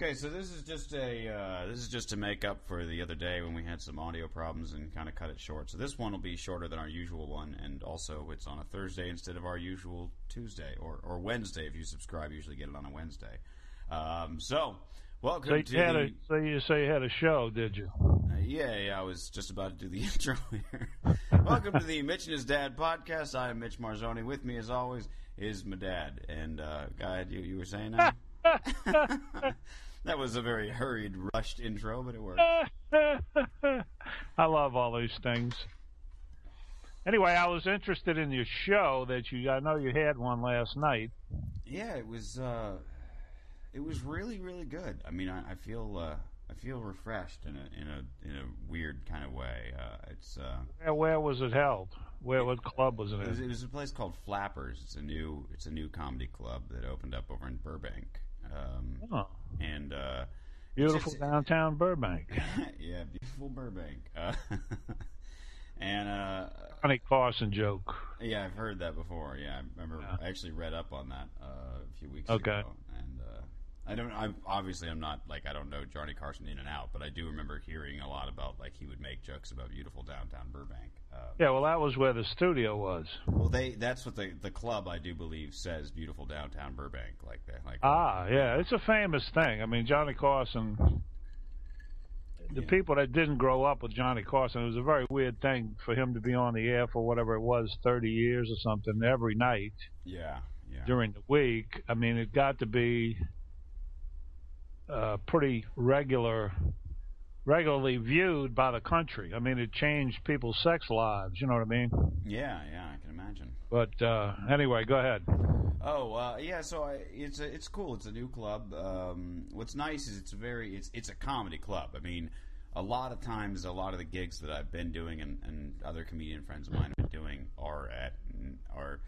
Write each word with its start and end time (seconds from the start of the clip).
Okay, 0.00 0.14
so 0.14 0.28
this 0.28 0.52
is 0.52 0.62
just 0.62 0.94
a 0.94 1.28
uh, 1.28 1.66
this 1.66 1.80
is 1.80 1.88
just 1.88 2.10
to 2.10 2.16
make 2.16 2.44
up 2.44 2.58
for 2.68 2.86
the 2.86 3.02
other 3.02 3.16
day 3.16 3.42
when 3.42 3.52
we 3.52 3.64
had 3.64 3.80
some 3.80 3.98
audio 3.98 4.28
problems 4.28 4.72
and 4.72 4.94
kind 4.94 5.08
of 5.08 5.16
cut 5.16 5.28
it 5.28 5.40
short. 5.40 5.70
So 5.70 5.76
this 5.76 5.98
one 5.98 6.12
will 6.12 6.20
be 6.20 6.36
shorter 6.36 6.68
than 6.68 6.78
our 6.78 6.86
usual 6.86 7.26
one, 7.26 7.56
and 7.64 7.82
also 7.82 8.28
it's 8.32 8.46
on 8.46 8.60
a 8.60 8.64
Thursday 8.64 9.08
instead 9.10 9.36
of 9.36 9.44
our 9.44 9.56
usual 9.56 10.12
Tuesday 10.28 10.76
or, 10.80 11.00
or 11.02 11.18
Wednesday. 11.18 11.66
If 11.66 11.74
you 11.74 11.82
subscribe, 11.82 12.30
you 12.30 12.36
usually 12.36 12.54
get 12.54 12.68
it 12.68 12.76
on 12.76 12.86
a 12.86 12.90
Wednesday. 12.90 13.38
Um, 13.90 14.38
so 14.38 14.76
welcome 15.20 15.50
So 15.50 15.62
to 15.62 15.76
had 15.76 15.96
the, 15.96 16.00
a, 16.00 16.10
so 16.28 16.34
you 16.36 16.60
say 16.60 16.84
you 16.84 16.92
had 16.92 17.02
a 17.02 17.08
show, 17.08 17.50
did 17.50 17.76
you? 17.76 17.90
uh, 18.00 18.38
yeah, 18.40 18.76
yeah, 18.76 19.00
I 19.00 19.02
was 19.02 19.28
just 19.30 19.50
about 19.50 19.80
to 19.80 19.84
do 19.84 19.88
the 19.88 20.02
intro 20.04 20.36
here. 20.52 20.90
Welcome 21.44 21.76
to 21.76 21.84
the 21.84 22.02
Mitch 22.02 22.26
and 22.26 22.34
His 22.34 22.44
Dad 22.44 22.76
podcast. 22.76 23.36
I 23.36 23.50
am 23.50 23.58
Mitch 23.58 23.80
Marzoni. 23.80 24.24
With 24.24 24.44
me, 24.44 24.58
as 24.58 24.70
always, 24.70 25.08
is 25.36 25.64
my 25.64 25.74
dad. 25.74 26.20
And 26.28 26.60
uh, 26.60 26.84
guy, 26.96 27.26
you 27.28 27.40
you 27.40 27.58
were 27.58 27.64
saying 27.64 27.96
that? 27.96 28.14
that 30.08 30.18
was 30.18 30.36
a 30.36 30.42
very 30.42 30.70
hurried, 30.70 31.12
rushed 31.34 31.60
intro, 31.60 32.02
but 32.02 32.14
it 32.14 32.22
worked. 32.22 32.40
I 34.38 34.44
love 34.46 34.74
all 34.74 34.98
these 34.98 35.16
things. 35.22 35.54
Anyway, 37.06 37.30
I 37.32 37.46
was 37.46 37.66
interested 37.66 38.16
in 38.18 38.30
your 38.32 38.44
show 38.46 39.04
that 39.08 39.30
you. 39.30 39.50
I 39.50 39.60
know 39.60 39.76
you 39.76 39.92
had 39.94 40.16
one 40.18 40.42
last 40.42 40.76
night. 40.76 41.10
Yeah, 41.64 41.94
it 41.94 42.06
was. 42.06 42.38
Uh, 42.38 42.76
it 43.74 43.80
was 43.84 44.02
really, 44.02 44.40
really 44.40 44.64
good. 44.64 45.00
I 45.06 45.10
mean, 45.10 45.28
I, 45.28 45.52
I 45.52 45.54
feel. 45.54 45.96
Uh, 45.98 46.14
I 46.50 46.54
feel 46.54 46.80
refreshed 46.80 47.44
in 47.44 47.56
a 47.56 47.80
in 47.80 47.88
a 47.88 48.28
in 48.28 48.36
a 48.36 48.44
weird 48.66 49.04
kind 49.06 49.22
of 49.24 49.32
way. 49.32 49.72
Uh, 49.78 49.96
it's 50.10 50.38
uh, 50.38 50.56
Where, 50.82 50.94
where 50.94 51.20
was 51.20 51.42
it 51.42 51.52
held? 51.52 51.88
Where 52.22 52.42
what 52.44 52.64
club 52.64 52.98
was 52.98 53.12
it 53.12 53.20
It 53.20 53.28
was, 53.28 53.38
in? 53.38 53.44
it 53.44 53.48
was 53.48 53.62
a 53.62 53.68
place 53.68 53.90
called 53.92 54.16
Flappers. 54.24 54.80
It's 54.82 54.94
a 54.96 55.02
new 55.02 55.46
it's 55.52 55.66
a 55.66 55.70
new 55.70 55.88
comedy 55.88 56.26
club 56.26 56.62
that 56.70 56.86
opened 56.86 57.14
up 57.14 57.30
over 57.30 57.46
in 57.46 57.56
Burbank. 57.56 58.06
Um, 58.46 58.96
Oh, 59.12 59.26
and 59.60 59.92
uh, 59.92 60.24
beautiful 60.74 61.12
just- 61.12 61.20
downtown 61.20 61.74
Burbank. 61.76 62.26
yeah, 62.80 63.04
beautiful 63.04 63.48
Burbank. 63.48 63.98
Uh, 64.16 64.32
and 65.80 66.08
uh, 66.08 66.46
Funny 66.82 67.00
Carson 67.08 67.52
joke. 67.52 67.94
yeah, 68.20 68.44
I've 68.44 68.52
heard 68.52 68.78
that 68.80 68.94
before. 68.96 69.36
Yeah, 69.40 69.58
I 69.58 69.62
remember. 69.80 70.02
Yeah. 70.02 70.16
I 70.24 70.28
actually 70.28 70.52
read 70.52 70.74
up 70.74 70.92
on 70.92 71.08
that 71.10 71.28
uh, 71.42 71.46
a 71.46 71.98
few 71.98 72.08
weeks 72.08 72.30
Okay. 72.30 72.60
ago. 72.60 72.72
I 73.88 73.94
don't. 73.94 74.12
I 74.12 74.28
obviously 74.46 74.88
I'm 74.88 75.00
not 75.00 75.20
like 75.28 75.46
I 75.48 75.52
don't 75.54 75.70
know 75.70 75.82
Johnny 75.90 76.12
Carson 76.12 76.46
in 76.46 76.58
and 76.58 76.68
out, 76.68 76.90
but 76.92 77.02
I 77.02 77.08
do 77.08 77.26
remember 77.26 77.58
hearing 77.64 78.00
a 78.00 78.08
lot 78.08 78.28
about 78.28 78.60
like 78.60 78.72
he 78.78 78.84
would 78.86 79.00
make 79.00 79.22
jokes 79.22 79.50
about 79.50 79.70
beautiful 79.70 80.02
downtown 80.02 80.48
Burbank. 80.52 80.92
Uh, 81.12 81.18
Yeah, 81.40 81.50
well, 81.50 81.62
that 81.62 81.80
was 81.80 81.96
where 81.96 82.12
the 82.12 82.24
studio 82.24 82.76
was. 82.76 83.06
Well, 83.26 83.48
they 83.48 83.70
that's 83.72 84.04
what 84.04 84.14
the 84.14 84.32
the 84.42 84.50
club 84.50 84.88
I 84.88 84.98
do 84.98 85.14
believe 85.14 85.54
says 85.54 85.90
beautiful 85.90 86.26
downtown 86.26 86.74
Burbank 86.74 87.14
like 87.26 87.40
that. 87.46 87.64
Like 87.64 87.78
Ah, 87.82 88.26
yeah, 88.26 88.56
it's 88.58 88.72
a 88.72 88.78
famous 88.78 89.26
thing. 89.32 89.62
I 89.62 89.66
mean, 89.66 89.86
Johnny 89.86 90.14
Carson. 90.14 91.02
The 92.50 92.62
Yeah. 92.62 92.66
people 92.68 92.94
that 92.94 93.12
didn't 93.12 93.36
grow 93.36 93.64
up 93.64 93.82
with 93.82 93.92
Johnny 93.92 94.22
Carson, 94.22 94.62
it 94.62 94.66
was 94.66 94.76
a 94.76 94.82
very 94.82 95.06
weird 95.10 95.38
thing 95.42 95.76
for 95.84 95.94
him 95.94 96.14
to 96.14 96.20
be 96.20 96.32
on 96.32 96.54
the 96.54 96.66
air 96.66 96.86
for 96.86 97.06
whatever 97.06 97.34
it 97.34 97.40
was, 97.40 97.76
30 97.82 98.10
years 98.10 98.50
or 98.50 98.56
something, 98.56 99.02
every 99.04 99.34
night 99.34 99.74
yeah, 100.04 100.38
yeah. 100.72 100.82
during 100.86 101.12
the 101.12 101.20
week. 101.28 101.82
I 101.90 101.92
mean, 101.92 102.16
it 102.16 102.32
got 102.32 102.58
to 102.60 102.66
be 102.66 103.18
uh, 104.92 105.18
pretty 105.26 105.64
regular, 105.76 106.52
regularly 107.44 107.96
viewed 107.96 108.54
by 108.54 108.70
the 108.70 108.80
country. 108.80 109.32
I 109.34 109.38
mean, 109.38 109.58
it 109.58 109.72
changed 109.72 110.24
people's 110.24 110.58
sex 110.62 110.90
lives. 110.90 111.40
You 111.40 111.46
know 111.46 111.54
what 111.54 111.62
I 111.62 111.66
mean? 111.66 111.90
Yeah, 112.26 112.60
yeah, 112.72 112.86
I 112.92 112.96
can 113.00 113.10
imagine. 113.10 113.52
But 113.70 114.00
uh, 114.02 114.34
anyway, 114.50 114.84
go 114.84 114.96
ahead. 114.96 115.22
Oh, 115.80 116.14
uh, 116.14 116.36
yeah. 116.40 116.60
So 116.60 116.82
I, 116.84 116.98
it's 117.14 117.40
a, 117.40 117.44
it's 117.44 117.68
cool. 117.68 117.94
It's 117.94 118.06
a 118.06 118.12
new 118.12 118.28
club. 118.28 118.74
Um, 118.74 119.44
what's 119.52 119.74
nice 119.74 120.08
is 120.08 120.18
it's 120.18 120.32
very 120.32 120.76
it's 120.76 120.90
it's 120.92 121.08
a 121.08 121.14
comedy 121.14 121.58
club. 121.58 121.90
I 121.96 122.00
mean, 122.00 122.30
a 122.74 122.82
lot 122.82 123.12
of 123.12 123.20
times, 123.20 123.64
a 123.64 123.72
lot 123.72 123.92
of 123.92 123.98
the 123.98 124.04
gigs 124.04 124.40
that 124.40 124.50
I've 124.50 124.70
been 124.70 124.92
doing 124.92 125.20
and, 125.20 125.38
and 125.44 125.74
other 125.84 126.04
comedian 126.04 126.42
friends 126.42 126.68
of 126.68 126.74
mine 126.74 126.92
have 126.96 127.10
been 127.10 127.20
doing 127.20 127.46
are 127.58 127.88
at 127.90 128.14
are 128.74 129.00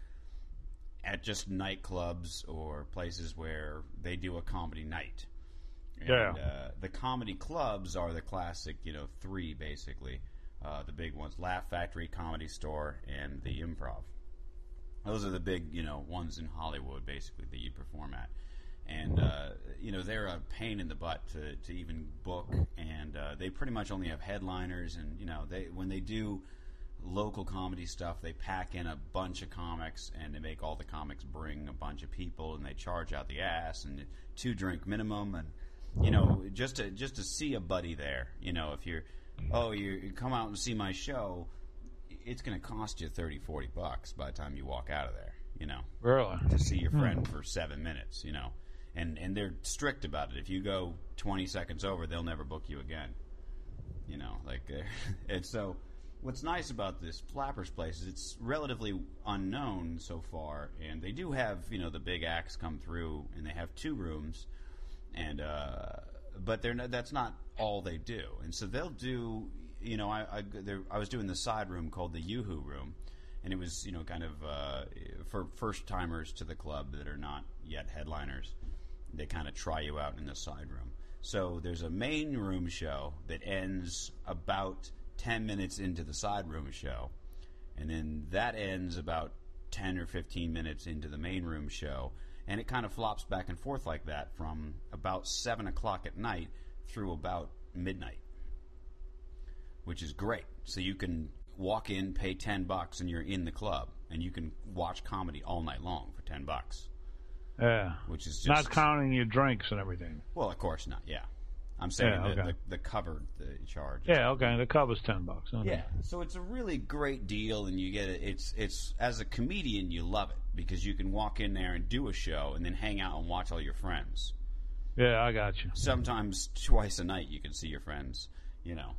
at 1.03 1.23
just 1.23 1.49
nightclubs 1.51 2.47
or 2.47 2.85
places 2.91 3.35
where 3.35 3.81
they 4.01 4.15
do 4.15 4.37
a 4.37 4.41
comedy 4.41 4.83
night. 4.83 5.25
And, 6.01 6.09
Yeah. 6.09 6.31
Uh, 6.31 6.71
the 6.79 6.89
comedy 6.89 7.33
clubs 7.35 7.95
are 7.95 8.13
the 8.13 8.21
classic, 8.21 8.77
you 8.83 8.93
know, 8.93 9.07
three 9.19 9.53
basically. 9.53 10.21
Uh, 10.63 10.83
the 10.83 10.91
big 10.91 11.15
ones: 11.15 11.39
Laugh 11.39 11.69
Factory, 11.69 12.07
Comedy 12.07 12.47
Store, 12.47 12.99
and 13.07 13.41
the 13.43 13.61
Improv. 13.61 14.03
Those 15.05 15.25
are 15.25 15.31
the 15.31 15.39
big, 15.39 15.73
you 15.73 15.81
know, 15.81 16.05
ones 16.07 16.37
in 16.37 16.45
Hollywood, 16.45 17.05
basically 17.05 17.45
that 17.49 17.59
you 17.59 17.71
perform 17.71 18.13
at. 18.13 18.29
And 18.87 19.19
uh, 19.19 19.49
you 19.79 19.91
know 19.91 20.01
they're 20.01 20.27
a 20.27 20.41
pain 20.57 20.79
in 20.79 20.87
the 20.87 20.95
butt 20.95 21.25
to, 21.33 21.55
to 21.55 21.73
even 21.73 22.07
book, 22.23 22.53
and 22.77 23.15
uh, 23.15 23.35
they 23.39 23.49
pretty 23.49 23.71
much 23.71 23.89
only 23.91 24.09
have 24.09 24.21
headliners. 24.21 24.97
And 24.97 25.19
you 25.19 25.25
know 25.25 25.45
they 25.49 25.67
when 25.73 25.87
they 25.87 25.99
do 25.99 26.41
local 27.03 27.45
comedy 27.45 27.85
stuff, 27.85 28.21
they 28.21 28.33
pack 28.33 28.75
in 28.75 28.85
a 28.87 28.97
bunch 29.13 29.41
of 29.41 29.49
comics, 29.49 30.11
and 30.21 30.35
they 30.35 30.39
make 30.39 30.61
all 30.61 30.75
the 30.75 30.83
comics 30.83 31.23
bring 31.23 31.67
a 31.69 31.73
bunch 31.73 32.03
of 32.03 32.11
people, 32.11 32.55
and 32.55 32.65
they 32.65 32.73
charge 32.73 33.13
out 33.13 33.27
the 33.27 33.39
ass 33.39 33.85
and 33.85 34.05
two 34.35 34.53
drink 34.53 34.85
minimum, 34.85 35.35
and 35.35 35.47
you 36.01 36.11
know 36.11 36.43
just 36.53 36.77
to 36.77 36.89
just 36.91 37.15
to 37.15 37.23
see 37.23 37.53
a 37.55 37.59
buddy 37.59 37.95
there. 37.95 38.29
You 38.41 38.53
know 38.53 38.73
if 38.73 38.85
you're 38.85 39.03
oh 39.51 39.71
you, 39.71 39.91
you 39.91 40.11
come 40.11 40.33
out 40.33 40.47
and 40.47 40.57
see 40.57 40.73
my 40.73 40.91
show, 40.91 41.47
it's 42.25 42.41
going 42.41 42.59
to 42.59 42.65
cost 42.65 43.01
you 43.01 43.09
30, 43.09 43.39
40 43.39 43.69
bucks 43.75 44.13
by 44.13 44.27
the 44.27 44.31
time 44.33 44.55
you 44.55 44.65
walk 44.65 44.89
out 44.89 45.07
of 45.07 45.13
there. 45.15 45.33
You 45.59 45.67
know 45.67 45.81
Really? 46.01 46.37
to 46.49 46.57
see 46.57 46.77
your 46.77 46.91
hmm. 46.91 46.99
friend 46.99 47.27
for 47.27 47.43
seven 47.43 47.83
minutes, 47.83 48.23
you 48.23 48.31
know. 48.31 48.49
And 48.95 49.17
and 49.17 49.35
they're 49.37 49.53
strict 49.61 50.05
about 50.05 50.31
it. 50.31 50.37
If 50.37 50.49
you 50.49 50.61
go 50.61 50.95
twenty 51.17 51.45
seconds 51.45 51.85
over, 51.85 52.07
they'll 52.07 52.23
never 52.23 52.43
book 52.43 52.63
you 52.67 52.79
again. 52.79 53.09
You 54.07 54.17
know, 54.17 54.37
like 54.45 54.61
and 55.29 55.45
so. 55.45 55.75
What's 56.23 56.43
nice 56.43 56.69
about 56.69 57.01
this 57.01 57.19
Flappers 57.33 57.71
place 57.71 57.99
is 57.99 58.07
it's 58.07 58.37
relatively 58.39 58.93
unknown 59.25 59.97
so 59.97 60.21
far, 60.31 60.69
and 60.87 61.01
they 61.01 61.11
do 61.11 61.31
have 61.31 61.57
you 61.71 61.79
know 61.79 61.89
the 61.89 61.99
big 61.99 62.21
acts 62.23 62.55
come 62.55 62.77
through, 62.77 63.25
and 63.35 63.43
they 63.43 63.49
have 63.49 63.73
two 63.73 63.95
rooms, 63.95 64.45
and 65.15 65.41
uh, 65.41 65.97
but 66.43 66.61
they're 66.61 66.73
not, 66.73 66.91
that's 66.91 67.11
not 67.11 67.35
all 67.57 67.81
they 67.81 67.97
do, 67.97 68.23
and 68.43 68.53
so 68.53 68.65
they'll 68.65 68.89
do 68.89 69.47
you 69.81 69.97
know 69.97 70.09
I 70.09 70.25
I, 70.31 70.43
I 70.89 70.97
was 70.97 71.09
doing 71.09 71.27
the 71.27 71.35
side 71.35 71.69
room 71.69 71.89
called 71.89 72.13
the 72.13 72.21
YooHoo 72.21 72.65
room, 72.65 72.95
and 73.43 73.53
it 73.53 73.59
was 73.59 73.85
you 73.85 73.91
know 73.91 74.03
kind 74.03 74.23
of 74.23 74.31
uh, 74.43 74.83
for 75.27 75.47
first 75.55 75.87
timers 75.87 76.31
to 76.33 76.43
the 76.43 76.55
club 76.55 76.95
that 76.97 77.07
are 77.07 77.17
not 77.17 77.45
yet 77.63 77.89
headliners. 77.89 78.55
They 79.13 79.25
kind 79.25 79.47
of 79.47 79.53
try 79.53 79.81
you 79.81 79.99
out 79.99 80.17
in 80.17 80.25
the 80.25 80.35
side 80.35 80.69
room. 80.69 80.91
So 81.21 81.59
there's 81.61 81.81
a 81.81 81.89
main 81.89 82.35
room 82.37 82.67
show 82.67 83.13
that 83.27 83.41
ends 83.45 84.11
about 84.25 84.89
ten 85.17 85.45
minutes 85.45 85.79
into 85.79 86.03
the 86.03 86.13
side 86.13 86.49
room 86.49 86.71
show, 86.71 87.09
and 87.77 87.89
then 87.89 88.27
that 88.31 88.55
ends 88.55 88.97
about 88.97 89.33
10 89.71 89.97
or 89.97 90.05
15 90.05 90.51
minutes 90.51 90.85
into 90.85 91.07
the 91.07 91.17
main 91.17 91.43
room 91.43 91.67
show 91.67 92.11
and 92.51 92.59
it 92.59 92.67
kind 92.67 92.85
of 92.85 92.91
flops 92.91 93.23
back 93.23 93.47
and 93.49 93.57
forth 93.57 93.85
like 93.85 94.05
that 94.05 94.35
from 94.35 94.73
about 94.91 95.25
7 95.25 95.67
o'clock 95.67 96.05
at 96.05 96.17
night 96.17 96.49
through 96.87 97.13
about 97.13 97.49
midnight 97.73 98.17
which 99.83 100.03
is 100.03 100.13
great. 100.13 100.43
So 100.63 100.79
you 100.79 100.95
can 100.95 101.29
walk 101.57 101.89
in 101.89 102.13
pay 102.13 102.33
10 102.33 102.65
bucks 102.65 102.99
and 102.99 103.09
you're 103.09 103.21
in 103.21 103.45
the 103.45 103.51
club. 103.51 103.89
And 104.09 104.21
you 104.21 104.29
can 104.31 104.51
watch 104.65 105.03
comedy 105.03 105.41
all 105.45 105.61
night 105.63 105.81
long 105.81 106.11
for 106.15 106.21
10 106.23 106.45
bucks. 106.45 106.89
Yeah. 107.59 107.93
which 108.07 108.27
is 108.27 108.37
just 108.43 108.47
Not 108.47 108.69
counting 108.69 109.13
your 109.13 109.25
drinks 109.25 109.71
and 109.71 109.79
everything. 109.79 110.21
well 110.35 110.49
of 110.49 110.57
course 110.57 110.87
not. 110.87 111.01
Yeah 111.05 111.25
i'm 111.81 111.91
saying 111.91 112.13
Yeah, 112.13 112.21
the, 112.35 112.41
okay. 112.41 112.51
the, 112.51 112.55
the 112.69 112.77
covered 112.77 113.25
the 113.37 113.57
charge 113.67 114.03
Yeah, 114.05 114.29
okay. 114.31 114.55
The 114.57 114.65
cover's 114.65 115.01
ten 115.01 115.23
bucks. 115.23 115.51
Okay. 115.53 115.67
Yeah, 115.69 115.81
so 116.03 116.21
it's 116.21 116.35
a 116.35 116.41
really 116.41 116.77
great 116.77 117.27
deal, 117.27 117.65
and 117.65 117.79
you 117.79 117.91
get 117.91 118.07
it. 118.09 118.21
It's 118.23 118.53
it's 118.57 118.93
as 118.99 119.19
a 119.19 119.25
comedian, 119.25 119.91
you 119.91 120.03
love 120.03 120.29
it 120.29 120.37
because 120.55 120.85
you 120.85 120.93
can 120.93 121.11
walk 121.11 121.39
in 121.39 121.53
there 121.53 121.73
and 121.73 121.89
do 121.89 122.07
a 122.07 122.13
show, 122.13 122.53
and 122.55 122.63
then 122.65 122.73
hang 122.73 123.01
out 123.01 123.17
and 123.19 123.27
watch 123.27 123.51
all 123.51 123.59
your 123.61 123.73
friends. 123.73 124.33
Yeah, 124.95 125.21
I 125.23 125.31
got 125.31 125.63
you. 125.63 125.71
Sometimes 125.73 126.49
twice 126.53 126.99
a 126.99 127.03
night, 127.03 127.27
you 127.29 127.39
can 127.39 127.53
see 127.53 127.67
your 127.67 127.79
friends. 127.81 128.27
You 128.63 128.75
know. 128.75 128.91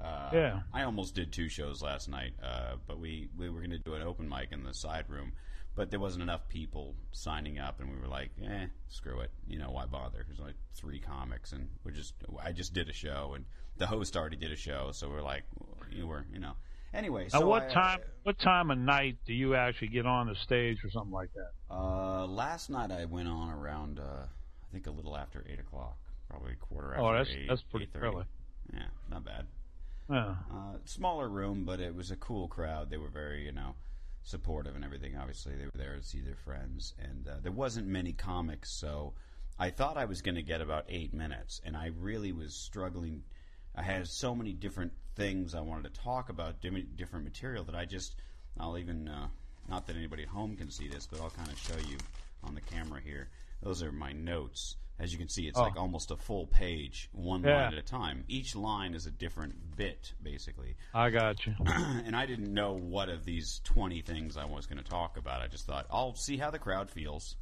Uh, 0.00 0.30
Yeah. 0.32 0.60
I 0.72 0.82
almost 0.82 1.14
did 1.14 1.32
two 1.32 1.48
shows 1.48 1.80
last 1.82 2.08
night, 2.08 2.32
uh, 2.42 2.74
but 2.88 2.98
we, 2.98 3.28
we 3.38 3.48
were 3.50 3.58
going 3.60 3.70
to 3.70 3.78
do 3.78 3.94
an 3.94 4.02
open 4.02 4.28
mic 4.28 4.48
in 4.50 4.64
the 4.64 4.74
side 4.74 5.04
room, 5.08 5.32
but 5.74 5.90
there 5.90 6.00
wasn't 6.00 6.22
enough 6.22 6.48
people 6.48 6.94
signing 7.12 7.58
up, 7.58 7.80
and 7.80 7.90
we 7.90 7.98
were 7.98 8.08
like, 8.08 8.30
eh, 8.44 8.66
screw 8.88 9.20
it. 9.20 9.30
You 9.46 9.58
know, 9.58 9.70
why 9.70 9.86
bother? 9.86 10.24
There's 10.26 10.40
only 10.40 10.54
three 10.74 10.98
comics, 11.00 11.52
and 11.52 11.68
we're 11.84 11.92
just 11.92 12.14
I 12.42 12.52
just 12.52 12.74
did 12.74 12.88
a 12.88 12.92
show, 12.92 13.32
and 13.34 13.44
the 13.78 13.86
host 13.86 14.16
already 14.16 14.36
did 14.36 14.52
a 14.52 14.56
show, 14.56 14.90
so 14.92 15.08
we're 15.08 15.22
like, 15.22 15.44
you 15.90 16.06
were, 16.06 16.24
you 16.32 16.38
know. 16.40 16.52
Anyway, 16.94 17.26
Now, 17.32 17.46
what 17.46 17.62
I- 17.70 17.72
time? 17.72 18.00
What 18.24 18.38
time 18.38 18.70
of 18.70 18.78
night 18.78 19.16
do 19.26 19.32
you 19.32 19.54
actually 19.56 19.88
get 19.88 20.06
on 20.06 20.26
the 20.28 20.34
stage 20.36 20.84
or 20.84 20.90
something 20.90 21.10
like 21.12 21.30
that? 21.34 21.50
Uh, 21.74 22.26
last 22.26 22.68
night 22.70 22.90
I 22.92 23.06
went 23.06 23.28
on 23.28 23.48
around, 23.50 23.98
uh, 23.98 24.02
I 24.26 24.72
think 24.72 24.86
a 24.86 24.90
little 24.90 25.16
after 25.16 25.42
eight 25.48 25.58
o'clock, 25.58 25.96
probably 26.28 26.52
a 26.52 26.56
quarter 26.56 26.92
after 26.92 27.02
Oh, 27.02 27.12
that's- 27.12 27.34
eight. 27.34 27.48
that's 27.48 27.62
pretty 27.62 27.88
early. 27.94 28.26
Yeah, 28.72 28.84
not 29.10 29.24
bad. 29.24 29.46
Yeah. 30.10 30.36
Uh, 30.52 30.76
smaller 30.84 31.28
room, 31.28 31.64
but 31.64 31.80
it 31.80 31.94
was 31.94 32.10
a 32.10 32.16
cool 32.16 32.46
crowd. 32.46 32.90
They 32.90 32.98
were 32.98 33.08
very, 33.08 33.44
you 33.46 33.52
know, 33.52 33.74
supportive 34.24 34.74
and 34.74 34.84
everything. 34.84 35.16
Obviously, 35.16 35.54
they 35.54 35.64
were 35.64 35.70
there 35.74 35.96
to 35.96 36.02
see 36.02 36.20
their 36.20 36.36
friends, 36.36 36.94
and 36.98 37.28
uh, 37.28 37.34
there 37.42 37.52
wasn't 37.52 37.86
many 37.86 38.12
comics, 38.12 38.70
so 38.70 39.14
I 39.58 39.70
thought 39.70 39.96
I 39.96 40.06
was 40.06 40.22
going 40.22 40.34
to 40.36 40.42
get 40.42 40.60
about 40.60 40.86
eight 40.88 41.12
minutes, 41.12 41.60
and 41.64 41.76
I 41.76 41.90
really 41.98 42.32
was 42.32 42.54
struggling. 42.54 43.22
I 43.74 43.82
had 43.82 44.06
so 44.06 44.34
many 44.34 44.52
different 44.52 44.92
things 45.14 45.54
I 45.54 45.60
wanted 45.60 45.92
to 45.94 46.00
talk 46.00 46.28
about, 46.28 46.60
different 46.60 47.24
material 47.24 47.64
that 47.64 47.74
I 47.74 47.84
just. 47.84 48.16
I'll 48.58 48.76
even 48.76 49.08
uh, 49.08 49.28
not 49.68 49.86
that 49.86 49.96
anybody 49.96 50.24
at 50.24 50.28
home 50.28 50.56
can 50.56 50.70
see 50.70 50.88
this, 50.88 51.06
but 51.06 51.20
I'll 51.20 51.30
kind 51.30 51.48
of 51.48 51.58
show 51.58 51.76
you 51.88 51.96
on 52.44 52.54
the 52.54 52.60
camera 52.60 53.00
here. 53.00 53.28
Those 53.62 53.82
are 53.82 53.92
my 53.92 54.12
notes. 54.12 54.76
As 54.98 55.12
you 55.12 55.18
can 55.18 55.28
see, 55.28 55.46
it's 55.48 55.58
Oh. 55.58 55.62
like 55.62 55.76
almost 55.76 56.10
a 56.10 56.16
full 56.16 56.46
page, 56.46 57.08
one 57.12 57.42
Yeah. 57.42 57.64
line 57.64 57.72
at 57.72 57.78
a 57.78 57.82
time. 57.82 58.24
Each 58.28 58.54
line 58.54 58.94
is 58.94 59.06
a 59.06 59.10
different 59.10 59.76
bit, 59.76 60.14
basically. 60.22 60.76
I 60.94 61.10
got 61.10 61.44
you. 61.46 61.54
and 61.66 62.14
I 62.14 62.26
didn't 62.26 62.52
know 62.52 62.72
what 62.74 63.08
of 63.08 63.24
these 63.24 63.60
20 63.64 64.02
things 64.02 64.36
I 64.36 64.44
was 64.44 64.66
going 64.66 64.78
to 64.82 64.88
talk 64.88 65.16
about. 65.16 65.40
I 65.40 65.48
just 65.48 65.66
thought, 65.66 65.86
I'll 65.90 66.14
see 66.14 66.36
how 66.36 66.50
the 66.50 66.58
crowd 66.58 66.90
feels 66.90 67.36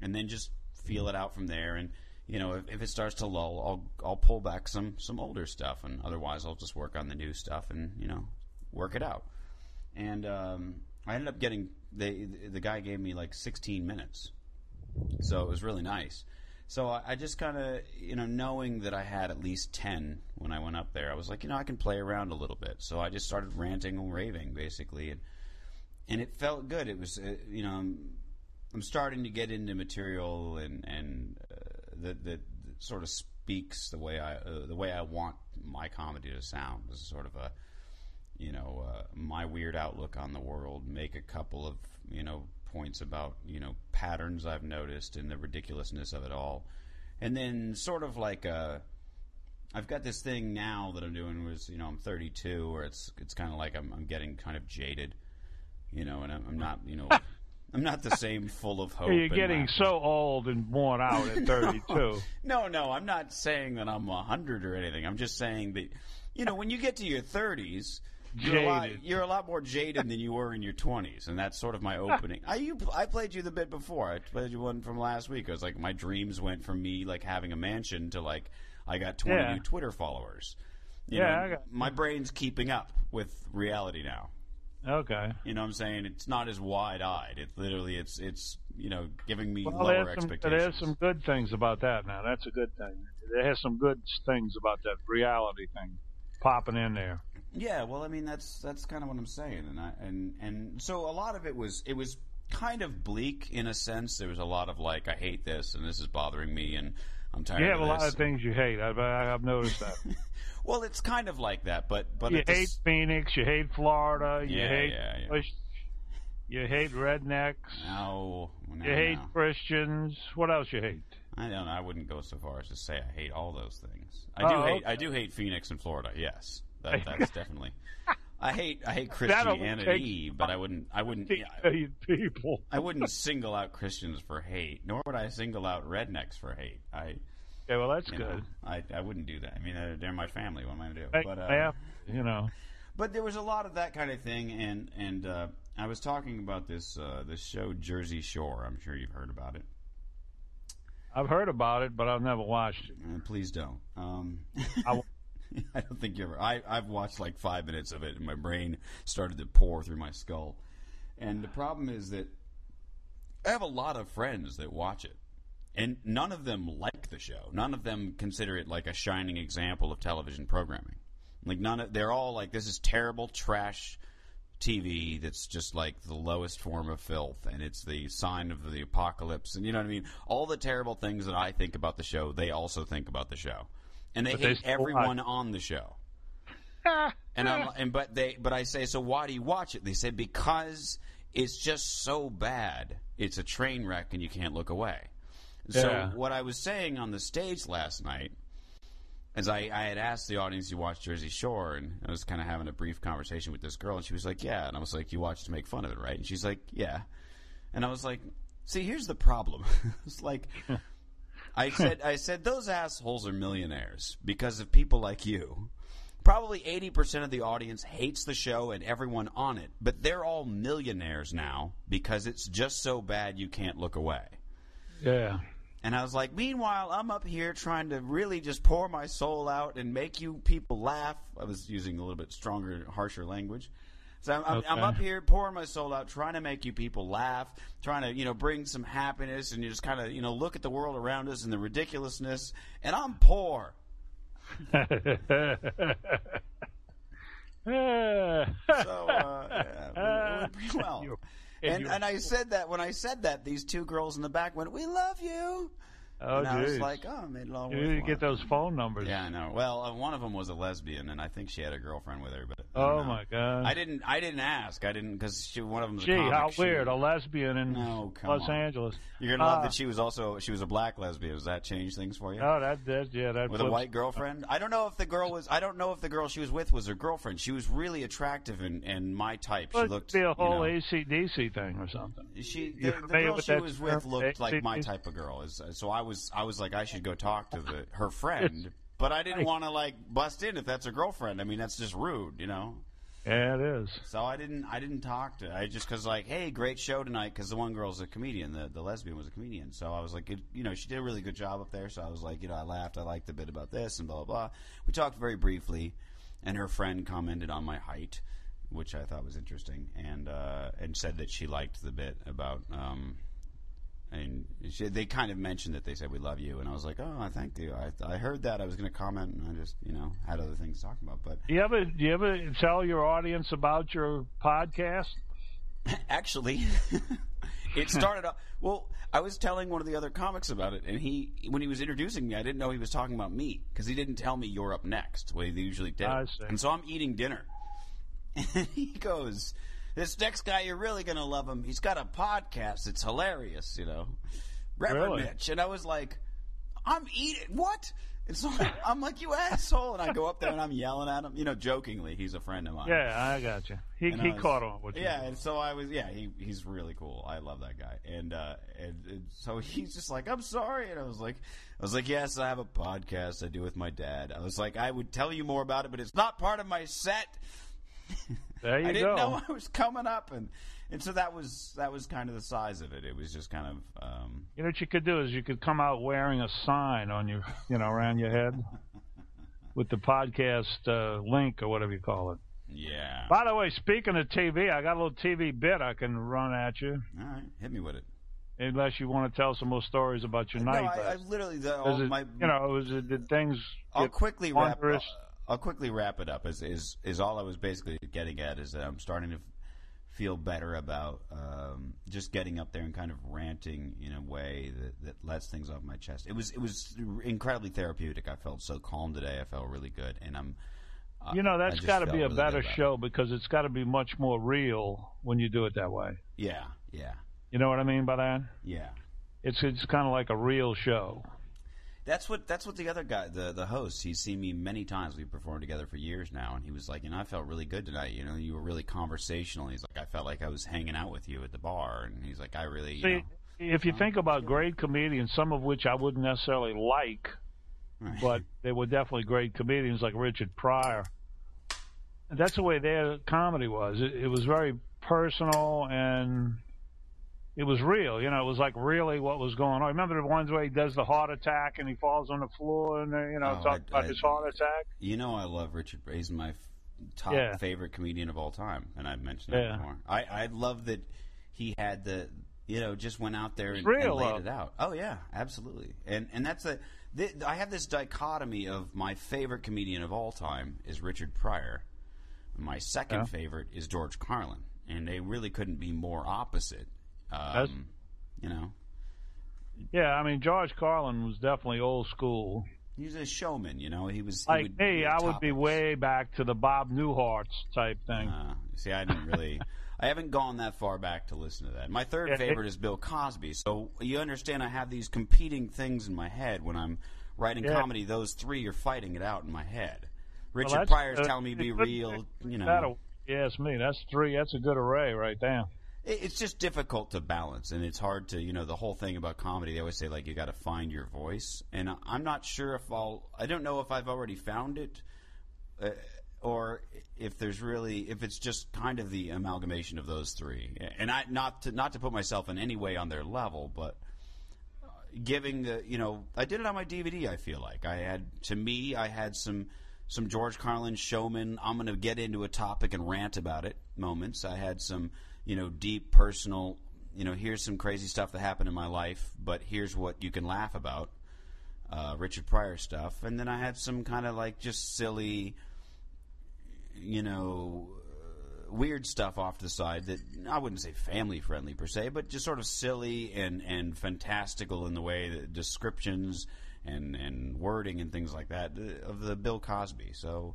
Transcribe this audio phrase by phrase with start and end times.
[0.00, 0.50] and then just
[0.84, 1.76] feel it out from there.
[1.76, 1.90] And,
[2.28, 5.46] you know, if, if it starts to lull, I'll, I'll pull back some, some older
[5.46, 5.82] stuff.
[5.84, 8.28] And otherwise, I'll just work on the new stuff and, you know,
[8.70, 9.24] work it out.
[9.96, 10.74] And um,
[11.06, 14.30] I ended up getting, they, the guy gave me like 16 minutes.
[15.20, 16.24] So it was really nice.
[16.66, 20.20] So I, I just kind of, you know, knowing that I had at least 10
[20.36, 22.34] when I went up there, I was like, you know, I can play around a
[22.34, 22.76] little bit.
[22.78, 25.10] So I just started ranting and raving, basically.
[25.10, 25.20] And,
[26.08, 26.88] and it felt good.
[26.88, 28.14] It was, uh, you know, I'm,
[28.74, 31.56] I'm starting to get into material and, and uh,
[32.02, 32.40] that, that, that
[32.78, 36.84] sort of speaks the way I, uh, the way I want my comedy to sound.
[36.90, 37.50] Is sort of a,
[38.38, 41.76] you know, uh, my weird outlook on the world, make a couple of,
[42.10, 46.64] you know, points about, you know, patterns I've noticed and the ridiculousness of it all.
[47.20, 48.82] And then sort of like a,
[49.74, 53.12] I've got this thing now that I'm doing was, you know, I'm 32 or it's,
[53.18, 55.14] it's kind of like I'm, I'm getting kind of jaded,
[55.92, 57.08] you know, and I'm, I'm not, you know,
[57.74, 59.08] I'm not the same full of hope.
[59.08, 59.84] You're getting laughter.
[59.84, 62.20] so old and worn out at 32.
[62.44, 65.06] No, no, I'm not saying that I'm 100 or anything.
[65.06, 65.88] I'm just saying that,
[66.34, 68.00] you know, when you get to your 30s,
[68.38, 71.38] you're a, lot, you're a lot more jaded than you were in your 20s, and
[71.38, 72.40] that's sort of my opening.
[72.46, 74.10] I you I played you the bit before.
[74.10, 75.48] I played you one from last week.
[75.48, 78.50] It was like my dreams went from me like having a mansion to like
[78.86, 79.54] I got 20 Yeah.
[79.54, 80.56] new Twitter followers.
[81.08, 84.30] You Yeah, know, got- my brain's keeping up with reality now.
[84.88, 85.30] Okay.
[85.44, 86.06] You know what I'm saying?
[86.06, 87.34] It's not as wide-eyed.
[87.38, 90.62] It literally it's it's you know giving me Well, lower some, expectations.
[90.62, 92.22] there's some good things about that now.
[92.22, 92.94] That's a good thing.
[93.32, 95.98] There has some good things about that reality thing
[96.40, 97.20] popping in there.
[97.54, 100.80] Yeah, well, I mean that's that's kind of what I'm saying, and I and and
[100.82, 102.16] so a lot of it was it was
[102.50, 104.18] kind of bleak in a sense.
[104.18, 106.94] There was a lot of like I hate this and this is bothering me and
[107.34, 108.78] I'm tired You have a lot of things you hate.
[108.80, 109.96] I've, I've noticed that.
[110.64, 113.36] well, it's kind of like that, but but you hate Phoenix.
[113.36, 114.44] You hate Florida.
[114.46, 115.28] You Yeah, hate yeah, yeah.
[115.28, 115.46] Bush,
[116.48, 117.54] You hate rednecks.
[117.86, 119.24] no, no, You hate no.
[119.32, 120.18] Christians.
[120.34, 121.00] What else you hate?
[121.38, 121.68] I don't.
[121.68, 124.26] I wouldn't go so far as to say I hate all those things.
[124.36, 124.82] I do Oh, hate.
[124.82, 124.92] okay.
[124.92, 126.10] I do hate Phoenix and Florida.
[126.14, 127.70] Yes, that, that's definitely.
[128.40, 128.82] I hate.
[128.84, 130.88] I hate Christianity, but I wouldn't.
[130.92, 131.30] I wouldn't.
[131.64, 132.62] Yeah, people.
[132.72, 136.80] I wouldn't single out Christians for hate, nor would I single out rednecks for hate.
[136.92, 137.14] I,
[137.68, 138.44] yeah, well that's you know, good.
[138.64, 139.54] I, I wouldn't do that.
[139.56, 140.64] I mean, they're, they're my family.
[140.64, 141.06] What am I to do?
[141.12, 141.72] Hey, But, uh, yeah,
[142.12, 142.48] you know.
[142.96, 145.46] but there was a lot of that kind of thing, and and uh,
[145.78, 148.64] I was talking about this uh, this show Jersey Shore.
[148.66, 149.62] I'm sure you've heard about it.
[151.14, 152.96] I've heard about it, but I've never watched it.
[153.04, 153.78] Uh, please don't.
[153.96, 154.40] Um,
[154.86, 155.00] I
[155.74, 156.40] I don't think you ever.
[156.40, 159.96] I, I've watched like five minutes of it, and my brain started to pour through
[159.96, 160.56] my skull.
[161.18, 162.28] And the problem is that
[163.46, 165.16] I have a lot of friends that watch it,
[165.74, 167.50] and none of them like the show.
[167.52, 170.96] None of them consider it like a shining example of television programming.
[171.44, 173.98] Like none of they're all like this is terrible trash
[174.60, 178.80] TV that's just like the lowest form of filth and it's the sign of the
[178.80, 181.96] apocalypse and you know what I mean all the terrible things that I think about
[181.96, 183.66] the show they also think about the show
[184.14, 185.96] and they But hate still everyone on the show
[187.36, 189.92] and I'm and but they but I say so why do you watch it they
[189.94, 190.98] say because
[191.32, 194.98] it's just so bad it's a train wreck and you can't look away
[195.70, 196.10] so Yeah.
[196.12, 198.32] what I was saying on the stage last night
[199.34, 202.38] as I, I had asked the audience you watch Jersey Shore, and I was kind
[202.38, 204.80] of having a brief conversation with this girl, and she was like, "Yeah," and I
[204.80, 207.00] was like, "You watched to make fun of it, right?" And she's like, "Yeah,"
[207.72, 208.20] and I was like,
[208.66, 209.64] "See, here's the problem.
[210.06, 210.48] it's like."
[211.54, 215.68] I said, I said those assholes are millionaires because of people like you.
[216.24, 220.44] Probably 80% of the audience hates the show and everyone on it, but they're all
[220.44, 224.22] millionaires now because it's just so bad you can't look away.
[225.02, 225.40] Yeah.
[225.82, 229.48] And I was like, meanwhile, I'm up here trying to really just pour my soul
[229.48, 231.16] out and make you people laugh.
[231.38, 233.68] I was using a little bit stronger, harsher language.
[234.22, 237.08] So I'm, I'm, I'm up here pouring my soul out, trying to make you people
[237.08, 237.48] laugh,
[237.82, 240.54] trying to, you know, bring some happiness and you just kind of, you know, look
[240.56, 242.52] at the world around us and the ridiculousness.
[242.84, 243.74] And I'm poor.
[247.64, 247.72] So,
[249.08, 251.02] uh, yeah, we- we went pretty well.
[251.62, 254.56] And, and I said that when I said that, these two girls in the back
[254.56, 255.70] went, "We love you."
[256.24, 256.80] Oh, and I was geez.
[256.80, 258.06] like, oh, I made it all You need to worthwhile.
[258.06, 259.08] get those phone numbers.
[259.08, 259.50] Yeah, I know.
[259.54, 262.22] Well, uh, one of them was a lesbian, and I think she had a girlfriend
[262.22, 262.44] with her.
[262.48, 263.12] But I Oh don't know.
[263.14, 263.64] my God.
[263.66, 264.02] I didn't.
[264.06, 264.84] I didn't ask.
[264.84, 265.98] I didn't because she one of them.
[265.98, 266.32] Gee, a comic.
[266.32, 266.88] how She- weird!
[266.88, 268.54] A lesbian in No, come Los on.
[268.54, 268.94] Angeles.
[269.20, 269.62] You're gonna love Ah.
[269.62, 271.34] that she was also she was a black lesbian.
[271.34, 272.40] Does that change things for you?
[272.40, 274.44] Oh, that, that yeah, that with a flips- white girlfriend.
[274.48, 275.46] I don't know if the girl was.
[275.50, 277.40] I don't know if the girl she was with was her girlfriend.
[277.40, 279.70] She was really attractive and, and my type.
[279.72, 280.12] She looked.
[280.12, 282.24] could be a you whole know, ACDC thing or something.
[282.42, 284.84] She the, the familiar girl with she that was term, with looked like my ACDC?
[284.86, 285.42] type of girl.
[285.42, 288.70] Is- So I was I was like I should go talk to the her friend,
[288.98, 291.40] but I didn't want to like bust in if that's her girlfriend.
[291.40, 292.74] I mean that's just rude, you know.
[293.26, 294.00] Yeah, it is.
[294.06, 295.54] So I didn't I didn't talk to.
[295.54, 298.68] I just because like hey great show tonight because the one girl's a comedian the
[298.72, 299.72] the lesbian was a comedian.
[299.72, 301.88] So I was like it, you know she did a really good job up there.
[301.88, 304.08] So I was like you know I laughed I liked the bit about this and
[304.08, 304.50] blah blah blah.
[304.86, 305.94] We talked very briefly,
[306.42, 308.20] and her friend commented on my height,
[308.70, 312.62] which I thought was interesting, and uh, and said that she liked the bit about.
[312.72, 313.16] Um,
[314.12, 316.84] and she, they kind of mentioned that they said we love you, and I was
[316.84, 317.72] like, oh, I thank you.
[317.74, 318.60] I, I heard that.
[318.60, 320.98] I was going to comment, and I just you know had other things to talk
[321.02, 321.20] about.
[321.24, 325.14] But Do you ever do you ever tell your audience about your podcast?
[326.08, 326.60] Actually,
[327.76, 328.36] it started off.
[328.60, 331.68] Well, I was telling one of the other comics about it, and he, when he
[331.68, 334.36] was introducing me, I didn't know he was talking about me because he didn't tell
[334.36, 336.08] me you're up next, the way they usually did.
[336.48, 337.44] And so I'm eating dinner,
[338.54, 339.52] and he goes,
[339.94, 341.62] "This next guy, you're really gonna love him.
[341.64, 342.86] He's got a podcast.
[342.88, 344.08] It's hilarious, you know,
[344.78, 345.22] Reverend Really?
[345.24, 346.18] Mitch." And I was like,
[346.86, 347.92] "I'm eating what?"
[348.28, 348.50] And so
[348.86, 351.44] I'm like, "You asshole!" And I go up there and I'm yelling at him, you
[351.44, 352.14] know, jokingly.
[352.14, 352.88] He's a friend of mine.
[352.88, 353.78] Yeah, I got you.
[353.98, 355.02] He And he was- caught on with you.
[355.02, 355.88] Yeah, and so I was.
[355.88, 357.24] Yeah, he he's really cool.
[357.28, 357.98] I love that guy.
[358.04, 361.34] And uh, and, and so he's just like, I'm sorry, and I was like,
[361.80, 364.32] I was like, yes, I have a podcast I do with my dad.
[364.32, 366.66] I was like, I would tell you more about it, but it's not part of
[366.68, 367.26] my set.
[368.62, 369.16] There you I didn't go.
[369.30, 370.48] know I was coming up, and
[370.90, 373.04] and so that was that was kind of the size of it.
[373.04, 374.02] It was just kind of.
[374.02, 377.10] Um, You know what you could do is you could come out wearing a sign
[377.10, 378.62] on your, you know, around your head
[379.74, 382.38] with the podcast uh, link or whatever you call it.
[382.68, 383.26] yeah.
[383.28, 386.52] By the way, speaking of TV, I got a little TV bit I can run
[386.52, 388.04] at you, All right, hit me with it.
[388.58, 390.84] unless you want to tell some more stories about your No, night.
[390.98, 393.56] I, I literally the, all it- my you know, it was did things.
[393.94, 394.78] I'll quickly wrap.
[394.80, 395.04] wondrous?
[395.52, 396.46] I'll quickly wrap it up.
[396.46, 399.38] Is is is all I was basically getting at is that I'm starting to
[400.10, 404.72] feel better about um, just getting up there and kind of ranting in a way
[404.78, 406.26] that, that lets things off my chest.
[406.26, 408.28] It was it was incredibly therapeutic.
[408.28, 409.40] I felt so calm today.
[409.42, 410.56] I felt really good, and I'm.
[411.20, 412.74] uh, You know, that's got to be a really better about it.
[412.74, 416.16] show because it's got to be much more real when you do it that way.
[416.38, 417.12] Yeah, yeah,
[417.50, 418.40] You know what I mean by that?
[418.64, 418.88] yeah.
[419.44, 421.24] It's it's kind of like a real show.
[422.04, 425.16] That's what that's what the other guy, the the host, he's seen me many times.
[425.16, 427.64] We've performed together for years now, and he was like, you know, I felt really
[427.64, 428.12] good tonight.
[428.12, 429.68] You know, you were really conversational.
[429.68, 432.24] He's like, I felt like I was hanging out with you at the bar, and
[432.24, 433.22] he's like, I really, you See, know,
[433.60, 437.28] if you think about great comedians, some of which I wouldn't necessarily like,
[438.00, 438.18] Right.
[438.20, 441.04] but they were definitely great comedians like Richard Pryor.
[442.30, 444.00] And that's the way their comedy was.
[444.00, 446.54] It, it was very personal and
[447.56, 448.20] it was real.
[448.22, 449.82] You know, it was like really what was going on.
[449.82, 452.48] I remember the ones where he does the heart attack and he falls on the
[452.48, 454.86] floor and uh, you know Oh, talks I- about I- his heart attack.
[454.98, 456.00] you know, I love Richard.
[456.12, 456.56] He's my f-
[457.16, 457.56] top Yeah.
[457.56, 459.68] favorite comedian of all time, and I've mentioned Yeah.
[459.68, 459.96] that before.
[460.08, 461.00] I I love that
[461.52, 462.28] he had the.
[462.68, 464.72] You know, just went out there and, and laid it out.
[464.78, 465.92] Oh yeah, absolutely.
[466.06, 466.78] And and that's a.
[467.14, 471.82] Th- I have this dichotomy of my favorite comedian of all time is Richard Pryor.
[472.56, 473.24] My second Yeah.
[473.24, 476.86] favorite is George Carlin, and they really couldn't be more opposite.
[477.32, 477.86] Um,
[478.40, 478.72] you know,
[479.92, 482.64] Yeah, I mean George Carlin was definitely old school.
[482.96, 483.78] he's a showman.
[483.80, 486.54] You know, he was he Like would me, I would be way back to the
[486.54, 488.28] Bob Newhart's type thing.
[488.28, 489.60] Uh, see, I didn't really.
[490.00, 491.88] I haven't gone that far back to listen to that.
[491.88, 493.52] My third Yeah, favorite is Bill Cosby.
[493.54, 496.98] So you understand, I have these competing things in my head when I'm
[497.38, 497.74] writing Yeah.
[497.74, 498.04] comedy.
[498.04, 500.08] Those three are fighting it out in my head.
[500.54, 502.26] Richard that's- Pryor's uh, telling me to be real.
[502.44, 502.98] You know,
[503.28, 503.76] yes, me.
[503.76, 504.34] That's three.
[504.34, 505.64] That's a good array right there.
[506.04, 509.16] It- it's just difficult to balance and it's hard to you know the whole thing
[509.16, 512.44] about comedy they always say like you got to find your voice and i'm not
[512.44, 515.00] sure if i'll i don't know if i've already found it
[515.80, 515.90] uh,
[516.40, 516.82] or
[517.16, 520.76] if there's really if it's just kind of the amalgamation of those three.
[520.98, 523.96] And i not to not to put myself in any way on their level but
[524.82, 524.86] uh,
[525.22, 527.84] giving the you know i did it on my dvd i feel like.
[527.86, 529.66] I had to me i had some
[530.08, 533.76] some george carlin showman i'm going to get into a topic and rant about it
[533.96, 534.44] moments.
[534.44, 535.10] I had some
[535.44, 536.78] you know deep personal
[537.16, 540.30] you know here's some crazy stuff that happened in my life but here's what you
[540.30, 541.10] can laugh about
[541.90, 545.54] uh, richard pryor stuff and then i had some kind of like just silly
[546.94, 551.74] you know uh, weird stuff off to the side that I wouldn't say family friendly
[551.74, 556.46] per se, but just sort of silly and and fantastical in the way that descriptions
[556.84, 560.12] and and wording and things like that uh, of the Bill Cosby.
[560.14, 560.54] So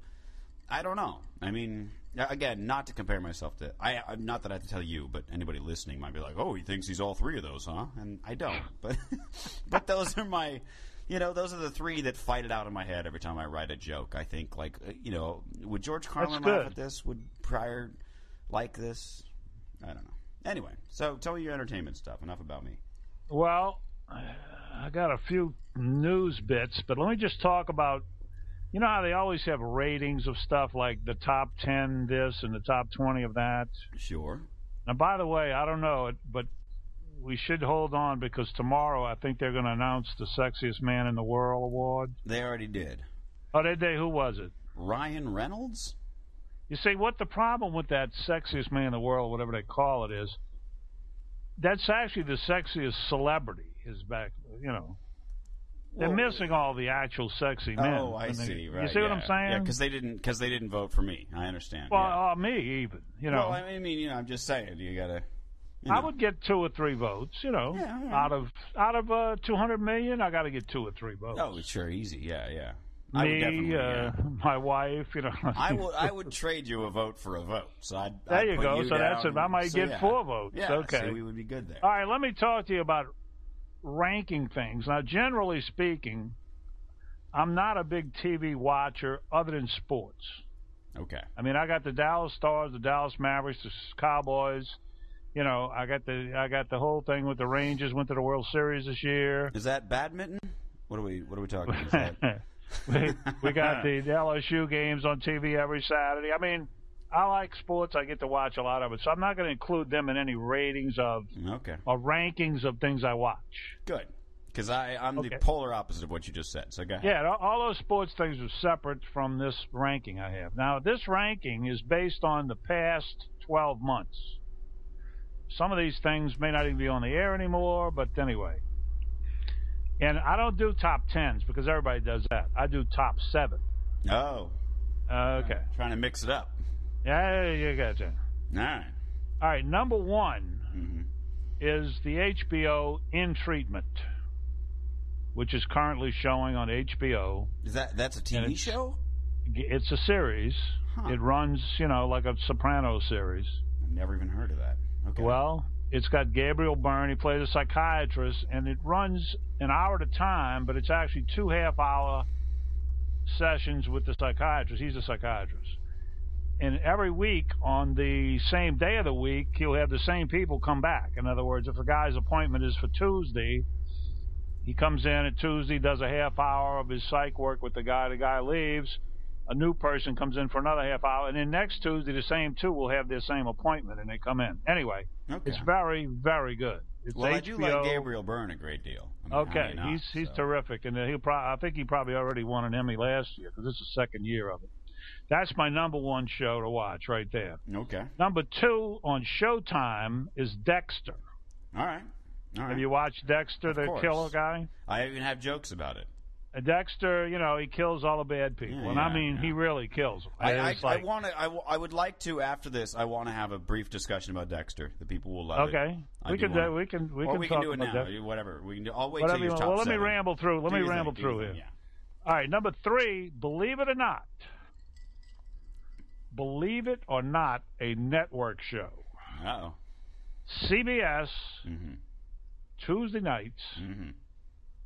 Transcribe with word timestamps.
I 0.70 0.84
don't 0.84 0.96
know. 0.96 1.20
I 1.42 1.52
mean, 1.52 1.92
again, 2.30 2.66
not 2.66 2.88
to 2.88 2.94
compare 2.94 3.20
myself 3.22 3.58
to 3.58 3.74
I 3.80 3.98
I- 4.08 4.16
not 4.16 4.44
that 4.44 4.52
I 4.52 4.56
have 4.56 4.64
to 4.64 4.70
tell 4.70 4.82
you, 4.82 5.08
but 5.12 5.24
anybody 5.32 5.60
listening 5.60 6.00
might 6.00 6.14
be 6.14 6.20
like, 6.20 6.36
"Oh, 6.38 6.54
he 6.54 6.64
thinks 6.64 6.88
he's 6.88 7.00
all 7.02 7.14
three 7.14 7.38
of 7.38 7.44
those, 7.44 7.66
huh?" 7.66 7.86
And 7.98 8.20
I 8.24 8.36
don't. 8.36 8.62
But 8.82 8.98
but 9.68 9.88
those 9.88 10.18
are 10.18 10.26
my 10.26 10.62
you 11.08 11.20
know, 11.20 11.32
those 11.32 11.54
are 11.54 11.58
the 11.58 11.70
three 11.70 12.02
that 12.02 12.18
fight 12.18 12.44
it 12.44 12.52
out 12.52 12.68
in 12.68 12.74
my 12.74 12.84
head 12.84 13.08
every 13.08 13.20
time 13.22 13.38
I 13.38 13.46
write 13.46 13.72
a 13.72 13.78
joke. 13.78 14.14
I 14.14 14.24
think 14.26 14.58
like, 14.58 14.78
uh, 14.86 14.92
you 15.02 15.12
know, 15.12 15.44
would 15.64 15.82
George 15.82 16.08
Carlin 16.08 16.44
laugh 16.44 16.66
at 16.68 16.76
this? 16.76 17.06
Would 17.06 17.24
Pryor 17.42 17.92
like 18.50 18.78
this? 18.78 19.24
I 19.84 19.88
don't 19.88 20.04
know. 20.04 20.14
Anyway, 20.46 20.72
so 20.90 21.16
tell 21.16 21.34
me 21.36 21.44
your 21.44 21.54
entertainment 21.54 21.96
stuff. 21.98 22.22
Enough 22.24 22.42
about 22.42 22.66
me. 22.66 22.78
Well, 23.30 23.82
I 24.10 24.90
got 24.92 25.12
a 25.12 25.18
few 25.18 25.54
news 25.76 26.40
bits, 26.40 26.82
but 26.88 26.98
let 26.98 27.10
me 27.10 27.16
just 27.16 27.42
talk 27.42 27.70
about. 27.70 28.04
You 28.78 28.82
know 28.82 28.90
how 28.90 29.02
they 29.02 29.14
always 29.14 29.44
have 29.46 29.60
ratings 29.60 30.28
of 30.28 30.38
stuff 30.38 30.76
like 30.76 31.04
the 31.04 31.16
top 31.16 31.50
10 31.62 32.06
this 32.08 32.44
and 32.44 32.54
the 32.54 32.60
top 32.60 32.92
20 32.92 33.24
of 33.24 33.34
that? 33.34 33.70
Sure. 33.98 34.40
Now, 34.86 34.94
by 34.94 35.18
the 35.18 35.26
way, 35.26 35.52
I 35.52 35.66
don't 35.66 35.82
know 35.82 36.12
but 36.32 36.46
we 37.20 37.38
should 37.38 37.64
hold 37.64 37.96
on 37.96 38.20
because 38.20 38.54
tomorrow 38.54 39.04
I 39.04 39.16
think 39.16 39.40
they're 39.40 39.52
going 39.52 39.64
to 39.64 39.72
announce 39.72 40.10
the 40.20 40.28
Sexiest 40.28 40.80
Man 40.80 41.08
in 41.08 41.16
the 41.16 41.24
World 41.24 41.64
award. 41.64 42.14
They 42.24 42.44
already 42.44 42.68
did. 42.68 43.02
Oh, 43.52 43.64
did 43.64 43.80
they? 43.80 43.96
Who 43.96 44.10
was 44.10 44.38
it? 44.38 44.52
Ryan 44.76 45.34
Reynolds? 45.34 45.96
You 46.70 46.76
see, 46.76 46.96
what 46.96 47.18
the 47.18 47.26
problem 47.26 47.74
with 47.74 47.88
that 47.88 48.10
Sexiest 48.28 48.72
Man 48.72 48.86
in 48.86 48.92
the 48.92 49.00
World, 49.00 49.32
whatever 49.32 49.54
they 49.54 49.64
call 49.64 50.06
it, 50.06 50.12
is 50.12 50.38
that's 51.58 51.90
actually 51.90 52.26
the 52.26 52.38
sexiest 52.48 53.10
celebrity 53.10 53.74
is 53.88 54.04
back, 54.04 54.34
you 54.62 54.68
know. 54.68 54.98
They're 55.98 56.10
Well, 56.10 56.28
missing 56.30 56.52
all 56.52 56.74
the 56.76 56.90
actual 56.90 57.30
sexy 57.30 57.76
men. 57.76 57.94
Oh, 57.96 58.16
I 58.16 58.28
they- 58.28 58.34
see. 58.34 58.70
Right. 58.70 58.84
You 58.84 58.88
see 58.90 59.02
what 59.02 59.12
I'm 59.12 59.24
saying? 59.28 59.52
Yeah, 59.52 59.60
because 59.60 59.78
they 59.80 59.90
didn't 59.90 60.18
because 60.18 60.38
they 60.38 60.50
didn't 60.50 60.70
vote 60.70 60.92
for 60.92 61.02
me. 61.02 61.28
I 61.36 61.46
understand. 61.46 61.90
well, 61.90 62.02
yeah. 62.02 62.32
uh, 62.32 62.36
me 62.36 62.84
even. 62.84 63.02
You 63.20 63.32
know, 63.32 63.50
well, 63.50 63.54
I 63.54 63.80
mean, 63.80 63.98
you 64.00 64.08
know, 64.10 64.16
I'm 64.16 64.28
just 64.28 64.46
saying, 64.46 64.78
you 64.78 64.96
gotta. 64.96 65.24
You 65.84 65.94
I 65.94 66.00
would 66.00 66.18
get 66.18 66.42
two 66.42 66.56
or 66.56 66.70
three 66.70 66.96
votes. 66.96 67.38
You 67.44 67.52
know, 67.52 67.74
Yeah, 67.76 68.04
yeah. 68.04 68.16
out 68.16 68.32
of 68.32 68.52
out 68.78 68.96
of 68.96 69.12
uh, 69.12 69.36
200 69.44 69.80
million, 69.80 70.22
I 70.22 70.30
got 70.32 70.44
to 70.44 70.52
get 70.52 70.68
two 70.68 70.86
or 70.86 70.92
three 70.92 71.16
votes. 71.16 71.40
Oh, 71.42 71.60
sure, 71.62 71.90
easy. 71.90 72.18
Yeah, 72.20 72.50
yeah. 72.50 72.72
I 73.14 73.24
would 73.24 73.32
me, 73.32 73.40
definitely. 73.40 73.76
uh, 73.76 73.80
yeah. 73.80 74.12
my 74.44 74.58
wife. 74.58 75.08
You 75.16 75.22
know, 75.22 75.32
I 75.56 75.74
would 75.74 75.96
I 75.96 76.12
would 76.12 76.32
trade 76.32 76.68
you 76.68 76.84
a 76.84 76.92
vote 76.92 77.18
for 77.18 77.38
a 77.38 77.42
vote. 77.42 77.70
So 77.80 77.96
I'd, 77.98 78.14
There 78.28 78.38
I'd 78.40 78.48
you 78.50 78.58
go. 78.62 78.82
You 78.82 78.90
So 78.90 78.98
that's 78.98 79.24
down. 79.24 79.38
it. 79.38 79.40
I 79.40 79.48
might 79.48 79.72
So, 79.72 79.80
get 79.80 79.90
yeah. 79.90 80.00
four 80.00 80.24
votes. 80.26 80.56
Yeah, 80.58 80.74
Okay. 80.74 81.00
so 81.08 81.14
we 81.14 81.22
would 81.24 81.36
be 81.36 81.44
good 81.44 81.68
there. 81.70 81.78
All 81.82 81.90
right, 81.90 82.08
let 82.08 82.22
me 82.22 82.34
talk 82.34 82.66
to 82.68 82.74
you 82.74 82.82
about 82.82 83.06
ranking 83.88 84.50
things. 84.50 84.86
Now, 84.88 85.02
generally 85.02 85.62
speaking, 85.62 86.36
I'm 87.34 87.56
not 87.56 87.78
a 87.78 87.84
big 87.84 88.14
TV 88.14 88.56
watcher 88.56 89.22
other 89.32 89.52
than 89.52 89.68
sports. 89.68 90.24
Okay. 90.98 91.22
I 91.38 91.42
mean, 91.42 91.56
I 91.56 91.68
got 91.68 91.84
the 91.84 91.92
Dallas 91.92 92.34
Stars, 92.34 92.72
the 92.72 92.80
Dallas 92.80 93.14
Mavericks, 93.20 93.62
the 93.64 93.70
Cowboys. 94.00 94.68
You 95.36 95.44
know, 95.44 95.72
I 95.74 95.86
got 95.86 96.06
the 96.06 96.34
I 96.36 96.48
got 96.48 96.70
the 96.70 96.80
whole 96.80 97.02
thing 97.02 97.26
with 97.26 97.38
the 97.38 97.46
Rangers 97.46 97.94
went 97.94 98.08
to 98.08 98.16
the 98.16 98.22
World 98.22 98.48
Series 98.52 98.86
this 98.86 99.04
year. 99.04 99.52
Is 99.54 99.66
that 99.66 99.88
badminton? 99.88 100.40
What 100.88 100.98
are 100.98 101.04
we 101.04 101.22
What 101.22 101.38
are 101.38 101.42
we 101.42 101.48
talking? 101.48 101.76
About? 101.76 102.16
we, 102.88 103.14
we 103.44 103.54
got 103.54 103.84
the 103.84 104.02
LSU 104.08 104.68
games 104.70 105.06
on 105.06 105.20
TV 105.20 105.56
every 105.56 105.82
Saturday. 105.82 106.30
I 106.34 106.42
mean, 106.42 106.68
I 107.12 107.26
like 107.26 107.56
sports. 107.56 107.96
I 107.96 108.04
get 108.04 108.20
to 108.20 108.28
watch 108.28 108.58
a 108.58 108.64
lot 108.64 108.84
of 108.84 108.92
it, 108.92 109.00
so 109.04 109.12
I'm 109.12 109.20
not 109.20 109.38
going 109.38 109.48
to 109.48 109.52
include 109.52 109.90
them 109.90 110.10
in 110.10 110.18
any 110.18 110.36
ratings 110.36 111.00
of 111.00 111.26
okay. 111.48 111.76
or 111.86 111.98
rankings 111.98 112.64
of 112.66 112.80
things 112.80 113.04
I 113.04 113.14
watch. 113.14 113.38
Good. 113.86 114.08
Because 114.48 114.70
I 114.70 114.98
I'm 115.00 115.20
Okay. 115.20 115.30
the 115.30 115.38
polar 115.38 115.74
opposite 115.74 116.04
of 116.04 116.10
what 116.10 116.28
you 116.28 116.34
just 116.34 116.52
said. 116.52 116.66
So 116.74 116.84
go 116.84 116.96
ahead. 116.96 117.06
Yeah, 117.06 117.36
all- 117.40 117.68
those 117.68 117.78
sports 117.78 118.14
things 118.18 118.40
are 118.40 118.50
separate 118.62 119.00
from 119.14 119.38
this 119.38 119.56
ranking 119.72 120.20
I 120.20 120.32
have. 120.32 120.56
Now, 120.56 120.80
this 120.80 121.08
ranking 121.08 121.66
is 121.68 121.82
based 121.82 122.24
on 122.24 122.48
the 122.48 122.56
past 122.56 123.28
12 123.46 123.82
months. 123.82 124.18
Some 125.50 125.72
of 125.72 125.78
these 125.78 125.98
things 126.00 126.38
may 126.40 126.52
not 126.52 126.66
even 126.66 126.78
be 126.78 126.88
on 126.88 127.02
the 127.02 127.10
air 127.10 127.34
anymore, 127.34 127.90
but 127.92 128.10
anyway. 128.18 128.58
And 130.02 130.20
I 130.20 130.36
don't 130.36 130.58
do 130.58 130.74
top 130.74 131.08
10s 131.10 131.46
because 131.48 131.68
everybody 131.68 132.00
does 132.02 132.26
that. 132.30 132.48
I 132.56 132.68
do 132.68 132.84
top 132.84 133.20
7. 133.32 133.60
Oh. 134.10 134.50
Uh, 135.10 135.42
okay. 135.46 135.62
Trying 135.76 135.92
to 135.92 135.96
mix 135.96 136.24
it 136.24 136.30
up. 136.30 136.52
Yeah, 137.06 137.52
you 137.52 137.76
got 137.78 138.00
it. 138.02 138.02
All 138.56 138.62
right. 138.64 138.84
All 139.42 139.48
right, 139.50 139.66
number 139.66 139.96
one 139.98 140.54
Mm-hmm. 140.76 141.02
is 141.62 141.92
the 142.04 142.18
HBO 142.18 143.00
In 143.12 143.34
Treatment, 143.34 143.86
which 145.34 145.54
is 145.56 145.66
currently 145.66 146.12
showing 146.12 146.56
on 146.56 146.68
HBO. 146.68 147.48
Is 147.64 147.74
that 147.74 147.96
that's 147.98 148.18
a 148.18 148.22
TV 148.22 148.38
it's- 148.44 148.60
show? 148.60 148.98
It's 149.56 149.92
a 149.92 149.98
series. 149.98 150.54
Huh. 150.96 151.08
It 151.14 151.22
runs, 151.22 151.62
you 151.78 151.88
know, 151.88 152.08
like 152.08 152.26
a 152.26 152.36
Soprano 152.48 153.00
series. 153.00 153.46
I've 153.84 153.92
never 153.92 154.16
even 154.16 154.28
heard 154.28 154.52
of 154.52 154.58
that. 154.58 154.76
Okay. 155.10 155.22
Well, 155.24 155.66
it's 155.90 156.10
got 156.10 156.34
Gabriel 156.34 156.76
Byrne. 156.76 157.10
He 157.10 157.16
plays 157.16 157.42
a 157.42 157.48
psychiatrist, 157.48 158.46
and 158.52 158.68
it 158.68 158.78
runs 158.84 159.36
an 159.62 159.72
hour 159.72 159.96
at 159.96 160.02
a 160.02 160.06
time, 160.18 160.66
but 160.66 160.76
it's 160.76 160.90
actually 160.90 161.26
two 161.34 161.48
half-hour 161.50 162.26
sessions 163.38 163.88
with 163.88 164.06
the 164.06 164.16
psychiatrist. 164.20 164.82
He's 164.82 164.96
a 164.96 165.02
psychiatrist. 165.02 165.78
And 166.60 166.80
every 166.80 167.12
week, 167.12 167.52
on 167.62 167.94
the 167.94 168.40
same 168.40 168.78
day 168.78 168.98
of 168.98 169.06
the 169.06 169.14
week, 169.14 169.50
he'll 169.56 169.76
have 169.76 169.90
the 169.92 170.00
same 170.00 170.28
people 170.28 170.60
come 170.60 170.82
back. 170.82 171.12
In 171.16 171.28
other 171.28 171.44
words, 171.44 171.68
if 171.68 171.78
a 171.78 171.84
guy's 171.84 172.16
appointment 172.16 172.64
is 172.64 172.76
for 172.78 172.88
Tuesday, 172.88 173.64
he 174.66 174.74
comes 174.74 175.06
in 175.06 175.12
at 175.12 175.38
Tuesday, 175.38 175.78
does 175.78 176.02
a 176.02 176.10
half 176.10 176.40
hour 176.40 176.80
of 176.80 176.90
his 176.90 177.04
psych 177.10 177.38
work 177.38 177.62
with 177.62 177.74
the 177.74 177.84
guy. 177.84 178.10
The 178.10 178.18
guy 178.18 178.40
leaves. 178.40 178.98
A 179.50 179.54
new 179.54 179.74
person 179.74 180.16
comes 180.16 180.36
in 180.36 180.50
for 180.50 180.60
another 180.60 180.82
half 180.82 181.06
hour, 181.06 181.30
and 181.30 181.38
then 181.38 181.50
next 181.52 181.82
Tuesday, 181.82 182.12
the 182.12 182.22
same 182.24 182.54
two 182.60 182.74
will 182.74 182.90
have 182.90 183.08
their 183.08 183.22
same 183.22 183.48
appointment, 183.48 183.98
and 184.02 184.10
they 184.10 184.18
come 184.18 184.42
in. 184.42 184.58
Anyway, 184.68 185.06
okay. 185.32 185.42
it's 185.50 185.60
very, 185.66 186.06
very 186.06 186.56
good. 186.58 186.82
It's 187.06 187.16
well, 187.16 187.34
I 187.34 187.40
do 187.40 187.58
like 187.58 187.86
Gabriel 187.86 188.24
Byrne 188.24 188.52
a 188.52 188.58
great 188.58 188.84
deal. 188.84 189.08
I 189.26 189.30
mean, 189.30 189.40
Okay, 189.48 189.74
not? 189.74 189.90
he's 189.90 190.04
he's 190.12 190.28
So- 190.30 190.36
terrific, 190.36 190.84
and 190.84 190.98
he'll 190.98 191.20
probably 191.20 191.54
I 191.54 191.56
think 191.62 191.78
he 191.78 191.86
probably 191.86 192.16
already 192.16 192.44
won 192.44 192.66
an 192.66 192.76
Emmy 192.76 192.98
last 192.98 193.38
year 193.38 193.50
because 193.52 193.64
this 193.64 193.76
is 193.76 193.90
the 193.96 194.02
second 194.02 194.26
year 194.26 194.50
of 194.50 194.64
it. 194.64 194.70
That's 195.30 195.56
my 195.58 195.68
number 195.70 195.98
one 195.98 196.28
show 196.28 196.62
to 196.62 196.70
watch 196.70 197.10
right 197.10 197.28
there. 197.32 197.58
Okay. 197.74 198.04
Number 198.18 198.44
two 198.44 199.00
on 199.04 199.26
Showtime 199.42 200.28
is 200.38 200.54
Dexter. 200.56 201.16
All 201.78 201.86
right. 201.86 202.02
All 202.58 202.64
right. 202.64 202.70
Have 202.70 202.80
you 202.80 202.90
watched 202.90 203.28
Dexter, 203.28 203.72
Of 203.72 203.76
the 203.76 203.86
course. 203.88 204.02
killer 204.02 204.30
guy? 204.30 204.68
I 204.88 205.06
even 205.08 205.22
have 205.22 205.40
jokes 205.40 205.72
about 205.72 205.98
it. 205.98 206.06
Uh, 206.56 206.62
Dexter, 206.62 207.28
you 207.28 207.38
know, 207.38 207.58
he 207.58 207.68
kills 207.68 208.06
all 208.06 208.20
the 208.20 208.24
bad 208.24 208.56
people, 208.56 208.82
Yeah, 208.82 208.90
and 208.92 209.00
I 209.00 209.14
mean, 209.14 209.36
yeah. 209.36 209.42
he 209.42 209.52
really 209.52 209.90
kills 209.90 210.24
them. 210.24 210.32
I, 210.40 210.54
I, 210.54 210.76
like- 210.82 211.02
I 211.02 211.04
want 211.04 211.26
to. 211.26 211.38
I, 211.38 211.44
w- 211.44 211.62
I 211.68 211.78
would 211.78 211.92
like 211.92 212.20
to 212.20 212.40
after 212.42 212.70
this. 212.70 212.96
I 212.96 213.04
want 213.04 213.28
to 213.28 213.34
have 213.34 213.52
a 213.52 213.60
brief 213.60 213.90
discussion 213.90 214.32
about 214.32 214.48
Dexter. 214.50 214.94
The 214.98 215.06
people 215.06 215.34
will 215.34 215.46
love 215.46 215.68
it. 215.70 215.76
okay, 215.76 216.00
we 216.32 216.38
can 216.38 216.52
wanna- 216.52 216.68
do, 216.68 216.74
we 216.74 216.86
can 216.86 217.14
we 217.14 217.26
or 217.26 217.34
can 217.34 217.40
we 217.42 217.48
talk 217.50 217.58
can 217.58 217.64
do 217.64 217.72
it 217.74 217.76
about 217.82 217.94
now. 217.94 218.06
that. 218.06 218.24
Whatever 218.24 218.62
we 218.64 218.76
can 218.76 218.86
do. 218.86 218.92
I'll 218.94 219.12
wait 219.12 219.24
Whatever 219.24 219.40
till 219.40 219.44
you 219.44 219.50
your 219.50 219.52
want. 219.52 219.60
top 219.62 219.68
Well, 219.70 219.78
let 219.78 219.88
me 219.90 219.98
ramble 219.98 220.38
through. 220.38 220.62
Let 220.62 220.70
Do 220.72 220.76
me 220.82 220.88
ramble 220.88 221.12
thing, 221.12 221.22
through 221.22 221.40
here. 221.54 221.64
All 222.26 222.34
right, 222.34 222.50
number 222.50 222.72
three. 222.82 223.30
Believe 223.30 223.80
it 223.80 223.90
or 223.90 223.96
not, 223.96 224.24
believe 226.38 226.88
it 226.88 227.02
or 227.08 227.22
not, 227.22 227.64
a 227.82 227.96
network 227.96 228.62
show. 228.62 228.90
Uh 229.46 229.72
CBS 230.64 231.28
oh. 231.66 231.70
Mm-hmm. 231.70 231.94
Tuesday 232.86 233.20
nights. 233.20 233.62
Mm-hmm. 233.82 234.12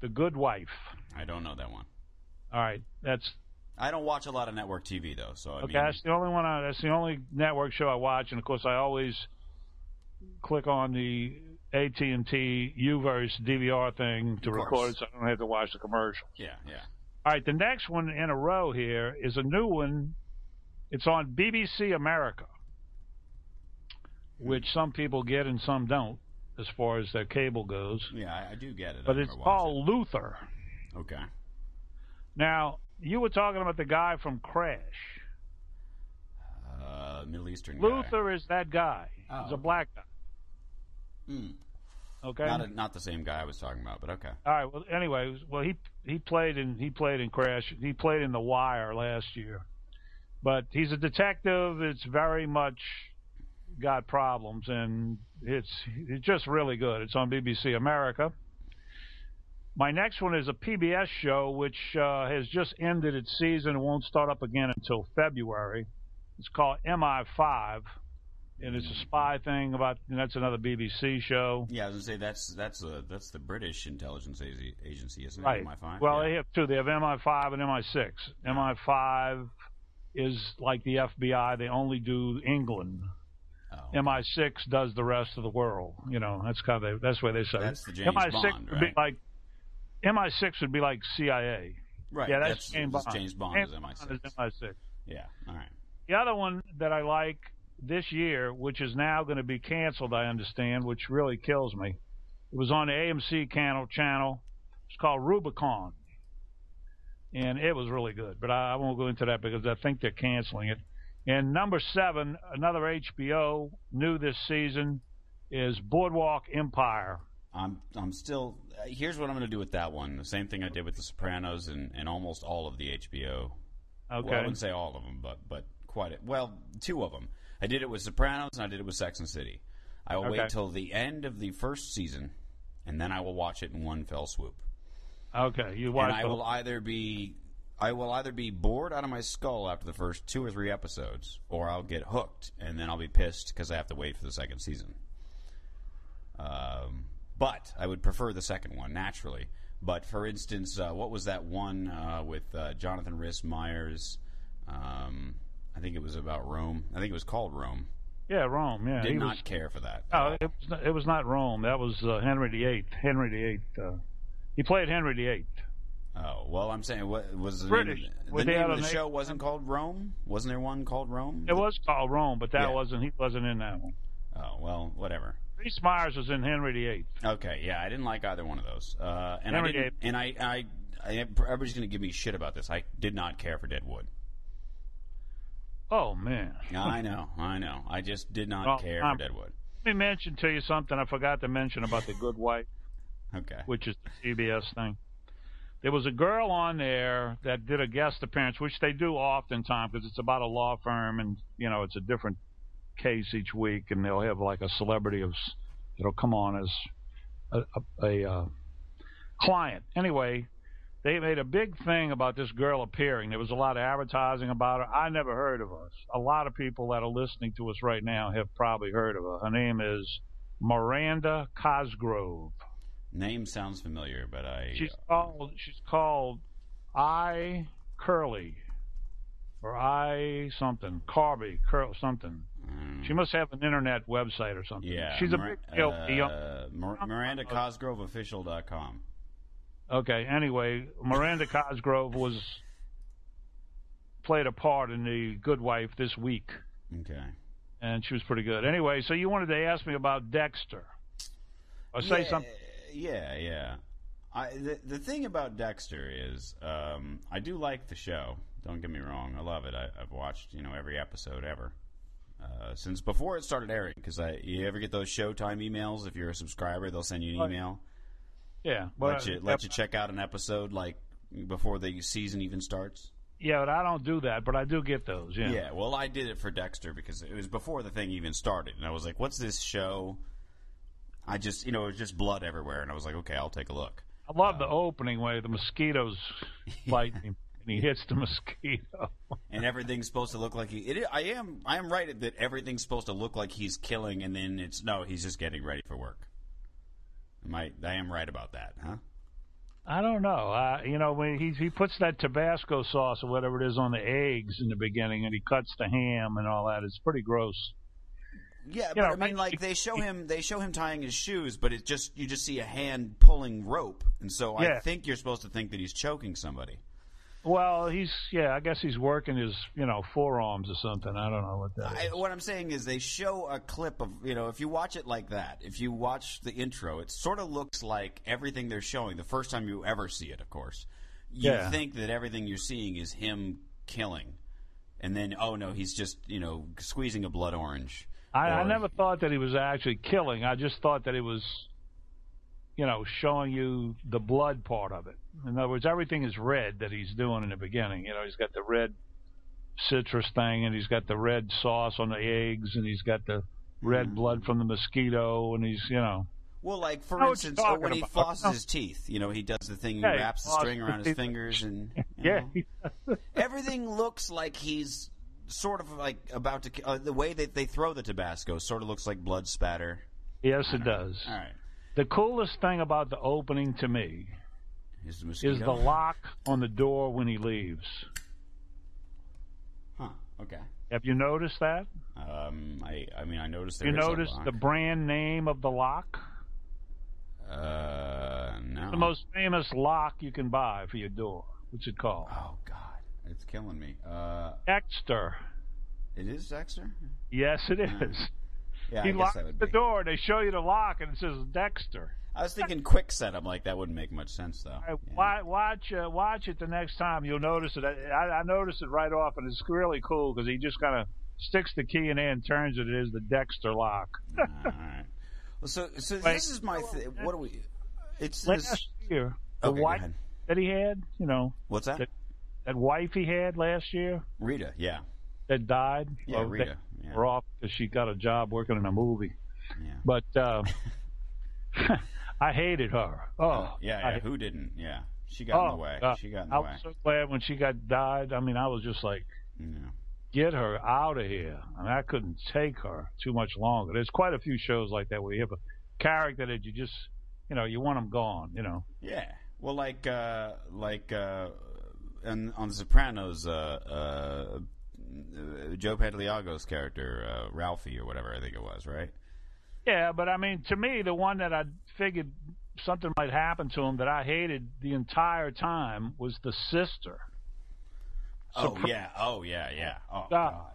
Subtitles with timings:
[0.01, 0.67] The Good Wife.
[1.15, 1.85] I don't know that one.
[2.51, 3.33] All right, that's
[3.77, 5.73] I don't watch a lot of network TV though, so I okay.
[5.73, 6.45] mean, That's the only one.
[6.45, 9.15] I, that's the only network show I watch, and of course, I always
[10.41, 11.41] click on the
[11.73, 15.73] AT and T Uverse DVR thing to record it, so I don't have to watch
[15.73, 16.27] the commercial.
[16.35, 16.81] yeah, yeah.
[17.25, 20.15] All right, the next one in a row here is a new one.
[20.91, 22.45] It's on BBC America,
[24.37, 26.19] which some people get and some don't,
[26.59, 28.05] as far as their cable goes.
[28.13, 29.05] Yeah, I, I do get it.
[29.05, 30.35] But I it's called Luther.
[30.95, 31.21] Okay.
[32.35, 34.79] Now, you were talking about the guy from Crash.
[36.85, 37.87] Uh, Middle Eastern guy.
[37.87, 39.07] Luther is that guy.
[39.29, 40.01] Oh, He's a black guy.
[41.27, 41.47] Hmm.
[42.23, 42.45] Okay.
[42.45, 44.29] Not a, not the same guy I was talking about, but okay.
[44.45, 44.65] All right.
[44.65, 45.75] Well, anyway, well he
[46.05, 47.73] he played in he played in Crash.
[47.81, 49.61] He played in The Wire last year,
[50.43, 51.81] but he's a detective.
[51.81, 52.79] It's very much
[53.81, 55.71] got problems, and it's
[56.07, 57.01] it's just really good.
[57.01, 58.31] It's on BBC America.
[59.75, 63.81] My next one is a PBS show which uh, has just ended its season and
[63.81, 65.85] won't start up again until February.
[66.39, 67.81] It's called MI5,
[68.61, 69.97] and it's a spy thing about.
[70.09, 71.67] And that's another BBC show.
[71.69, 74.41] Yeah, I was gonna say that's that's a, that's the British intelligence
[74.85, 75.45] agency, isn't it?
[75.45, 75.65] Right.
[75.65, 76.01] MI5.
[76.01, 76.29] Well, yeah.
[76.29, 76.67] they have two.
[76.67, 78.11] They have MI5 and MI6.
[78.45, 79.49] MI5
[80.13, 81.57] is like the FBI.
[81.57, 83.01] They only do England.
[83.73, 83.77] Oh.
[83.95, 85.93] MI6 does the rest of the world.
[86.09, 87.59] You know, that's kind of that's why they say.
[87.59, 89.15] That's the James MI6 Bond, would be like
[90.03, 91.75] MI6 would be like CIA.
[92.11, 92.29] right.
[92.29, 93.05] Yeah, that's, James Bond.
[93.13, 94.07] James Bond James is MI6.
[94.07, 94.73] Bond is MI6.
[95.05, 95.25] Yeah.
[95.47, 95.69] All right.
[96.07, 97.39] The other one that I like
[97.81, 101.95] this year, which is now going to be canceled, I understand, which really kills me.
[102.51, 103.87] It was on the AMC channel.
[103.87, 104.41] Channel.
[104.89, 105.93] It's called Rubicon,
[107.33, 108.37] and it was really good.
[108.39, 110.79] But I, I won't go into that because I think they're canceling it.
[111.27, 115.01] And number seven, another HBO new this season,
[115.51, 117.19] is Boardwalk Empire.
[117.53, 118.57] I'm I'm still.
[118.71, 120.17] Uh, here's what I'm going to do with that one.
[120.17, 123.51] The same thing I did with The Sopranos and, and almost all of the HBO.
[124.11, 124.29] Okay.
[124.29, 127.27] Well, I wouldn't say all of them, but but quite a, well, two of them.
[127.61, 129.61] I did it with Sopranos and I did it with Sex and City.
[130.07, 130.39] I will Okay.
[130.39, 132.31] wait till the end of the first season,
[132.85, 134.55] and then I will watch it in one fell swoop.
[135.35, 136.11] Okay, you watch.
[136.13, 136.21] and.
[136.21, 137.35] I will either be
[137.79, 140.69] I will either be bored out of my skull after the first two or three
[140.69, 144.17] episodes, or I'll get hooked, and then I'll be pissed because I have to wait
[144.17, 144.93] for the second season.
[146.37, 147.05] Um,
[147.37, 149.47] but I would prefer the second one naturally.
[149.81, 154.19] But for instance, uh, what was that one uh, with uh, Jonathan Rhys Myers?
[154.67, 155.35] Um,
[155.75, 156.83] I think it was about Rome.
[156.93, 157.87] I think it was called Rome.
[158.29, 158.87] yeah, Rome.
[158.87, 159.41] Yeah, Did he not was.
[159.41, 160.03] care for that.
[160.13, 161.63] No, it was not, it was not Rome.
[161.63, 162.85] That was uh, Henry VIII.
[163.01, 163.59] Henry VIII.
[164.55, 165.45] He played Henry VIII.
[166.15, 168.01] Oh well, I'm saying what was the British.
[168.01, 168.11] name?
[168.35, 170.13] The name of the show wasn't called Rome.
[170.25, 171.45] Wasn't there one called Rome?
[171.47, 172.73] It was called Rome, but that Yeah.
[172.73, 173.03] wasn't.
[173.03, 173.93] He wasn't in that one.
[174.35, 175.35] Oh well, whatever.
[175.57, 177.05] Rhys Myers was in Henry VIII.
[177.23, 178.95] Okay, yeah, I didn't like either one of those.
[178.99, 180.65] Uh, and I Henry didn't, and I, I,
[181.05, 182.69] I, everybody's going to give me shit about this.
[182.71, 184.07] I did not care for Deadwood.
[185.91, 186.55] Oh man.
[186.75, 187.83] I know, I know.
[187.89, 189.51] I just did not Well, care um, for Deadwood.
[189.85, 192.65] Let me mention to you something I forgot to mention about the Good Wife,
[193.35, 193.61] Okay.
[193.65, 194.97] which is the CBS thing.
[195.81, 199.91] There was a girl on there that did a guest appearance, which they do oftentimes
[199.91, 202.37] because it's about a law firm and you know it's a different
[203.01, 205.33] case each week, and they'll have like a celebrity of
[205.97, 206.69] that'll come on as
[207.51, 207.59] a,
[208.03, 208.45] a, a uh,
[209.39, 209.83] client.
[209.95, 210.47] Anyway,
[211.03, 213.31] they made a big thing about this girl appearing.
[213.31, 214.93] There was a lot of advertising about her.
[214.93, 215.89] I never heard of her.
[216.13, 219.23] A lot of people that are listening to us right now have probably heard of
[219.23, 219.39] her.
[219.39, 220.19] Her name is
[220.59, 222.51] Miranda Cosgrove.
[223.13, 224.71] Name sounds familiar, but I.
[224.75, 226.39] She's called she's called
[226.95, 228.55] I Curly
[229.61, 232.43] or I something Carby Curl something.
[232.67, 234.89] um, She must have an internet website or something.
[234.91, 235.15] yeah.
[235.17, 235.91] she's a Mir- big deal.
[235.91, 236.31] uh, young-
[236.79, 236.97] Mir-
[237.45, 239.01] MirandaCosgroveOfficial.com.
[239.91, 240.25] Okay.
[240.25, 242.41] Anyway, Miranda Cosgrove was
[244.23, 246.51] played a part in the Good Wife this week,
[247.01, 247.21] Okay.
[247.81, 248.63] and she was pretty good.
[248.65, 250.85] Anyway, so you wanted to ask me about Dexter,
[251.93, 252.51] or say yeah, something?
[252.93, 253.75] Yeah, yeah.
[254.33, 258.37] I, the the thing about Dexter is, um, I do like the show.
[258.65, 259.73] Don't get me wrong, I love it.
[259.75, 261.73] I, I've watched you know every episode ever
[262.41, 263.93] uh, since before it started airing.
[263.95, 266.07] Because I, you ever get those Showtime emails?
[266.07, 267.79] If you're a subscriber, they'll send you an email,
[268.63, 268.89] Yeah.
[268.99, 270.95] let you let you check out an episode like
[271.47, 273.11] before the season even starts.
[273.39, 275.35] Yeah, but I don't do that, but I do get those.
[275.35, 275.49] Yeah.
[275.49, 278.75] Yeah, well, I did it for Dexter because it was before the thing even started,
[278.77, 280.17] and I was like, "What's this show?"
[281.27, 283.49] I just, you know, it was just blood everywhere, and I was like, "Okay, I'll
[283.49, 286.17] take a look." I love the opening way the mosquitoes
[286.87, 289.11] bite him and he hits the mosquito.
[289.51, 290.79] and everything's supposed to look like he.
[290.79, 291.61] It, I am.
[291.65, 295.03] I am right that everything's supposed to look like he's killing, and then it's no.
[295.03, 296.19] He's just getting ready for work.
[297.45, 297.71] Am I?
[297.83, 298.95] I am right about that, huh?
[299.85, 300.29] I don't know.
[300.29, 303.91] Uh, you know, when he he puts that Tabasco sauce or whatever it is on
[303.91, 307.21] the eggs in the beginning, and he cuts the ham and all that, it's pretty
[307.21, 307.73] gross.
[308.69, 310.27] Yeah, but know, I mean, like they show him.
[310.27, 313.65] They show him tying his shoes, but it just you just see a hand pulling
[313.65, 316.77] rope, and so I think you're supposed to think that he's choking somebody.
[317.43, 321.15] Well, he's yeah, I guess he's working his you know forearms or something.
[321.17, 324.09] I don't know what that I, what I'm saying is they show a clip of
[324.23, 327.39] you know if you watch it like that, if you watch the intro, it sort
[327.39, 330.39] of looks like everything they're showing the first time you ever see it.
[330.39, 330.85] Of course,
[331.31, 331.71] you Yeah.
[331.71, 334.33] think that everything you're seeing is him killing,
[334.99, 338.07] and then oh no, he's just you know squeezing a blood orange.
[338.33, 340.43] I, I never thought that he was actually killing.
[340.43, 341.43] I just thought that it was,
[342.77, 345.15] you know, showing you the blood part of it.
[345.45, 348.05] In other words, everything is red that he's doing in the beginning.
[348.05, 348.93] You know, he's got the red
[349.89, 353.43] citrus thing, and he's got the red sauce on the eggs, and he's got the
[353.81, 354.15] red mm-hmm.
[354.15, 356.27] blood from the mosquito, and he's you know.
[356.63, 358.11] Well, like for I know what instance, when he about.
[358.11, 359.95] flosses his teeth, you know, he does the thing.
[359.95, 364.55] He Yeah, he wraps the string around his fingers, and you Yeah, everything looks like
[364.55, 365.09] he's
[365.51, 366.71] sort of like about to.
[366.83, 369.99] Uh, the way that they throw the Tabasco sort of looks like blood spatter.
[370.41, 371.21] yes, it does.
[371.27, 371.53] All right,
[371.95, 374.27] The coolest thing about the opening to me
[375.07, 375.53] is the mosquito?
[375.53, 377.85] is the lock on the door when he leaves.
[379.99, 380.09] Huh.
[380.41, 380.59] Okay.
[380.91, 381.85] Have you noticed that?
[382.17, 384.45] Um, I, I mean, I noticed You is a notice lock.
[384.45, 386.19] the brand name of the lock?
[387.49, 388.91] Uh, no.
[388.91, 391.45] The most famous lock you can buy for your door.
[391.71, 392.27] What's it called?
[392.31, 392.90] Oh God,
[393.29, 393.95] it's killing me.
[394.07, 395.35] Uh, Dexter.
[396.15, 396.91] it is Dexter.
[397.31, 398.17] Yes, it is.
[398.91, 399.71] Yeah, he I locks the be.
[399.71, 400.03] door.
[400.03, 402.11] They show you the lock, and it says Dexter.
[402.35, 403.35] I was thinking Kwikset.
[403.35, 404.79] I'm like that wouldn't make much sense though.
[404.87, 405.41] I- Yeah.
[405.43, 407.25] Watch, uh, watch it the next time.
[407.25, 407.83] You'll notice it.
[407.85, 411.07] I, I noticed it right off, and it's really cool because he just kind of
[411.37, 412.87] sticks the key in there and turns it.
[412.87, 414.09] It is the Dexter lock.
[414.37, 415.05] All right.
[415.61, 416.23] Well, so so Wait.
[416.33, 416.81] this is my.
[416.93, 417.61] Th- what do we?
[418.19, 418.87] It's Last this.
[419.09, 420.13] year, the Okay, ahead.
[420.47, 421.97] that he had, you know, What's that?
[421.99, 422.09] that-
[422.65, 424.73] that wife he had last year Rita.
[424.77, 424.99] Yeah.
[425.47, 426.09] that died.
[426.27, 426.77] Yeah, Well, Rita.
[427.03, 427.15] Yeah.
[427.15, 429.33] were off because she got a job working in a movie.
[429.83, 429.93] Yeah.
[430.05, 430.63] But uh,
[432.39, 433.19] I hated her.
[433.39, 434.19] Oh, Uh, yeah, I yeah.
[434.19, 434.71] Who didn't?
[434.75, 434.99] Yeah.
[435.29, 435.97] She got oh, in the way.
[436.01, 436.17] God.
[436.19, 436.67] She got in the I way.
[436.69, 438.33] I was so glad when she got died.
[438.33, 439.25] I mean, I was just like,
[439.59, 439.67] Yeah.
[440.33, 441.59] get her out of here.
[441.77, 443.93] I mean, I couldn't take her too much longer.
[443.93, 446.93] There's quite a few shows like that where you have a character that you just,
[447.49, 448.51] you know, you want them gone.
[448.53, 448.83] You know.
[449.01, 449.25] Yeah.
[449.59, 451.49] Well, like uh, like uh,
[452.23, 454.59] and on The Sopranos, uh, uh,
[455.77, 459.09] Joe Pantoliano's character, uh, Ralphie or whatever I think it was, right?
[459.85, 461.63] Yeah, but I mean, to me, the one that I
[461.97, 462.31] figured
[462.85, 467.19] something might happen to him that I hated the entire time was the sister.
[468.55, 469.09] Oh yeah.
[469.17, 469.69] Oh yeah.
[469.75, 469.97] Yeah.
[470.11, 470.53] Oh God.
[470.53, 470.71] God.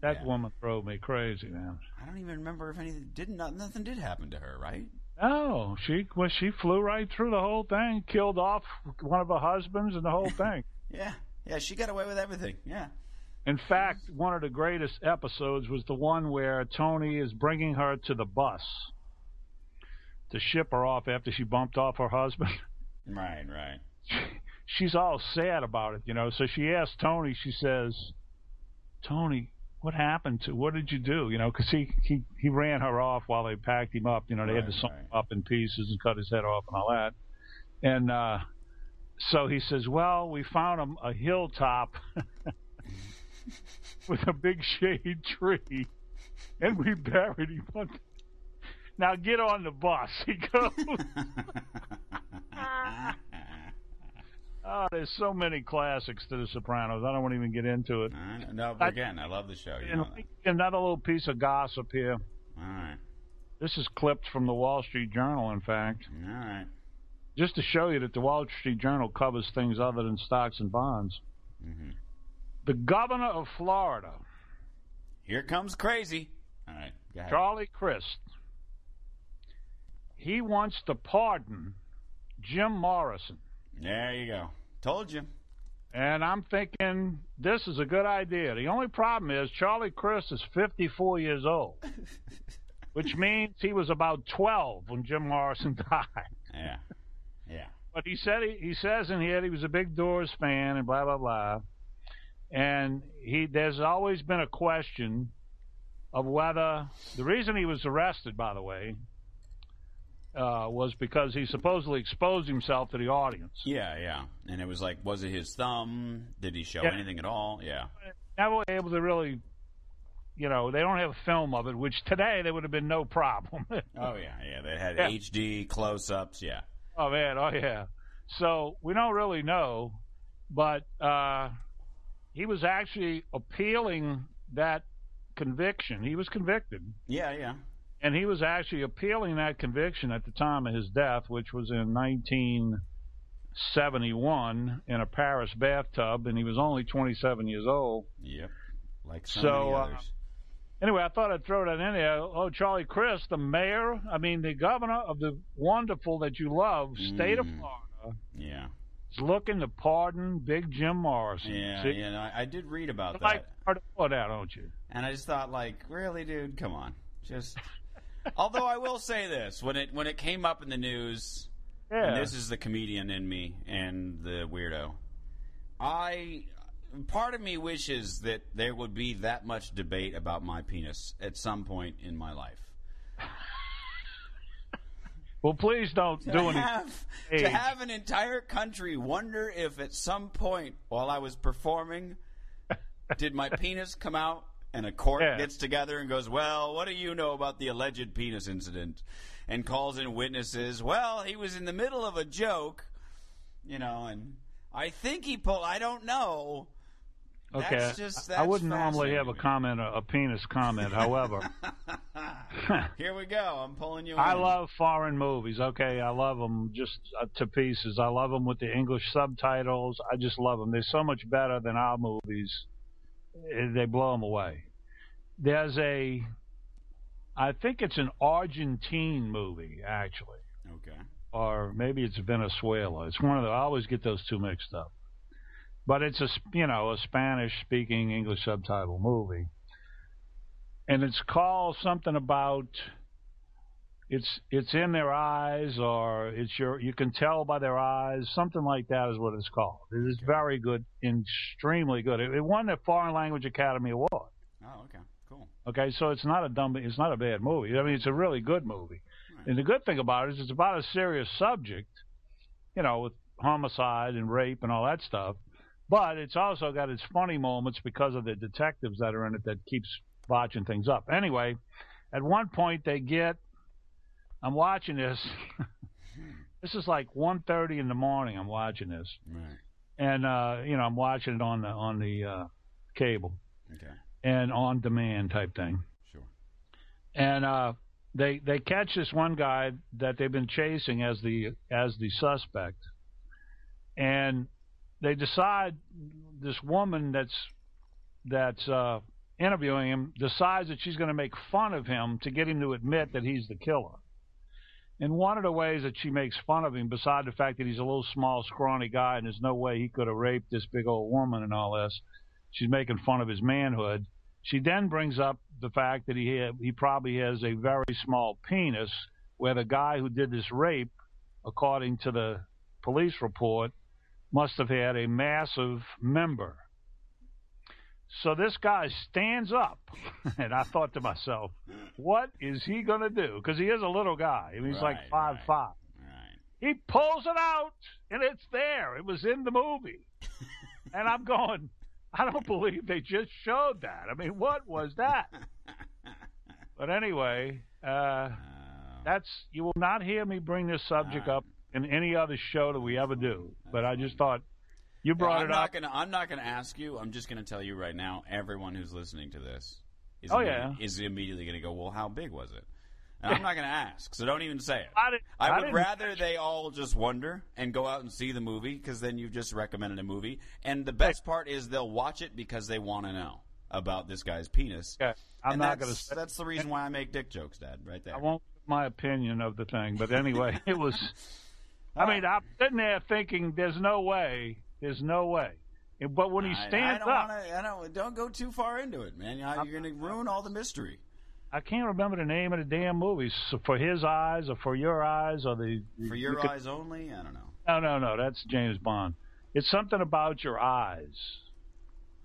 [0.00, 0.26] That Yeah.
[0.26, 1.78] woman drove me crazy, man.
[2.00, 4.86] I don't even remember if anything did not nothing did happen to her, right?
[5.20, 8.62] No, she well, she flew right through the whole thing, killed off
[9.02, 10.64] one of her husbands, and the whole thing.
[10.90, 11.12] Yeah.
[11.46, 11.58] Yeah.
[11.58, 12.56] She got away with everything.
[12.64, 12.86] Yeah.
[13.46, 17.96] In fact, one of the greatest episodes was the one where Tony is bringing her
[17.96, 18.62] to the bus
[20.30, 22.50] to ship her off after she bumped off her husband.
[23.06, 23.44] Right.
[23.48, 23.80] Right.
[24.66, 26.30] She's all sad about it, you know.
[26.30, 27.34] So she asks Tony.
[27.34, 28.12] She says,
[29.02, 30.54] "Tony, what happened to?
[30.54, 31.30] What did you do?
[31.30, 34.24] You know, because he he he ran her off while they packed him up.
[34.28, 34.98] You know, they had to Right, sew right.
[35.00, 37.14] him up in pieces and cut his head off and all that.
[37.82, 38.38] And uh,
[39.30, 41.94] so he says, "Well, we found him a hilltop
[44.08, 45.86] with a big shade tree,
[46.60, 47.90] and we buried him." on-
[48.98, 50.10] Now get on the bus.
[50.26, 50.72] He goes.
[54.70, 57.02] oh, there's so many classics to The Sopranos.
[57.04, 58.12] I don't want to even get into it.
[58.14, 59.78] I- no, but again, I love the show.
[59.86, 60.08] You know
[60.44, 62.12] another little piece of gossip here.
[62.58, 62.96] All right.
[63.60, 66.66] This is clipped from the Wall Street Journal, in fact, All right.
[67.36, 70.72] just to show you that the Wall Street Journal covers things other than stocks and
[70.72, 71.20] bonds.
[71.62, 71.94] Mhm.
[72.64, 74.12] The governor of Florida,
[75.24, 76.30] Here comes crazy.
[76.66, 76.92] All right.
[77.28, 78.18] Charlie Crist,
[80.16, 81.74] he wants to pardon
[82.40, 83.38] Jim Morrison.
[83.80, 84.50] There you go.
[84.82, 85.22] Told you.
[85.92, 88.54] And I'm thinking this is a good idea.
[88.54, 91.74] The only problem is Charlie Crist is 54 years old,
[92.92, 96.06] which means he was about 12 when Jim Morrison died.
[96.54, 96.76] Yeah.
[97.48, 97.66] Yeah.
[97.92, 100.86] But he said he, he says in here he was a big Doors fan and
[100.86, 101.60] blah blah blah.
[102.52, 105.32] And he there's always been a question
[106.12, 108.94] of whether the reason he was arrested, by the way,
[110.36, 113.52] uh, was because he supposedly exposed himself to the audience.
[113.64, 114.24] Yeah, yeah.
[114.48, 116.28] And it was like, was it his thumb?
[116.40, 116.92] Did he show Yeah.
[116.94, 117.60] anything at all?
[117.62, 117.86] Yeah.
[118.38, 119.40] Never able to really,
[120.36, 122.88] you know, they don't have a film of it, which today there would have been
[122.88, 123.66] no problem.
[123.70, 124.62] Oh yeah, yeah.
[124.62, 125.08] They had Yeah.
[125.08, 126.40] HD close-ups.
[126.42, 126.60] Yeah.
[126.96, 127.86] Oh man, oh yeah.
[128.38, 129.92] So we don't really know,
[130.50, 131.48] but uh,
[132.32, 134.82] he was actually appealing that
[135.36, 136.02] conviction.
[136.02, 137.54] He was convicted, Yeah, yeah.
[138.02, 141.70] And he was actually appealing that conviction at the time of his death, which was
[141.70, 148.06] in 1971 in a Paris bathtub, and he was only 27 years old.
[148.22, 148.50] Yep.
[149.04, 149.96] Like so, So, uh.
[150.82, 152.20] Anyway, I thought I'd throw that in there.
[152.20, 156.96] Oh, Charlie Crist, the mayor, I mean, the governor of the wonderful that you love
[156.96, 157.58] state of Mm.
[157.58, 158.66] Florida, Yeah.
[159.18, 161.52] looking to pardon Big Jim Morrison.
[161.54, 162.10] Yeah, See, yeah.
[162.12, 164.70] no, I I did read about that, like part of that, don't you?
[164.90, 167.58] and I just thought, like, really, dude, come on, just.
[168.36, 171.48] Although I will say this, when it when it came up in the news,
[171.90, 172.08] Yeah.
[172.14, 174.94] and this is the comedian in me and the weirdo.
[175.78, 176.44] I
[177.08, 181.36] part of me wishes that there would be that much debate about my penis at
[181.36, 182.58] some point in my life.
[185.42, 186.58] Well, please don't To do any.
[186.58, 187.40] have, age.
[187.42, 192.16] to have an entire country wonder if at some point while I was performing,
[193.16, 195.36] did my penis come out and a court Yeah.
[195.38, 199.02] gets together and goes, Well, what do you know about the alleged penis incident?
[199.48, 200.80] And calls in witnesses.
[200.82, 202.86] Well, he was in the middle of a joke,
[203.66, 204.36] you know, and
[204.72, 206.68] I think he pulled, I don't know.
[207.52, 210.92] Okay, That's just, I wouldn't normally have a comment, a, a penis comment.
[210.92, 211.40] However,
[212.96, 213.62] Here we go.
[213.64, 214.40] I'm pulling you I in.
[214.40, 215.58] love foreign movies.
[215.58, 217.98] Okay, I love them just uh, to pieces.
[217.98, 220.00] I love them with the English subtitles.
[220.12, 220.70] I just love them.
[220.70, 222.52] They're so much better than our movies.
[223.34, 224.64] Eh, They blow them away.
[225.38, 226.22] There's a,
[227.36, 230.38] I think it's an Argentine movie actually,
[230.70, 230.96] Okay.
[231.32, 233.06] or maybe it's Venezuela.
[233.06, 233.50] It's one of the.
[233.50, 234.92] I always get those two mixed up.
[235.86, 239.46] But it's a you know a Spanish-speaking English subtitle movie,
[240.86, 242.68] and it's called something about
[244.10, 248.64] it's it's in their eyes or it's your you can tell by their eyes something
[248.64, 249.78] like that is what it's called.
[249.92, 252.18] It is very good, extremely good.
[252.18, 254.10] It, it won the Foreign Language Academy Award.
[254.12, 254.98] Oh, okay.
[255.28, 255.46] Cool.
[255.68, 257.78] Okay, so it's not a dumb, it's not a bad movie.
[257.78, 259.00] I mean, it's a really good movie.
[259.46, 261.88] And the good thing about it is it's about a serious subject,
[262.76, 265.36] you know, with homicide and rape and all that stuff.
[265.88, 269.44] But it's also got its funny moments because of the detectives that are in it
[269.44, 269.88] that keeps
[270.28, 271.08] botching things up.
[271.10, 271.56] Anyway,
[272.12, 273.36] at one point they get,
[274.42, 275.18] I'm watching this.
[276.62, 278.38] this is like 1:30 in the morning.
[278.38, 279.58] I'm watching this, Right.
[279.98, 282.44] and uh, you know, I'm watching it on the on the uh,
[282.94, 283.32] cable
[283.74, 283.92] Okay.
[284.24, 286.22] and on demand type thing Sure.
[287.14, 287.72] and uh,
[288.14, 292.78] they they catch this one guy that they've been chasing as the as the suspect,
[293.96, 294.48] and
[295.02, 295.76] they decide
[296.40, 297.34] this woman that's
[298.24, 299.00] that's uh,
[299.38, 302.72] interviewing him decides that she's going to make fun of him to get him to
[302.74, 303.94] admit that he's the killer.
[305.02, 307.66] And one of the ways that she makes fun of him, beside the fact that
[307.66, 310.66] he's a little small, scrawny guy and there's no way he could have raped this
[310.66, 312.00] big old woman and all this,
[312.50, 314.04] she's making fun of his manhood.
[314.42, 318.38] She then brings up the fact that he ha he probably has a very small
[318.46, 318.90] penis,
[319.38, 320.92] where the guy who did this rape,
[321.46, 322.40] according to the
[322.82, 323.72] police report,
[324.32, 326.56] must have had a massive member.
[328.22, 329.78] So this guy stands up,
[330.38, 331.52] and I thought to myself,
[331.96, 333.40] what is he going to do?
[333.42, 334.52] Because he is a little guy.
[334.54, 335.46] He's like five right.
[335.46, 335.74] five.
[336.00, 336.38] Right.
[336.60, 337.72] He pulls it out,
[338.10, 338.96] and it's there.
[338.96, 340.00] It was in the movie.
[340.94, 341.70] and I'm going,
[342.12, 344.04] I don't believe they just showed that.
[344.10, 345.26] I mean, what was that?
[346.76, 348.30] But anyway, uh,
[349.00, 351.36] Uh, that's you will not hear me bring this subject right.
[351.36, 351.44] up
[351.74, 353.52] in any other show that we ever do.
[353.70, 354.42] But I just thought
[355.02, 355.72] you brought I'm it not up.
[355.72, 356.98] Gonna, I'm not going to ask you.
[356.98, 358.22] I'm just going to tell you right now.
[358.30, 359.76] Everyone who's listening to this
[360.22, 360.74] is, Oh, yeah.
[360.80, 362.64] is immediately going to go, "Well, how big was it?"
[363.22, 364.86] And I'm not going to ask, so don't even say it.
[364.96, 368.40] I, I would didn't- rather they all just wonder and go out and see the
[368.40, 370.40] movie because then you've just recommended a movie.
[370.64, 374.22] And the best part is they'll watch it because they want to know about this
[374.22, 374.96] guy's penis.
[375.00, 375.12] Yeah,
[375.44, 376.14] I'm and not that's, going to.
[376.14, 377.78] That's the reason why I make dick jokes, Dad.
[377.84, 378.14] Right there.
[378.14, 379.96] I won't give my opinion of the thing.
[379.96, 380.94] But anyway, it was.
[381.96, 384.58] I mean, I'm sitting there thinking, "There's no way.
[384.80, 385.52] There's no way."
[386.08, 387.92] But when he I- stands I, don't up, Wanna, I don't.
[387.92, 389.38] Don't go too far into it, man.
[389.38, 390.98] You- You're going to ruin all the mystery.
[391.52, 393.30] I can't remember the name of the damn movie.
[393.50, 396.66] So for his eyes, or for your eyes, or the For you your could- eyes
[396.66, 397.50] only, I don't know.
[397.68, 398.16] No, no, no.
[398.16, 399.14] That's James Bond.
[399.52, 401.38] It's something about your eyes.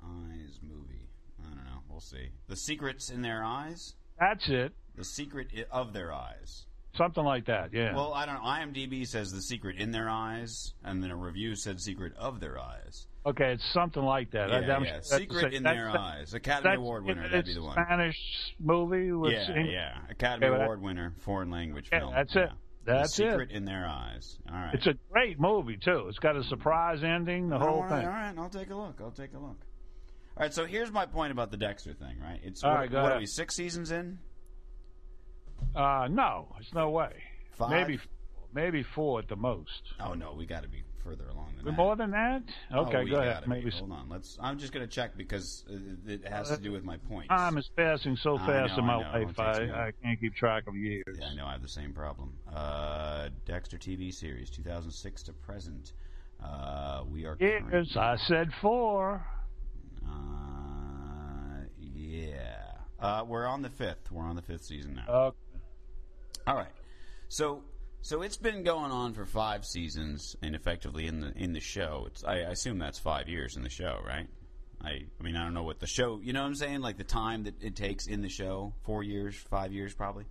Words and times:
Eyes 0.03 0.59
movie. 0.61 1.09
I 1.43 1.47
don't 1.55 1.65
know. 1.65 1.81
We'll 1.89 1.99
see. 1.99 2.29
The 2.47 2.55
secrets 2.55 3.09
in 3.09 3.21
their 3.23 3.43
eyes. 3.43 3.95
That's 4.19 4.47
it. 4.47 4.73
The 4.95 5.03
secret 5.03 5.47
of 5.71 5.91
their 5.93 6.13
eyes. 6.13 6.65
Something 6.97 7.23
like 7.25 7.45
that. 7.45 7.73
Yeah. 7.73 7.93
Well, 7.95 8.13
I 8.13 8.25
don't 8.25 8.35
know. 8.35 8.41
IMDb 8.41 9.05
says 9.07 9.31
the 9.31 9.41
secret 9.41 9.77
in 9.77 9.91
their 9.91 10.09
eyes, 10.09 10.73
and 10.83 11.03
then 11.03 11.11
a 11.11 11.15
review 11.15 11.55
said 11.55 11.79
secret 11.81 12.13
of 12.17 12.39
their 12.39 12.57
eyes. 12.59 13.07
okay, 13.25 13.53
it's 13.53 13.65
something 13.73 14.03
like 14.03 14.31
that. 14.31 14.49
Yeah, 14.49 14.79
yeah. 14.81 14.99
Secret 15.01 15.53
in 15.53 15.63
that's 15.63 15.75
their 15.75 15.91
the- 15.91 15.99
eyes. 15.99 16.33
Academy 16.33 16.75
Award 16.75 17.05
winner. 17.05 17.23
That'd 17.23 17.45
be 17.45 17.53
the 17.53 17.63
one. 17.63 17.73
Spanish 17.73 18.17
movie. 18.59 19.11
With 19.11 19.33
Yeah, 19.33 19.59
yeah. 19.63 19.97
Academy 20.09 20.47
Okay, 20.47 20.63
Award 20.63 20.81
winner, 20.81 21.13
foreign 21.25 21.49
language 21.51 21.89
Yeah, 21.91 21.99
film. 21.99 22.13
that's 22.13 22.33
yeah. 22.35 22.43
it. 22.45 22.49
That's 22.85 23.17
the 23.17 23.25
it. 23.25 23.29
secret 23.31 23.51
in 23.51 23.65
their 23.65 23.87
eyes. 23.87 24.37
All 24.47 24.55
right. 24.55 24.73
It's 24.75 24.85
a 24.85 24.93
great 25.11 25.39
movie 25.39 25.77
too. 25.77 26.05
It's 26.07 26.19
got 26.19 26.35
a 26.37 26.43
surprise 26.43 27.03
ending. 27.03 27.49
The 27.49 27.57
whole 27.57 27.69
all 27.77 27.81
right, 27.81 27.89
thing. 27.89 28.07
All 28.07 28.13
right, 28.13 28.33
I'll 28.37 28.49
take 28.49 28.69
a 28.69 28.75
look. 28.75 28.99
I'll 29.01 29.09
take 29.11 29.33
a 29.33 29.39
look. 29.39 29.57
All 30.37 30.41
right, 30.43 30.53
so 30.53 30.65
here's 30.65 30.91
my 30.91 31.05
point 31.07 31.31
about 31.31 31.49
the 31.49 31.57
Dexter 31.57 31.93
thing. 31.93 32.19
Right? 32.21 32.39
It's 32.43 32.63
All 32.63 32.71
what, 32.71 32.79
right, 32.81 32.91
go 32.91 33.01
what 33.01 33.11
are 33.13 33.17
we? 33.19 33.25
Six 33.25 33.55
seasons 33.55 33.91
in? 33.91 34.19
Uh, 35.75 36.07
no, 36.09 36.47
there's 36.53 36.73
no 36.73 36.89
way. 36.89 37.11
Five? 37.57 37.69
Maybe, 37.69 37.99
maybe 38.53 38.83
four 38.83 39.19
at 39.19 39.27
the 39.27 39.35
most. 39.35 39.93
Oh 39.99 40.13
no, 40.13 40.33
we 40.33 40.45
got 40.45 40.63
to 40.63 40.69
be 40.69 40.83
further 41.05 41.27
along 41.29 41.53
than 41.57 41.65
that. 41.65 41.71
More 41.77 41.95
than 41.95 42.11
that? 42.11 42.43
Okay, 42.73 42.97
oh, 42.97 43.05
go 43.05 43.15
ahead. 43.17 43.43
be. 43.43 43.49
Maybe 43.49 43.69
Hold 43.69 43.91
on. 43.91 44.09
Let's. 44.09 44.37
I'm 44.41 44.57
just 44.57 44.73
going 44.73 44.85
to 44.85 44.91
check 44.91 45.15
because 45.15 45.63
it 46.07 46.27
has 46.27 46.49
to 46.49 46.57
do 46.57 46.71
with 46.71 46.83
my 46.83 46.97
points. 46.97 47.29
time 47.29 47.57
is 47.57 47.69
passing 47.75 48.17
so 48.17 48.37
fast 48.37 48.73
know, 48.73 48.79
in 48.79 48.85
my. 48.85 49.23
Life. 49.25 49.39
I, 49.39 49.87
I 49.87 49.91
can't 50.03 50.19
keep 50.19 50.35
track 50.35 50.67
of 50.67 50.75
years. 50.75 51.03
Yeah, 51.19 51.27
I 51.27 51.35
know 51.35 51.45
I 51.45 51.53
have 51.53 51.61
the 51.61 51.67
same 51.67 51.93
problem. 51.93 52.33
Uh, 52.53 53.29
Dexter 53.45 53.77
TV 53.77 54.13
series, 54.13 54.49
2006 54.49 55.23
to 55.23 55.33
present. 55.33 55.93
Uh, 56.43 57.03
we 57.07 57.25
are. 57.25 57.37
Years. 57.39 57.95
I 57.95 58.17
said 58.17 58.51
four. 58.61 59.25
Uh, 60.07 61.65
yeah. 61.79 62.55
Uh, 62.99 63.23
we're 63.27 63.45
on 63.45 63.61
the 63.61 63.69
fifth. 63.69 64.11
We're 64.11 64.23
on 64.23 64.35
the 64.35 64.41
fifth 64.41 64.63
season 64.63 64.95
now. 64.95 65.13
Okay. 65.13 65.37
All 66.47 66.55
right. 66.55 66.71
So 67.27 67.63
so 68.01 68.21
it's 68.21 68.37
been 68.37 68.63
going 68.63 68.91
on 68.91 69.13
for 69.13 69.25
five 69.25 69.65
seasons, 69.65 70.35
and 70.43 70.55
effectively 70.55 71.07
in 71.07 71.19
the 71.21 71.33
in 71.35 71.53
the 71.53 71.59
show, 71.59 72.03
it's 72.07 72.23
I, 72.23 72.33
I 72.33 72.51
assume 72.51 72.77
that's 72.77 72.99
five 72.99 73.27
years 73.27 73.57
in 73.57 73.63
the 73.63 73.69
show, 73.69 73.99
right? 74.05 74.27
I, 74.79 74.89
I 75.19 75.23
mean, 75.23 75.35
I 75.35 75.43
don't 75.43 75.55
know 75.55 75.63
what 75.63 75.79
the 75.79 75.87
show. 75.87 76.19
You 76.21 76.33
know 76.33 76.41
what 76.41 76.47
I'm 76.47 76.55
saying? 76.55 76.81
Like 76.81 76.97
the 76.97 77.03
time 77.03 77.45
that 77.45 77.63
it 77.63 77.75
takes 77.75 78.05
in 78.05 78.21
the 78.21 78.29
show, 78.29 78.73
four 78.83 79.01
years, 79.01 79.35
five 79.49 79.73
years, 79.73 79.95
probably. 79.95 80.25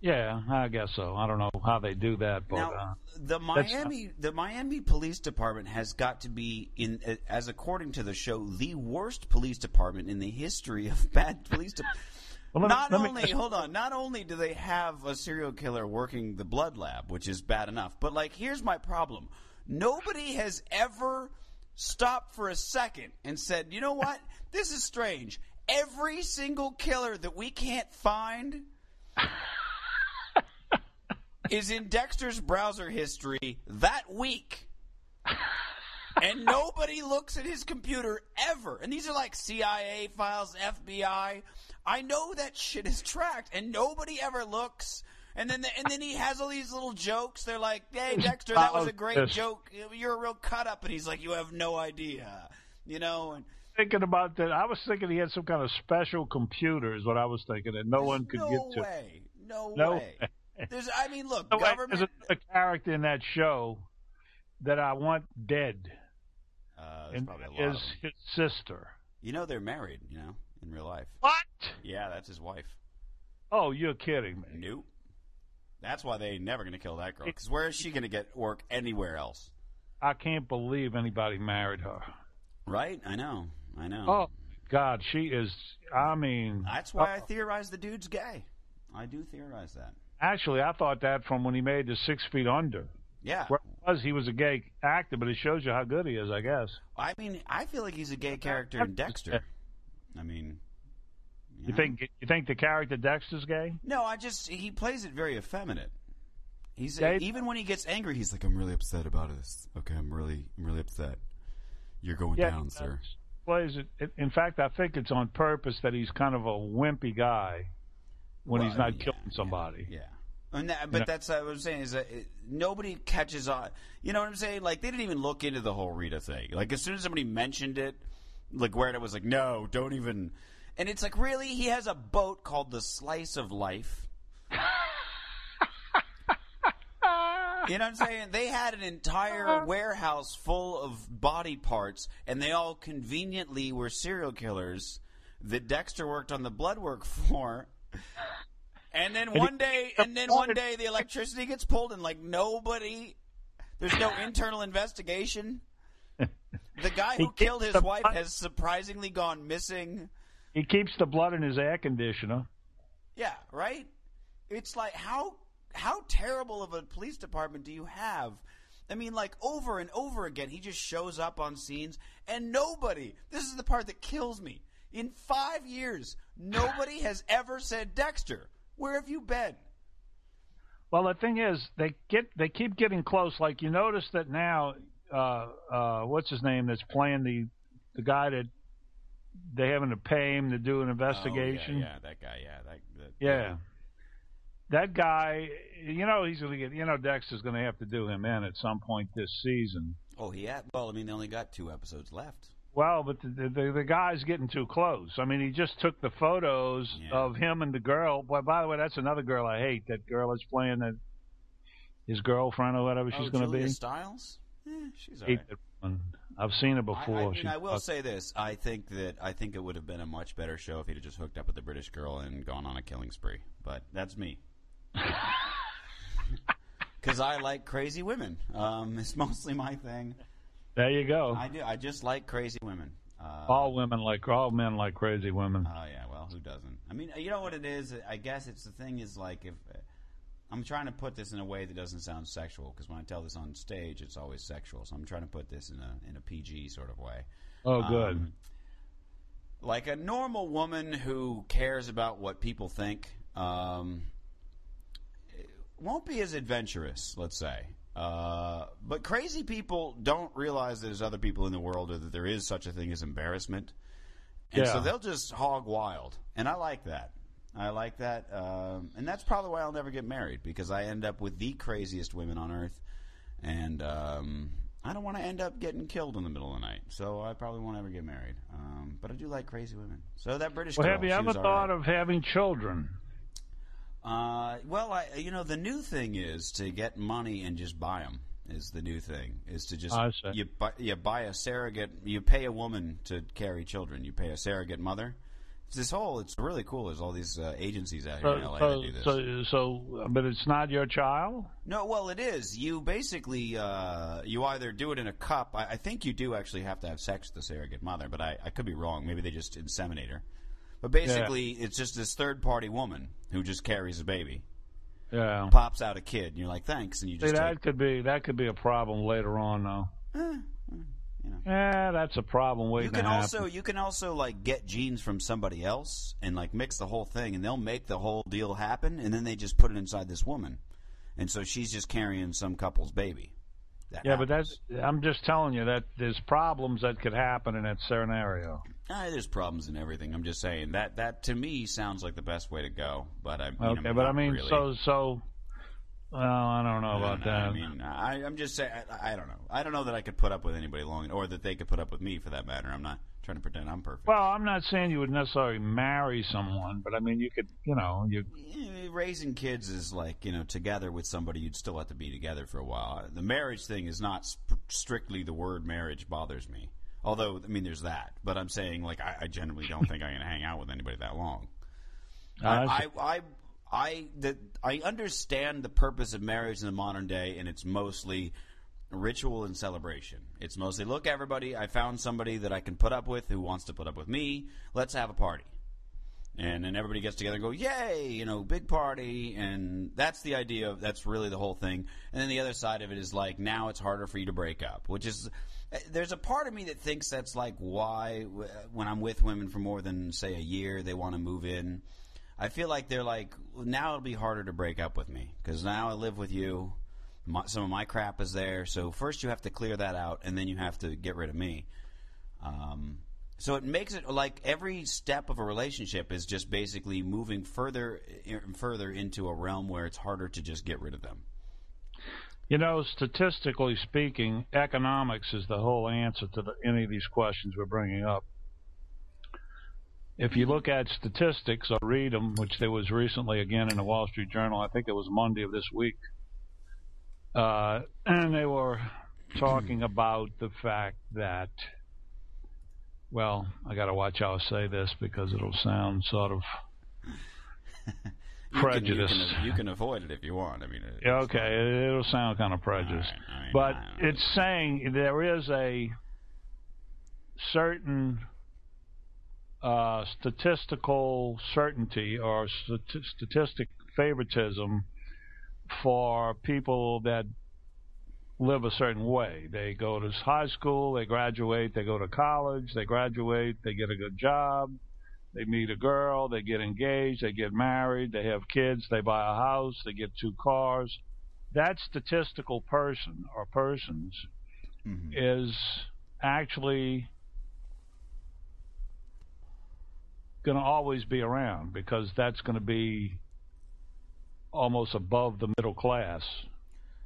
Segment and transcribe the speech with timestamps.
[0.00, 1.14] Yeah, I guess so.
[1.14, 5.18] I don't know how they do that, but now, uh, the Miami, the Miami Police
[5.18, 10.10] Department has got to be in, as according to the show, the worst police department
[10.10, 11.72] in the history of bad police.
[11.72, 11.84] De-
[12.54, 15.86] well, not me, only, me, hold on, not only do they have a serial killer
[15.86, 19.28] working the blood lab, which is bad enough, but like, here's my problem:
[19.66, 21.30] nobody has ever
[21.74, 24.20] stopped for a second and said, "You know what?
[24.52, 25.40] this is strange.
[25.68, 28.62] Every single killer that we can't find."
[31.50, 34.68] is in Dexter's browser history that week.
[36.22, 38.76] and nobody looks at his computer ever.
[38.76, 41.42] And these are like CIA files, FBI.
[41.86, 45.02] I know that shit is tracked, and nobody ever looks.
[45.36, 47.44] And then, the, and then he has all these little jokes.
[47.44, 49.70] They're like, "Hey, Dexter, that was a great joke.
[49.92, 52.48] You're a real cut up." And he's like, "You have no idea,"
[52.86, 53.32] you know.
[53.32, 53.44] And
[53.76, 54.52] thinking about that.
[54.52, 56.94] I was thinking he had some kind of special computer.
[56.94, 58.76] Is what I was thinking that no one could no get to.
[58.76, 59.22] No way.
[59.46, 60.14] No, no way.
[60.70, 61.98] There's, I mean, look, no, government.
[61.98, 63.78] There's a, a, character in that show
[64.60, 65.90] that I want dead.
[66.78, 67.28] Uh, and
[67.58, 68.88] is his sister.
[69.20, 70.00] You know they're married.
[70.08, 70.34] You know,
[70.64, 71.06] in real life.
[71.20, 71.34] What?
[71.82, 72.66] Yeah, that's his wife.
[73.52, 74.48] Oh, you're kidding me.
[74.58, 74.84] Nope.
[75.82, 77.26] That's why they never going to kill that girl.
[77.26, 79.50] Because where is she going to get work anywhere else?
[80.00, 82.00] I can't believe anybody married her.
[82.66, 83.00] Right?
[83.04, 83.48] I know.
[83.78, 84.04] I know.
[84.08, 84.30] Oh
[84.70, 85.54] God, she is.
[85.94, 88.44] I mean, that's why uh, I theorize the dude's gay.
[88.94, 89.92] I do theorize that.
[90.20, 92.86] Actually, I thought that from when he made the Six Feet Under.
[93.22, 93.46] Yeah.
[93.48, 96.30] Where was he was a gay actor, but it shows you how good he is,
[96.30, 96.68] I guess.
[96.96, 99.42] I mean, I feel like he's a gay character in Dexter.
[100.18, 100.58] I mean,
[101.58, 103.74] you, you think you think the character Dexter's gay?
[103.84, 105.90] No, I just he plays it very effeminate.
[106.76, 109.68] He's uh, even when he gets angry, he's like, "I'm really upset about this.
[109.78, 111.18] Okay, I'm really, I'm really upset.
[112.02, 112.98] You're going yeah, down, sir."
[113.44, 114.10] Plays it.
[114.16, 117.66] In fact, I think it's on purpose that he's kind of a wimpy guy
[118.44, 119.86] when well, he's not yeah, killing somebody.
[119.88, 120.00] Yeah.
[120.52, 123.70] And that, but that's what I'm saying is that it, nobody catches on.
[124.02, 124.62] You know what I'm saying?
[124.62, 126.50] Like they didn't even look into the whole Rita thing.
[126.52, 127.96] Like as soon as somebody mentioned it,
[128.54, 130.32] like where it was like, no, don't even.
[130.76, 131.48] And it's like, really?
[131.48, 134.06] He has a boat called the Slice of Life.
[137.68, 138.28] You know what I'm saying?
[138.30, 139.66] They had an entire uh-huh.
[139.66, 145.00] warehouse full of body parts, and they all conveniently were serial killers
[145.40, 147.68] that Dexter worked on the blood work for.
[148.92, 153.16] And then one day, and then one day, the electricity gets pulled, and like nobody,
[153.80, 155.60] there's no internal investigation.
[156.18, 160.08] The guy who killed his wife has surprisingly gone missing.
[160.52, 162.46] He keeps the blood in his air conditioner.
[163.16, 163.86] Yeah, right.
[164.50, 165.36] It's like how
[165.72, 168.32] how terrible of a police department do you have?
[168.90, 171.98] I mean, like over and over again, he just shows up on scenes,
[172.28, 173.14] and nobody.
[173.30, 174.62] This is the part that kills me.
[174.92, 179.56] In five years, nobody has ever said, Dexter, where have you been?
[180.90, 183.40] Well, the thing is, they get they keep getting close.
[183.40, 184.74] Like you notice that now,
[185.14, 187.46] uh, uh, what's his name that's playing the
[187.94, 188.46] the guy that
[189.54, 191.76] they having to pay him to do an investigation.
[191.76, 192.36] Oh, yeah, yeah, that guy.
[192.42, 193.30] Yeah, that, that yeah.
[193.30, 193.56] yeah.
[194.70, 195.50] That guy,
[195.84, 196.72] you know, he's going to get.
[196.72, 199.30] You know, Dex is going to have to do him in at some point this
[199.42, 199.94] season.
[200.18, 200.64] Oh, he had.
[200.72, 202.48] Well, I mean, they only got two episodes left.
[202.74, 205.10] Well, but the, the the guy's getting too close.
[205.18, 207.16] I mean, he just took the photos yeah.
[207.16, 208.22] of him and the girl.
[208.22, 209.86] Boy, by the way, that's another girl I hate.
[209.86, 210.96] That girl that's playing that
[212.08, 213.68] his girlfriend or whatever oh, she's going to be.
[213.68, 214.38] Stiles.
[214.66, 215.40] Eh, she's alright.
[216.36, 217.18] I've seen her before.
[217.18, 219.86] I, I, mean, I will say this: I think that I think it would have
[219.86, 222.18] been a much better show if he'd have just hooked up with the British girl
[222.18, 223.38] and gone on a killing spree.
[223.64, 224.38] But that's me.
[227.04, 228.38] Because I like crazy women.
[228.54, 230.14] Um, it's mostly my thing.
[230.74, 231.36] There you go.
[231.38, 231.62] I do.
[231.62, 232.92] I just like crazy women.
[233.20, 235.68] Uh, all women like all men like crazy women.
[235.70, 236.78] Oh yeah, well, who doesn't?
[236.90, 237.94] I mean, you know what it is.
[238.08, 239.54] I guess it's the thing is like if
[240.54, 243.02] I'm trying to put this in a way that doesn't sound sexual because when I
[243.02, 244.84] tell this on stage, it's always sexual.
[244.84, 247.22] So I'm trying to put this in a in a PG sort of way.
[247.64, 248.12] Oh, good.
[248.12, 248.32] Um,
[249.62, 254.02] like a normal woman who cares about what people think um,
[255.80, 257.66] won't be as adventurous, let's say.
[257.96, 262.12] Uh, but crazy people don't realize that there's other people in the world or that
[262.12, 263.72] there is such a thing as embarrassment.
[264.52, 264.72] And yeah.
[264.72, 266.16] so they'll just hog wild.
[266.36, 267.10] And I like that.
[267.56, 268.26] I like that.
[268.32, 271.52] Um, and that's probably why I'll never get married because I end up with the
[271.52, 272.80] craziest women on earth.
[273.42, 274.50] And um,
[274.82, 276.80] I don't want to end up getting killed in the middle of the night.
[276.88, 278.36] So I probably won't ever get married.
[278.52, 280.02] Um, but I do like crazy women.
[280.16, 281.76] So that British well, girl, have you ever thought right.
[281.76, 282.88] of having children?
[284.04, 288.00] Uh, well, I, you know, the new thing is to get money and just buy
[288.00, 288.20] them.
[288.50, 289.40] is the new thing.
[289.48, 289.96] Is to just
[290.34, 291.90] you buy, you buy a surrogate.
[292.04, 294.04] You pay a woman to carry children.
[294.04, 295.14] You pay a surrogate mother.
[295.74, 296.20] This whole.
[296.20, 296.86] It's really cool.
[296.86, 299.04] There's all these uh, agencies out here in So, LA so, that do this.
[299.04, 301.44] so, so, but it's not your child.
[301.66, 302.56] No, well, it is.
[302.56, 305.50] You basically uh, you either do it in a cup.
[305.54, 308.20] I, I think you do actually have to have sex with the surrogate mother, but
[308.20, 309.04] I, I could be wrong.
[309.06, 310.22] Maybe they just inseminate her.
[310.80, 314.42] But basically, it's just this third party woman who just carries a baby,
[315.10, 315.48] Yeah.
[315.50, 317.60] pops out a kid, and you're like, thanks, and you See, just that take.
[317.62, 319.88] could be that could be a problem later on, though.
[320.14, 320.38] Eh,
[321.24, 321.36] you know.
[321.46, 323.20] Yeah, that's a problem waiting You can happen.
[323.22, 327.04] also you can also like get genes from somebody else and like mix the whole
[327.04, 330.08] thing, and they'll make the whole deal happen, and then they just put it inside
[330.08, 330.58] this woman,
[331.16, 333.30] and so she's just carrying some couple's baby.
[333.90, 337.62] That yeah, but that's I'm just telling you that there's problems that could happen in
[337.64, 338.62] that scenario.
[338.90, 340.14] Ah, there's problems in everything.
[340.14, 343.06] I'm just saying that that to me sounds like the best way to go.
[343.22, 344.48] But I, you know, Okay, but I mean, really.
[344.48, 345.22] so so.
[346.14, 347.32] Well, I don't know I about don't know.
[347.32, 347.48] that.
[347.48, 348.70] I mean, I, I'm just saying.
[348.90, 349.34] I, I don't know.
[349.50, 351.66] I don't know that I could put up with anybody long, or that they could
[351.68, 352.68] put up with me for that matter.
[352.68, 354.06] I'm not trying to pretend I'm perfect.
[354.06, 357.74] well, I'm not saying you would necessarily marry someone, but I mean, you could, you
[357.74, 358.24] know, you.
[358.54, 362.10] Eh, Raising kids is like you know, together with somebody, you'd still have to be
[362.12, 363.04] together for a while.
[363.12, 366.70] The marriage thing is not sp- strictly the word marriage bothers me.
[367.02, 368.12] Although, I mean, there's that.
[368.22, 370.70] But I'm saying, like, I, I generally don't think I'm going to hang out with
[370.70, 371.48] anybody that long.
[372.42, 372.64] I, I.
[372.64, 372.86] I,
[373.16, 373.20] I,
[373.74, 378.32] I, the, I understand the purpose of marriage in the modern day, and it's mostly
[378.88, 380.20] ritual and celebration.
[380.40, 383.64] It's mostly, look, everybody, I found somebody that I can put up with who wants
[383.64, 384.46] to put up with me.
[384.74, 385.42] Let's have a party.
[386.38, 389.34] And then everybody gets together and go, yay, you know, big party.
[389.36, 391.86] And that's the idea of, that's really the whole thing.
[392.12, 394.32] And then the other side of it is like, now it's harder for you to
[394.32, 395.28] break up, which is,
[395.72, 398.22] eh, there's a part of me that thinks that's like why
[398.72, 401.82] when I'm with women for more than, say, a year, they want to move in.
[402.38, 405.64] I feel like they're like, now it'll be harder to break up with me because
[405.64, 406.72] now I live with you.
[407.26, 408.66] My, some of my crap is there.
[408.66, 411.30] So first you have to clear that out and then you have to get rid
[411.30, 411.66] of me.
[412.44, 412.98] Um,
[413.38, 418.00] so it makes it like every step of a relationship is just basically moving further
[418.26, 421.22] and further into a realm where it's harder to just get rid of them.
[422.48, 427.54] You know, statistically speaking, economics is the whole answer to the, any of these questions
[427.56, 428.24] we're bringing up.
[430.16, 433.82] If you look at statistics or read them, which there was recently again in the
[433.82, 435.96] Wall Street Journal, I think it was Monday of this week,
[437.34, 438.78] uh, and they were
[439.40, 441.48] talking about the fact that,
[443.10, 446.42] well, I got to watch how I say this because it'll sound sort of
[447.86, 448.12] You can-
[448.52, 449.34] you prejudiced.
[449.34, 450.62] can, you can avoid it if you want.
[450.62, 453.10] I mean, Yeah, okay, it'll sound kind of prejudiced.
[453.12, 455.90] Right, But I it's saying there is a
[457.52, 458.20] certain
[459.64, 464.84] uh, statistical certainty or stati- statistic favoritism
[465.82, 467.24] for people that
[468.38, 469.48] live a certain way.
[469.50, 473.88] They go to high school, they graduate, they go to college, they graduate, they get
[473.88, 474.70] a good job,
[475.32, 479.22] they meet a girl, they get engaged, they get married, they have kids, they buy
[479.22, 480.98] a house, they get two cars.
[481.54, 484.26] That statistical person or persons
[484.84, 485.14] Mhm.
[485.16, 485.56] is
[486.20, 487.08] actually
[490.44, 493.18] going to always be around because that's going to be
[494.52, 496.22] almost above the middle class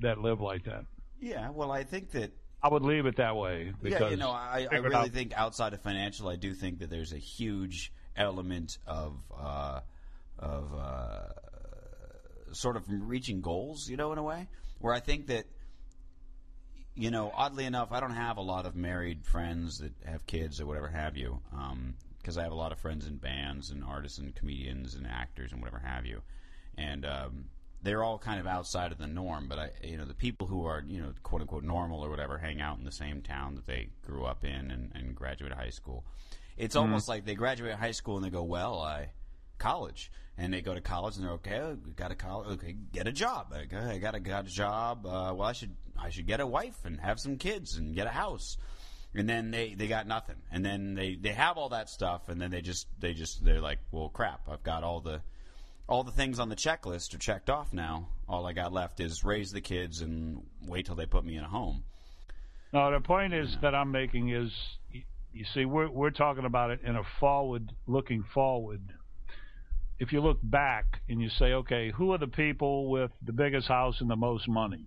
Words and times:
that 0.01 0.19
live 0.19 0.41
like 0.41 0.65
that. 0.65 0.85
Yeah, 1.21 1.51
well, 1.51 1.73
I 1.73 1.85
think 1.85 2.11
that 2.13 2.33
I 2.63 2.69
would 2.69 2.83
leave 2.83 3.07
it 3.07 3.17
that 3.17 3.37
way 3.37 3.73
because 3.83 4.01
yeah, 4.01 4.11
you 4.11 4.17
know, 4.17 4.31
I, 4.31 4.67
I 4.71 4.77
really 4.77 4.95
out. 4.95 5.11
think 5.11 5.33
outside 5.35 5.73
of 5.73 5.81
financial, 5.83 6.29
I 6.29 6.37
do 6.37 6.53
think 6.55 6.81
that 6.81 6.91
there's 6.91 7.13
a 7.13 7.19
huge 7.19 7.93
element 8.17 8.79
of 8.87 9.15
uh, 9.37 9.81
of 10.39 10.75
uh, 10.75 11.23
sort 12.53 12.77
of 12.77 12.85
reaching 12.89 13.41
goals, 13.41 13.89
you 13.89 13.97
know, 13.97 14.13
in 14.13 14.19
a 14.19 14.23
way, 14.23 14.49
where 14.79 14.93
I 14.93 15.01
think 15.01 15.29
that 15.29 15.47
you 16.95 17.13
know, 17.13 17.33
oddly 17.33 17.65
enough, 17.65 17.93
I 17.93 18.01
don't 18.01 18.11
have 18.11 18.39
a 18.39 18.43
lot 18.43 18.67
of 18.67 18.75
married 18.75 19.25
friends 19.25 19.79
that 19.79 19.93
have 20.05 20.27
kids 20.27 20.61
or 20.61 20.67
whatever 20.67 20.89
have 20.89 21.17
you, 21.17 21.41
because 22.19 22.37
I 22.39 22.43
have 22.43 22.53
a 22.53 22.57
lot 22.57 22.73
of 22.73 22.79
friends 22.79 23.07
in 23.07 23.17
bands 23.17 23.71
and 23.71 23.83
artists 23.85 24.19
and 24.19 24.35
comedians 24.35 24.95
and 24.95 25.07
actors 25.07 25.53
and 25.53 25.61
whatever 25.61 25.79
have 25.79 26.07
you, 26.07 26.23
and 26.77 27.05
um, 27.05 27.45
they're 27.83 28.03
all 28.03 28.19
kind 28.19 28.41
of 28.41 28.47
outside 28.47 28.93
of 28.93 28.99
the 28.99 29.07
norm. 29.07 29.47
But 29.49 29.59
I, 29.59 29.71
you 29.83 29.97
know, 29.97 30.05
the 30.05 30.15
people 30.15 30.47
who 30.47 30.67
are 30.67 30.83
you 30.87 31.01
know 31.01 31.13
quote 31.23 31.41
unquote 31.43 31.65
normal 31.65 32.05
or 32.05 32.11
whatever 32.11 32.39
hang 32.39 32.61
out 32.61 32.79
in 32.79 32.85
the 32.85 32.93
same 32.93 33.23
town 33.23 33.55
that 33.55 33.67
they 33.67 33.89
grew 34.03 34.25
up 34.25 34.45
in 34.45 34.71
and, 34.71 34.93
and 34.95 35.15
graduate 35.15 35.53
high 35.53 35.71
school. 35.71 36.05
It's 36.57 36.75
almost 36.75 37.09
like 37.09 37.25
they 37.25 37.37
graduate 37.37 37.75
high 37.77 37.93
school 37.93 38.17
and 38.17 38.25
they 38.25 38.31
go, 38.31 38.43
well, 38.43 38.81
I 38.81 39.11
college, 39.59 40.11
and 40.37 40.53
they 40.53 40.61
go 40.61 40.75
to 40.75 40.81
college 40.81 41.17
and 41.17 41.25
they're 41.25 41.33
okay. 41.35 41.59
oh, 41.61 41.77
Got 41.97 42.11
a 42.11 42.15
college, 42.17 42.49
okay, 42.59 42.75
get 42.93 43.07
a 43.07 43.13
job. 43.13 43.53
"Okay, 43.55 43.77
I 43.77 43.99
got 43.99 44.15
a 44.15 44.21
got 44.21 44.47
a 44.47 44.51
job. 44.51 45.07
Uh, 45.07 45.33
well, 45.37 45.49
I 45.49 45.53
should 45.53 45.77
I 45.97 46.11
should 46.11 46.27
get 46.27 46.41
a 46.41 46.47
wife 46.47 46.85
and 46.85 47.01
have 47.01 47.21
some 47.21 47.37
kids 47.37 47.77
and 47.77 47.95
get 47.95 48.07
a 48.07 48.11
house. 48.11 48.57
And 49.19 49.29
then 49.29 49.51
they, 49.51 49.75
they 49.75 49.89
got 49.89 50.07
nothing. 50.07 50.37
And 50.51 50.65
then 50.65 50.95
they, 50.95 51.17
they 51.17 51.33
have 51.33 51.59
all 51.59 51.71
that 51.71 51.89
stuff 51.89 52.29
and 52.29 52.41
then 52.41 52.51
they 52.51 52.63
just 52.63 52.87
they 53.01 53.15
just 53.15 53.45
they're 53.45 53.61
like, 53.61 53.79
well, 53.91 54.09
crap. 54.09 54.49
I've 54.49 54.63
got 54.63 54.85
all 54.85 55.01
the 55.01 55.21
all 55.89 56.05
the 56.05 56.13
things 56.13 56.39
on 56.39 56.49
the 56.49 56.57
checklist 56.57 57.15
are 57.15 57.19
checked 57.19 57.51
off 57.51 57.73
now. 57.73 58.09
All 58.29 58.47
I 58.47 58.53
got 58.53 58.73
left 58.73 59.01
is 59.01 59.25
raise 59.25 59.51
the 59.51 59.61
kids 59.61 60.03
and 60.03 60.43
wait 60.67 60.87
till 60.87 60.95
they 60.95 61.07
put 61.07 61.25
me 61.25 61.37
in 61.37 61.45
a 61.45 61.49
home. 61.49 61.83
No, 62.73 62.93
the 62.93 63.01
point 63.01 63.33
is 63.33 63.57
that 63.63 63.75
I'm 63.75 63.91
making 63.91 64.29
is, 64.29 64.53
you 65.33 65.45
see, 65.55 65.65
we're 65.65 65.91
we're 65.91 66.11
talking 66.11 66.45
about 66.45 66.71
it 66.71 66.81
in 66.85 66.97
a 66.97 67.03
forward, 67.19 67.73
looking 67.87 68.23
forward. 68.35 68.83
If 69.99 70.13
you 70.13 70.21
look 70.21 70.39
back 70.43 71.01
and 71.09 71.21
you 71.21 71.29
say, 71.31 71.47
okay, 71.55 71.91
who 71.91 72.13
are 72.13 72.19
the 72.19 72.29
people 72.29 72.89
with 72.91 73.11
the 73.25 73.33
biggest 73.33 73.67
house 73.67 74.01
and 74.01 74.09
the 74.09 74.17
most 74.17 74.47
money? 74.47 74.87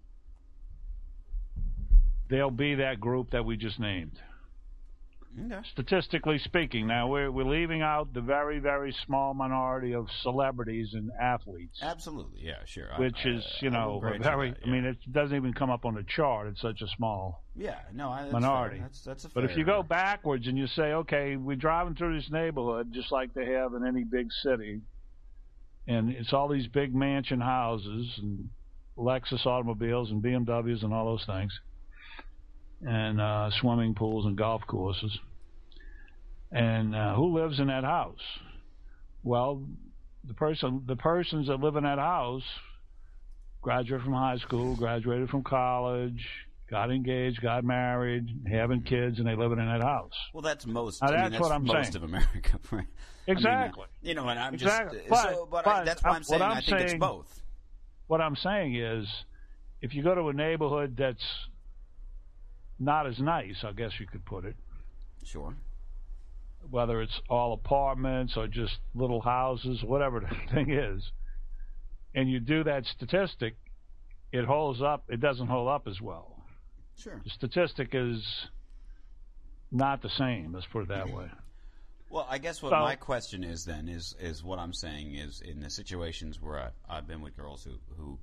They'll 2.32 2.50
be 2.50 2.76
that 2.76 3.00
group 3.00 3.32
that 3.32 3.44
we 3.46 3.58
just 3.58 3.78
named. 3.80 4.18
Okay. 5.46 5.62
statistically 5.72 6.40
speaking. 6.40 6.88
Now 6.88 7.08
we're 7.08 7.32
we're 7.32 7.46
leaving 7.46 7.82
out 7.82 8.14
the 8.14 8.20
very 8.20 8.60
very 8.60 8.94
small 9.06 9.34
minority 9.34 9.94
of 9.94 10.08
celebrities 10.24 10.90
and 10.94 11.10
athletes, 11.22 11.80
Absolutely, 11.82 12.42
yeah, 12.44 12.56
sure. 12.66 12.90
Which 12.98 13.16
I- 13.26 13.30
is 13.30 13.46
I 13.46 13.66
you 13.66 13.70
know 13.72 13.98
a 13.98 14.00
grant 14.02 14.18
you 14.18 14.24
very. 14.24 14.52
that, 14.52 14.60
I 14.66 14.70
mean, 14.70 14.84
it 14.84 14.98
doesn't 15.10 15.36
even 15.36 15.54
come 15.54 15.70
up 15.70 15.86
on 15.86 15.96
the 15.96 16.04
chart. 16.04 16.48
It's 16.48 16.60
such 16.62 16.82
a 16.82 16.88
small. 16.98 17.44
yeah, 17.56 17.80
no, 17.94 18.10
I, 18.10 18.24
that's 18.24 18.34
minority. 18.34 18.78
Fair. 18.80 18.88
That's 18.88 19.04
that's 19.06 19.26
a. 19.26 19.30
But 19.30 19.46
if 19.46 19.56
you 19.56 19.64
go 19.64 19.84
backwards 19.84 20.48
and 20.48 20.58
you 20.58 20.68
say, 20.68 20.92
okay, 20.94 21.38
we're 21.38 21.56
driving 21.56 21.96
through 21.96 22.18
this 22.20 22.30
neighborhood 22.30 22.92
just 22.94 23.10
like 23.12 23.34
they 23.34 23.46
have 23.54 23.74
in 23.74 23.86
any 23.88 24.04
big 24.04 24.34
city, 24.44 24.82
and 25.88 26.10
it's 26.10 26.34
all 26.34 26.50
these 26.50 26.68
big 26.68 26.94
mansion 26.94 27.40
houses 27.40 28.08
and 28.18 28.50
Lexus 28.98 29.46
automobiles 29.46 30.12
and 30.12 30.22
BMWs 30.22 30.84
and 30.84 30.94
all 30.94 31.06
those 31.06 31.26
things, 31.26 31.58
and 32.86 33.22
uh, 33.22 33.50
swimming 33.60 33.94
pools 33.96 34.26
and 34.26 34.38
golf 34.38 34.62
courses. 34.68 35.18
And 36.52 36.96
uh, 36.96 37.16
who 37.16 37.38
lives 37.40 37.60
in 37.60 37.68
that 37.68 37.84
house? 37.84 38.20
Well, 39.24 39.64
the 40.28 40.34
person, 40.34 40.84
the 40.86 40.96
persons 40.96 41.48
that 41.48 41.60
live 41.60 41.76
in 41.76 41.84
that 41.84 42.00
house, 42.00 42.44
graduated 43.62 44.04
from 44.04 44.14
high 44.14 44.38
school, 44.38 44.76
graduated 44.76 45.30
from 45.30 45.44
college, 45.44 46.26
got 46.70 46.92
engaged, 46.92 47.42
got 47.42 47.64
married, 47.64 48.28
having 48.50 48.82
kids, 48.82 49.20
and 49.20 49.28
they 49.28 49.36
live 49.36 49.52
in 49.52 49.60
that 49.60 49.82
house. 49.82 50.14
Well, 50.34 50.42
that's 50.42 50.66
most. 50.66 51.02
Now, 51.02 51.08
I 51.08 51.12
mean, 51.12 51.20
that's 51.20 51.32
that's 51.34 51.42
what 51.42 51.52
I'm 51.52 51.64
most 51.66 51.94
saying. 51.94 51.96
of 51.98 52.04
America, 52.04 52.60
right? 52.72 52.86
I 53.28 53.32
mean, 53.32 53.38
Exactly. 53.38 53.86
you 54.02 54.16
know, 54.16 54.28
and 54.28 54.40
I'm 54.40 54.54
Exactly. 54.54 55.00
just. 55.00 55.10
But- 55.10 55.30
so, 55.34 55.48
but, 55.50 55.68
I, 55.68 55.84
that's 55.84 56.04
why 56.04 56.12
I'm 56.12 56.24
saying 56.24 56.42
I'm 56.42 56.52
I 56.52 56.62
think 56.62 56.80
it's 56.82 56.92
saying- 56.92 57.00
both. 57.00 57.38
What 58.08 58.20
I'm 58.20 58.36
saying 58.36 58.76
is, 58.76 59.08
if 59.82 59.94
you 59.94 60.04
go 60.04 60.14
to 60.14 60.28
a 60.28 60.34
neighborhood 60.34 60.96
that's 60.98 61.24
not 62.82 63.06
as 63.08 63.20
nice, 63.20 63.64
I 63.64 63.72
guess 63.74 63.92
you 64.00 64.08
could 64.08 64.26
put 64.26 64.44
it, 64.44 64.56
Sure. 65.24 65.56
whether 66.70 67.02
it's 67.02 67.22
all 67.30 67.54
apartments 67.54 68.36
or 68.36 68.48
just 68.48 68.78
little 68.96 69.22
houses, 69.22 69.84
whatever 69.84 70.20
the 70.20 70.36
thing 70.54 70.72
is, 70.72 71.12
and 72.16 72.30
you 72.30 72.40
do 72.40 72.64
that 72.64 72.86
statistic, 72.86 73.56
it 74.32 74.46
holds 74.46 74.82
up. 74.82 75.06
It 75.10 75.20
doesn't 75.20 75.48
hold 75.48 75.70
up 75.70 75.88
as 75.88 76.02
well. 76.02 76.44
Sure. 76.98 77.22
The 77.24 77.30
statistic 77.30 77.90
is 77.94 78.48
not 79.72 80.02
the 80.02 80.10
same. 80.10 80.54
Let's 80.54 80.66
put 80.68 80.84
it 80.84 80.88
that 80.90 81.10
way. 81.10 81.30
Well, 82.10 82.28
I 82.30 82.40
guess 82.40 82.62
what 82.62 82.72
So- 82.72 82.80
my 82.80 82.96
question 82.96 83.44
is 83.44 83.64
then 83.66 83.88
is 83.88 84.16
is 84.20 84.44
what 84.44 84.60
I'm 84.60 84.74
saying 84.74 85.16
is 85.16 85.40
in 85.42 85.62
the 85.62 85.70
situations 85.70 86.42
where 86.42 86.60
I, 86.60 86.98
I've 86.98 87.08
been 87.08 87.22
with 87.22 87.36
girls 87.38 87.64
who 87.64 87.78
who. 87.96 88.20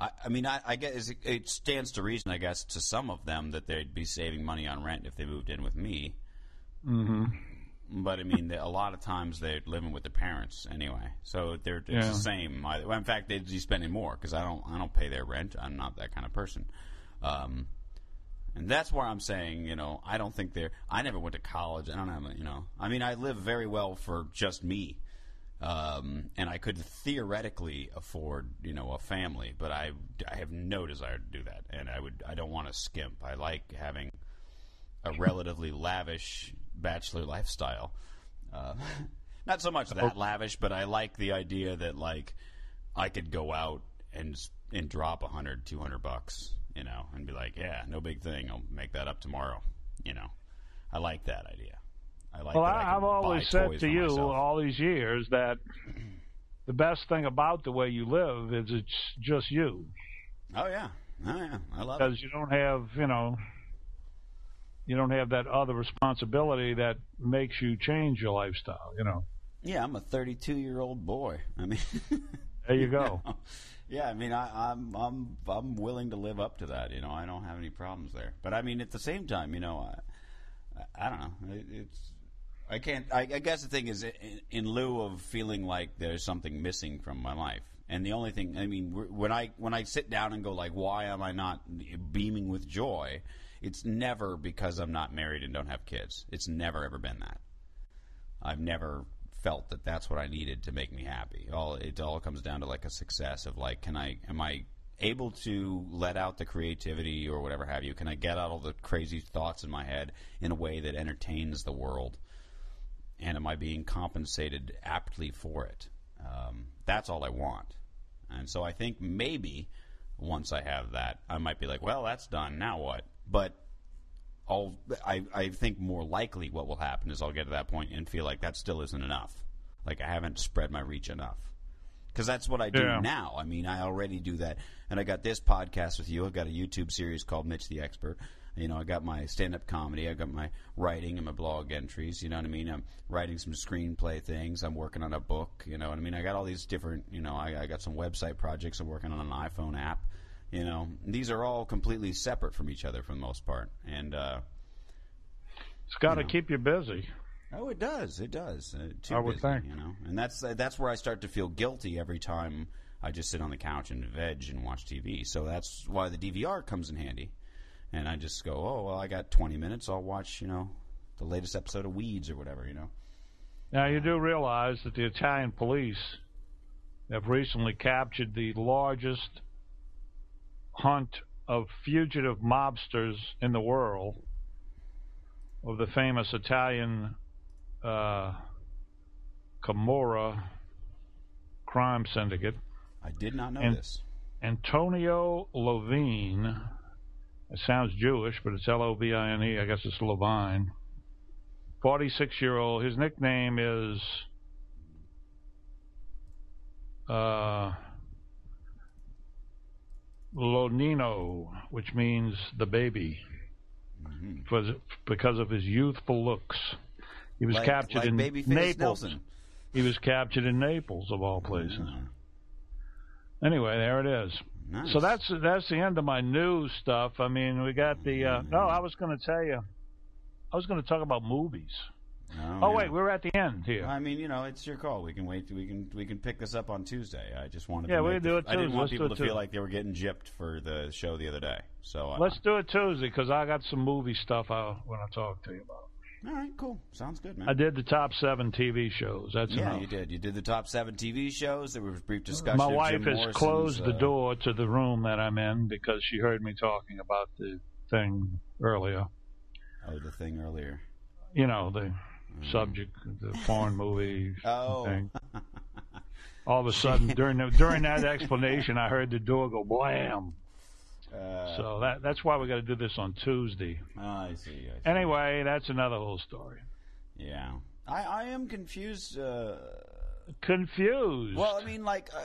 I, 0.00 0.10
I 0.24 0.28
mean, 0.28 0.46
I, 0.46 0.60
I 0.66 0.76
guess 0.76 1.10
it, 1.10 1.18
it 1.24 1.48
stands 1.48 1.92
to 1.92 2.02
reason, 2.02 2.30
I 2.32 2.38
guess, 2.38 2.64
to 2.64 2.80
some 2.80 3.10
of 3.10 3.24
them 3.26 3.50
that 3.50 3.66
they'd 3.66 3.92
be 3.94 4.04
saving 4.04 4.44
money 4.44 4.66
on 4.66 4.82
rent 4.82 5.06
if 5.06 5.14
they 5.16 5.24
moved 5.26 5.50
in 5.50 5.62
with 5.62 5.76
me. 5.76 6.14
Mm-hmm. 6.86 7.24
But 7.92 8.20
I 8.20 8.22
mean, 8.22 8.48
they- 8.48 8.56
a 8.56 8.66
lot 8.66 8.94
of 8.94 9.00
times 9.00 9.40
they're 9.40 9.60
living 9.66 9.92
with 9.92 10.04
their 10.04 10.12
parents 10.12 10.66
anyway, 10.70 11.08
so 11.24 11.56
they're 11.62 11.78
it's 11.78 11.88
Yeah. 11.88 12.08
the 12.08 12.14
same. 12.14 12.62
Well, 12.62 12.92
in 12.92 13.04
fact, 13.04 13.28
they'd 13.28 13.44
be 13.46 13.58
spending 13.58 13.90
more 13.90 14.14
because 14.16 14.32
I 14.32 14.42
don't 14.44 14.62
I 14.70 14.78
don't 14.78 14.94
pay 14.94 15.08
their 15.08 15.24
rent. 15.24 15.56
I'm 15.60 15.76
not 15.76 15.96
that 15.96 16.14
kind 16.14 16.24
of 16.24 16.32
person. 16.32 16.64
Um, 17.22 17.66
and 18.54 18.68
that's 18.68 18.90
where 18.92 19.04
I'm 19.06 19.20
saying, 19.20 19.64
you 19.66 19.76
know, 19.76 20.00
I 20.06 20.18
don't 20.18 20.34
think 20.34 20.54
they're. 20.54 20.70
I 20.88 21.02
never 21.02 21.18
went 21.18 21.34
to 21.34 21.40
college. 21.40 21.90
I 21.90 21.96
don't 21.96 22.08
have, 22.08 22.24
a- 22.24 22.34
you 22.36 22.44
know. 22.44 22.64
I 22.78 22.88
mean, 22.88 23.02
I 23.02 23.14
live 23.14 23.36
very 23.36 23.66
well 23.66 23.96
for 23.96 24.26
just 24.32 24.62
me, 24.64 24.98
um, 25.62 26.30
and 26.36 26.48
I 26.48 26.58
could 26.58 26.78
theoretically 26.78 27.90
afford, 27.94 28.48
you 28.62 28.72
know, 28.72 28.92
a 28.92 28.98
family. 28.98 29.52
But 29.56 29.72
I, 29.72 29.90
I 30.30 30.36
have 30.38 30.50
no 30.50 30.86
desire 30.86 31.18
to 31.18 31.38
do 31.38 31.42
that, 31.44 31.64
and 31.70 31.88
I 31.88 32.00
would. 32.00 32.22
I 32.26 32.34
don't 32.34 32.50
want 32.50 32.66
to 32.68 32.72
skimp. 32.72 33.16
I 33.22 33.34
like 33.34 33.72
having 33.72 34.10
a 35.04 35.12
relatively 35.18 35.70
lavish 35.70 36.54
bachelor 36.74 37.24
lifestyle. 37.24 37.92
Uh, 38.52 38.74
not 39.46 39.60
so 39.60 39.70
much 39.70 39.90
that 39.90 40.16
lavish, 40.16 40.56
but 40.56 40.72
I 40.72 40.84
like 40.84 41.16
the 41.16 41.32
idea 41.32 41.76
that 41.76 41.96
like 41.96 42.34
I 42.96 43.08
could 43.10 43.30
go 43.30 43.52
out 43.52 43.82
and 44.14 44.36
and 44.72 44.88
drop 44.88 45.22
a 45.22 45.28
hundred, 45.28 45.66
two 45.66 45.78
hundred 45.78 46.02
bucks, 46.02 46.54
you 46.74 46.84
know, 46.84 47.06
and 47.14 47.26
be 47.26 47.32
like, 47.34 47.58
yeah, 47.58 47.82
no 47.86 48.00
big 48.00 48.22
thing. 48.22 48.50
I'll 48.50 48.62
make 48.74 48.92
that 48.92 49.08
up 49.08 49.20
tomorrow. 49.20 49.62
You 50.04 50.14
know, 50.14 50.30
I 50.90 50.98
like 50.98 51.24
that 51.24 51.46
idea. 51.52 51.79
I 52.34 52.42
like. 52.42 52.54
Well, 52.54 52.64
that 52.64 52.76
I 52.76 52.96
I've 52.96 53.04
always 53.04 53.48
said 53.48 53.78
to 53.80 53.88
you 53.88 54.02
myself. 54.02 54.32
all 54.32 54.56
these 54.60 54.78
years 54.78 55.28
that 55.30 55.58
the 56.66 56.72
best 56.72 57.08
thing 57.08 57.24
about 57.24 57.64
the 57.64 57.72
way 57.72 57.88
you 57.88 58.06
live 58.06 58.54
is 58.54 58.70
it's 58.70 59.14
just 59.20 59.50
you 59.50 59.86
oh 60.56 60.66
yeah, 60.66 60.88
oh 61.26 61.36
yeah, 61.36 61.58
I 61.74 61.82
love 61.82 62.00
it. 62.00 62.04
because 62.04 62.22
you 62.22 62.30
don't 62.30 62.50
have 62.50 62.88
you 62.96 63.06
know 63.06 63.36
you 64.86 64.96
don't 64.96 65.10
have 65.10 65.30
that 65.30 65.46
other 65.46 65.74
responsibility 65.74 66.74
that 66.74 66.96
makes 67.18 67.60
you 67.62 67.76
change 67.76 68.20
your 68.20 68.32
lifestyle. 68.32 68.92
You 68.98 69.04
know, 69.04 69.24
Yeah, 69.62 69.84
I'm 69.84 69.94
a 69.94 70.00
32 70.00 70.54
year 70.54 70.80
old 70.80 71.06
boy. 71.06 71.40
I 71.56 71.66
mean, 71.66 71.78
there 72.66 72.76
you 72.76 72.88
go. 72.88 73.22
yeah, 73.88 74.08
I 74.08 74.14
mean, 74.14 74.32
I, 74.32 74.72
I'm 74.72 74.94
I'm 74.96 75.36
I'm 75.46 75.76
willing 75.76 76.10
to 76.10 76.16
live 76.16 76.40
up 76.40 76.58
to 76.58 76.66
that. 76.66 76.90
You 76.90 77.00
know, 77.00 77.10
I 77.10 77.24
don't 77.24 77.44
have 77.44 77.58
any 77.58 77.70
problems 77.70 78.12
there. 78.12 78.32
But 78.42 78.52
I 78.52 78.62
mean, 78.62 78.80
at 78.80 78.90
the 78.90 78.98
same 78.98 79.26
time, 79.28 79.54
you 79.54 79.60
know, 79.60 79.92
I, 80.76 80.80
I, 80.80 81.06
I 81.06 81.10
don't 81.10 81.20
know. 81.20 81.54
It, 81.54 81.66
it's 81.70 82.10
I 82.70 82.78
can't. 82.78 83.06
I, 83.12 83.20
I 83.22 83.38
guess 83.40 83.62
the 83.62 83.68
thing 83.68 83.88
is, 83.88 84.04
in, 84.04 84.40
in 84.50 84.68
lieu 84.68 85.00
of 85.02 85.20
feeling 85.20 85.64
like 85.64 85.98
there's 85.98 86.24
something 86.24 86.62
missing 86.62 87.00
from 87.00 87.20
my 87.20 87.34
life, 87.34 87.62
and 87.88 88.06
the 88.06 88.12
only 88.12 88.30
thing, 88.30 88.56
I 88.56 88.66
mean, 88.66 88.92
when 88.92 89.32
I 89.32 89.50
when 89.56 89.74
I 89.74 89.82
sit 89.82 90.08
down 90.08 90.32
and 90.32 90.44
go 90.44 90.52
like, 90.52 90.72
why 90.72 91.06
am 91.06 91.22
I 91.22 91.32
not 91.32 91.62
beaming 92.12 92.48
with 92.48 92.68
joy? 92.68 93.22
It's 93.60 93.84
never 93.84 94.36
because 94.36 94.78
I'm 94.78 94.92
not 94.92 95.12
married 95.12 95.42
and 95.42 95.52
don't 95.52 95.68
have 95.68 95.84
kids. 95.84 96.24
It's 96.30 96.46
never 96.46 96.84
ever 96.84 96.98
been 96.98 97.18
that. 97.20 97.40
I've 98.40 98.60
never 98.60 99.04
felt 99.42 99.70
that 99.70 99.84
that's 99.84 100.08
what 100.08 100.18
I 100.18 100.28
needed 100.28 100.62
to 100.64 100.72
make 100.72 100.92
me 100.92 101.04
happy. 101.04 101.48
All 101.52 101.74
it 101.74 102.00
all 102.00 102.20
comes 102.20 102.40
down 102.40 102.60
to 102.60 102.66
like 102.66 102.84
a 102.84 102.90
success 102.90 103.46
of 103.46 103.58
like, 103.58 103.82
can 103.82 103.96
I 103.96 104.18
am 104.28 104.40
I 104.40 104.64
able 105.00 105.32
to 105.32 105.84
let 105.90 106.16
out 106.16 106.38
the 106.38 106.44
creativity 106.44 107.28
or 107.28 107.40
whatever 107.40 107.64
have 107.64 107.82
you? 107.82 107.94
Can 107.94 108.06
I 108.06 108.14
get 108.14 108.38
out 108.38 108.50
all 108.50 108.60
the 108.60 108.74
crazy 108.74 109.20
thoughts 109.20 109.64
in 109.64 109.70
my 109.70 109.84
head 109.84 110.12
in 110.40 110.52
a 110.52 110.54
way 110.54 110.80
that 110.80 110.94
entertains 110.94 111.64
the 111.64 111.72
world? 111.72 112.16
And 113.22 113.36
am 113.36 113.46
I 113.46 113.56
being 113.56 113.84
compensated 113.84 114.72
aptly 114.82 115.30
for 115.30 115.66
it? 115.66 115.88
Um, 116.20 116.66
that's 116.86 117.08
all 117.10 117.24
I 117.24 117.28
want. 117.28 117.74
And 118.30 118.48
so 118.48 118.62
I 118.62 118.72
think 118.72 119.00
maybe 119.00 119.68
once 120.18 120.52
I 120.52 120.62
have 120.62 120.92
that, 120.92 121.18
I 121.28 121.38
might 121.38 121.58
be 121.58 121.66
like, 121.66 121.82
well, 121.82 122.02
that's 122.04 122.26
done. 122.26 122.58
Now 122.58 122.78
what? 122.78 123.04
But 123.30 123.54
I'll, 124.48 124.74
I, 125.06 125.22
I 125.34 125.48
think 125.48 125.78
more 125.78 126.02
likely 126.04 126.50
what 126.50 126.66
will 126.66 126.76
happen 126.76 127.10
is 127.10 127.22
I'll 127.22 127.32
get 127.32 127.44
to 127.44 127.50
that 127.50 127.68
point 127.68 127.90
and 127.92 128.08
feel 128.08 128.24
like 128.24 128.40
that 128.40 128.56
still 128.56 128.80
isn't 128.82 129.02
enough. 129.02 129.32
Like 129.86 130.00
I 130.00 130.06
haven't 130.06 130.38
spread 130.38 130.70
my 130.70 130.80
reach 130.80 131.08
enough. 131.08 131.38
Because 132.12 132.26
that's 132.26 132.48
what 132.48 132.60
I 132.60 132.70
do 132.70 132.82
Yeah. 132.82 133.00
now. 133.00 133.36
I 133.38 133.44
mean, 133.44 133.66
I 133.66 133.82
already 133.82 134.18
do 134.18 134.38
that. 134.38 134.58
And 134.90 134.98
I 134.98 135.04
got 135.04 135.22
this 135.22 135.38
podcast 135.40 135.98
with 135.98 136.08
you. 136.10 136.26
I've 136.26 136.32
got 136.32 136.48
a 136.48 136.50
YouTube 136.50 136.90
series 136.90 137.22
called 137.22 137.46
Mitch 137.46 137.68
the 137.68 137.80
Expert. 137.80 138.18
You 138.56 138.68
know, 138.68 138.76
I 138.76 138.84
got 138.84 139.04
my 139.04 139.26
stand 139.26 139.54
up 139.54 139.66
comedy. 139.66 140.08
I 140.08 140.14
got 140.14 140.30
my 140.32 140.50
writing 140.76 141.16
and 141.16 141.24
my 141.24 141.32
blog 141.32 141.72
entries. 141.72 142.22
You 142.22 142.28
know 142.28 142.36
what 142.36 142.44
I 142.44 142.48
mean? 142.48 142.68
I'm 142.68 142.84
writing 143.08 143.38
some 143.38 143.52
screenplay 143.52 144.22
things. 144.22 144.62
I'm 144.62 144.74
working 144.74 145.02
on 145.02 145.12
a 145.14 145.20
book. 145.20 145.64
You 145.66 145.78
know 145.78 145.88
what 145.88 145.98
I 145.98 146.00
mean? 146.00 146.14
I 146.14 146.22
got 146.22 146.34
all 146.36 146.44
these 146.44 146.66
different, 146.66 147.04
you 147.10 147.20
know, 147.20 147.34
I, 147.36 147.62
I 147.62 147.66
got 147.66 147.80
some 147.82 147.94
website 147.94 148.36
projects. 148.36 148.80
I'm 148.80 148.86
working 148.88 149.12
on 149.12 149.20
an 149.20 149.30
iPhone 149.32 149.78
app. 149.80 150.00
You 150.50 150.64
know, 150.64 150.88
these 151.06 151.30
are 151.30 151.44
all 151.44 151.64
completely 151.64 152.12
separate 152.12 152.54
from 152.54 152.68
each 152.70 152.84
other 152.84 153.02
for 153.02 153.12
the 153.12 153.20
most 153.20 153.46
part. 153.46 153.70
And, 153.86 154.14
uh, 154.14 154.40
It's 155.86 155.94
got 156.00 156.14
to 156.16 156.20
You 156.20 156.24
know. 156.24 156.28
keep 156.30 156.50
you 156.50 156.58
busy. 156.58 157.06
Oh, 157.52 157.68
it 157.68 157.78
does. 157.78 158.20
It 158.20 158.30
does. 158.30 158.74
Uh, 158.74 158.90
too 159.02 159.14
I 159.14 159.18
would 159.20 159.36
busy, 159.36 159.42
think. 159.42 159.64
you 159.64 159.76
know, 159.76 159.94
and 160.06 160.16
that's 160.18 160.42
uh, 160.44 160.54
that's 160.54 160.78
where 160.78 160.90
I 160.90 160.94
start 160.94 161.22
to 161.22 161.28
feel 161.28 161.48
guilty 161.48 161.98
every 161.98 162.20
time 162.20 162.68
I 163.02 163.10
just 163.10 163.28
sit 163.30 163.40
on 163.40 163.50
the 163.50 163.56
couch 163.56 163.90
and 163.90 164.04
veg 164.04 164.48
and 164.50 164.62
watch 164.64 164.84
TV. 164.84 165.26
So 165.26 165.44
that's 165.44 165.84
why 165.88 166.08
the 166.10 166.16
DVR 166.18 166.64
comes 166.64 166.90
in 166.90 166.96
handy, 166.96 167.32
and 167.92 168.08
I 168.08 168.16
just 168.16 168.44
go, 168.44 168.52
oh 168.54 168.84
well, 168.86 168.98
I 168.98 169.06
got 169.08 169.30
20 169.30 169.56
minutes. 169.56 169.88
I'll 169.88 170.02
watch, 170.02 170.40
you 170.40 170.46
know, 170.48 170.70
the 171.18 171.24
latest 171.24 171.56
episode 171.56 171.84
of 171.84 171.94
Weeds 171.94 172.30
or 172.30 172.36
whatever, 172.36 172.66
you 172.66 172.74
know. 172.74 172.88
Now 173.72 173.86
you 173.86 174.00
do 174.00 174.18
realize 174.18 174.78
that 174.84 174.94
the 174.94 175.04
Italian 175.04 175.52
police 175.52 176.16
have 177.10 177.28
recently 177.28 177.72
captured 177.72 178.34
the 178.34 178.52
largest 178.54 179.40
hunt 180.72 181.20
of 181.48 181.66
fugitive 181.84 182.38
mobsters 182.38 183.16
in 183.40 183.52
the 183.52 183.60
world 183.60 184.16
of 185.64 185.78
the 185.78 185.86
famous 185.86 186.32
Italian 186.32 187.14
uh, 187.84 188.32
Camorra 189.62 190.42
crime 191.66 192.04
syndicate. 192.12 192.54
I 193.04 193.10
did 193.18 193.34
not 193.34 193.52
know 193.52 193.60
And- 193.60 193.76
this. 193.76 194.02
Antonio 194.42 195.48
Lovine. 195.52 196.60
It 197.52 197.58
sounds 197.66 197.92
Jewish, 197.94 198.40
but 198.44 198.52
it's 198.52 198.68
L 198.68 198.82
O 198.82 198.94
V 198.94 199.12
I 199.12 199.32
N 199.32 199.42
E. 199.42 199.58
I 199.58 199.64
guess 199.66 199.80
it's 199.84 200.00
Levine. 200.00 200.70
46 201.82 202.40
year 202.40 202.56
old. 202.58 202.84
His 202.84 202.96
nickname 202.96 203.58
is 203.58 204.00
uh, 207.08 207.72
Lonino, 210.34 211.48
which 211.70 211.92
means 211.94 212.34
the 212.56 212.66
baby. 212.66 213.18
Mhm. 214.02 214.46
for 214.48 214.62
because 215.04 215.38
of 215.38 215.50
his 215.50 215.62
youthful 215.64 216.24
looks. 216.24 216.56
He 217.38 217.44
was 217.46 217.56
Like- 217.56 217.66
captured 217.66 217.98
like 217.98 218.06
in 218.08 218.16
Naples. 218.16 218.78
Nelson. 218.78 219.20
He 219.74 219.82
was 219.82 219.98
captured 219.98 220.44
in 220.46 220.58
Naples, 220.58 221.10
of 221.10 221.20
all 221.22 221.40
places. 221.42 221.78
Mm, 221.80 222.06
Anyway, 223.42 223.76
there 223.76 224.00
it 224.00 224.06
is. 224.26 224.32
nice. 224.70 224.92
So 224.92 225.00
that's 225.00 225.30
that's 225.42 225.68
the 225.68 225.76
end 225.78 225.98
of 225.98 226.04
my 226.04 226.20
news 226.20 226.70
stuff. 226.80 227.20
I 227.20 227.28
mean, 227.28 227.62
we 227.62 227.72
got 227.72 228.02
the. 228.04 228.24
Uh, 228.24 228.42
no, 228.50 228.58
I 228.58 228.78
was 228.80 228.94
going 228.94 229.16
to 229.16 229.24
tell 229.24 229.42
you. 229.42 229.60
I 230.52 230.56
was 230.56 230.66
going 230.66 230.82
to 230.82 230.86
talk 230.88 231.02
about 231.02 231.22
movies. 231.22 231.70
Oh, 232.38 232.58
Oh 232.62 232.70
yeah. 232.70 232.76
wait, 232.76 232.92
we're 232.92 233.08
at 233.08 233.22
the 233.22 233.34
end 233.36 233.64
here. 233.66 233.84
I 233.86 233.98
mean, 233.98 234.18
you 234.18 234.28
know, 234.28 234.44
it's 234.44 234.64
your 234.66 234.76
call. 234.76 235.02
We 235.02 235.12
can 235.12 235.26
wait. 235.26 235.50
We 235.50 235.66
can 235.66 235.90
we 235.94 236.04
can 236.06 236.18
pick 236.18 236.38
this 236.38 236.54
up 236.54 236.70
on 236.70 236.84
Tuesday. 236.84 237.32
I 237.36 237.48
just 237.48 237.68
wanted 237.68 237.90
Yeah, 237.90 237.96
to. 237.98 238.02
we 238.04 238.12
can 238.14 238.22
do 238.22 238.36
it 238.36 238.44
I 238.46 238.54
didn't 238.56 238.70
want 238.72 238.82
Let's 238.82 238.92
people 238.92 239.08
to 239.08 239.16
feel 239.16 239.34
like 239.34 239.50
they 239.52 239.58
were 239.58 239.68
getting 239.68 239.94
gypped 239.94 240.28
for 240.36 240.60
the 240.60 240.90
show 240.92 241.16
the 241.16 241.26
other 241.28 241.40
day. 241.40 241.60
So 241.82 242.10
uh, 242.12 242.18
Let's 242.18 242.38
do 242.40 242.56
it 242.58 242.68
Tuesday 242.68 243.08
because 243.08 243.30
I 243.30 243.46
got 243.46 243.62
some 243.64 243.80
movie 243.80 244.14
stuff 244.14 244.50
I 244.50 244.76
want 244.86 245.08
to 245.10 245.14
talk 245.14 245.42
to 245.44 245.52
you 245.54 245.62
about. 245.62 245.88
All 246.26 246.34
right, 246.34 246.50
cool. 246.56 246.78
Sounds 246.92 247.18
good, 247.20 247.38
man. 247.38 247.48
I 247.48 247.54
did 247.54 247.74
the 247.74 247.82
top 247.82 248.12
seven 248.12 248.52
TV 248.52 248.90
shows. 248.90 249.30
That's 249.34 249.52
yeah, 249.52 249.70
enough. 249.70 249.80
you 249.80 249.86
did. 249.86 250.10
You 250.10 250.18
did 250.18 250.34
the 250.34 250.42
top 250.42 250.68
seven 250.68 250.94
TV 250.94 251.32
shows. 251.32 251.72
There 251.72 251.82
was 251.82 251.98
a 251.98 252.00
brief 252.02 252.24
discussion. 252.24 252.58
My 252.58 252.66
wife 252.66 253.04
has 253.04 253.34
closed 253.34 253.84
the 253.84 253.94
uh, 253.94 253.98
door 253.98 254.34
to 254.36 254.52
the 254.52 254.68
room 254.68 255.02
that 255.04 255.18
I'm 255.18 255.38
in 255.38 255.66
because 255.68 256.02
she 256.04 256.18
heard 256.18 256.42
me 256.42 256.54
talking 256.58 257.00
about 257.00 257.30
the 257.38 257.58
thing 257.88 258.40
earlier. 258.62 259.06
Oh, 259.88 259.98
the 259.98 260.10
thing 260.12 260.40
earlier. 260.40 260.80
You 261.32 261.46
know, 261.46 261.70
the 261.70 261.92
subject, 262.50 262.94
the 263.20 263.32
foreign 263.38 263.76
movie 263.76 264.34
Oh. 264.44 264.84
thing. 264.84 265.10
All 266.46 266.60
of 266.60 266.66
a 266.66 266.72
sudden, 266.72 267.08
during 267.08 267.36
the, 267.36 267.50
during 267.50 267.82
that 267.82 268.04
explanation, 268.04 268.76
I 268.76 268.88
heard 268.88 269.10
the 269.10 269.18
door 269.18 269.48
go 269.50 269.62
blam. 269.62 270.32
Uh, 271.12 271.56
So 271.56 271.80
that 271.80 272.02
that's 272.02 272.22
why 272.24 272.36
we 272.36 272.46
got 272.46 272.56
to 272.56 272.62
do 272.62 272.76
this 272.76 272.98
on 272.98 273.12
Tuesday. 273.14 273.80
oh, 273.98 274.00
I 274.02 274.34
see. 274.36 274.50
I 274.50 274.54
see. 274.54 274.80
Anyway, 274.86 275.42
that's 275.44 275.68
another 275.68 275.96
whole 275.96 276.18
story. 276.18 276.58
yeah, 277.16 277.52
I 277.88 278.02
I 278.02 278.24
am 278.24 278.48
confused. 278.48 279.18
Uh, 279.18 279.56
Confused. 280.40 281.36
Well, 281.36 281.58
I 281.60 281.64
mean, 281.64 281.84
like 281.84 282.10
uh, 282.14 282.20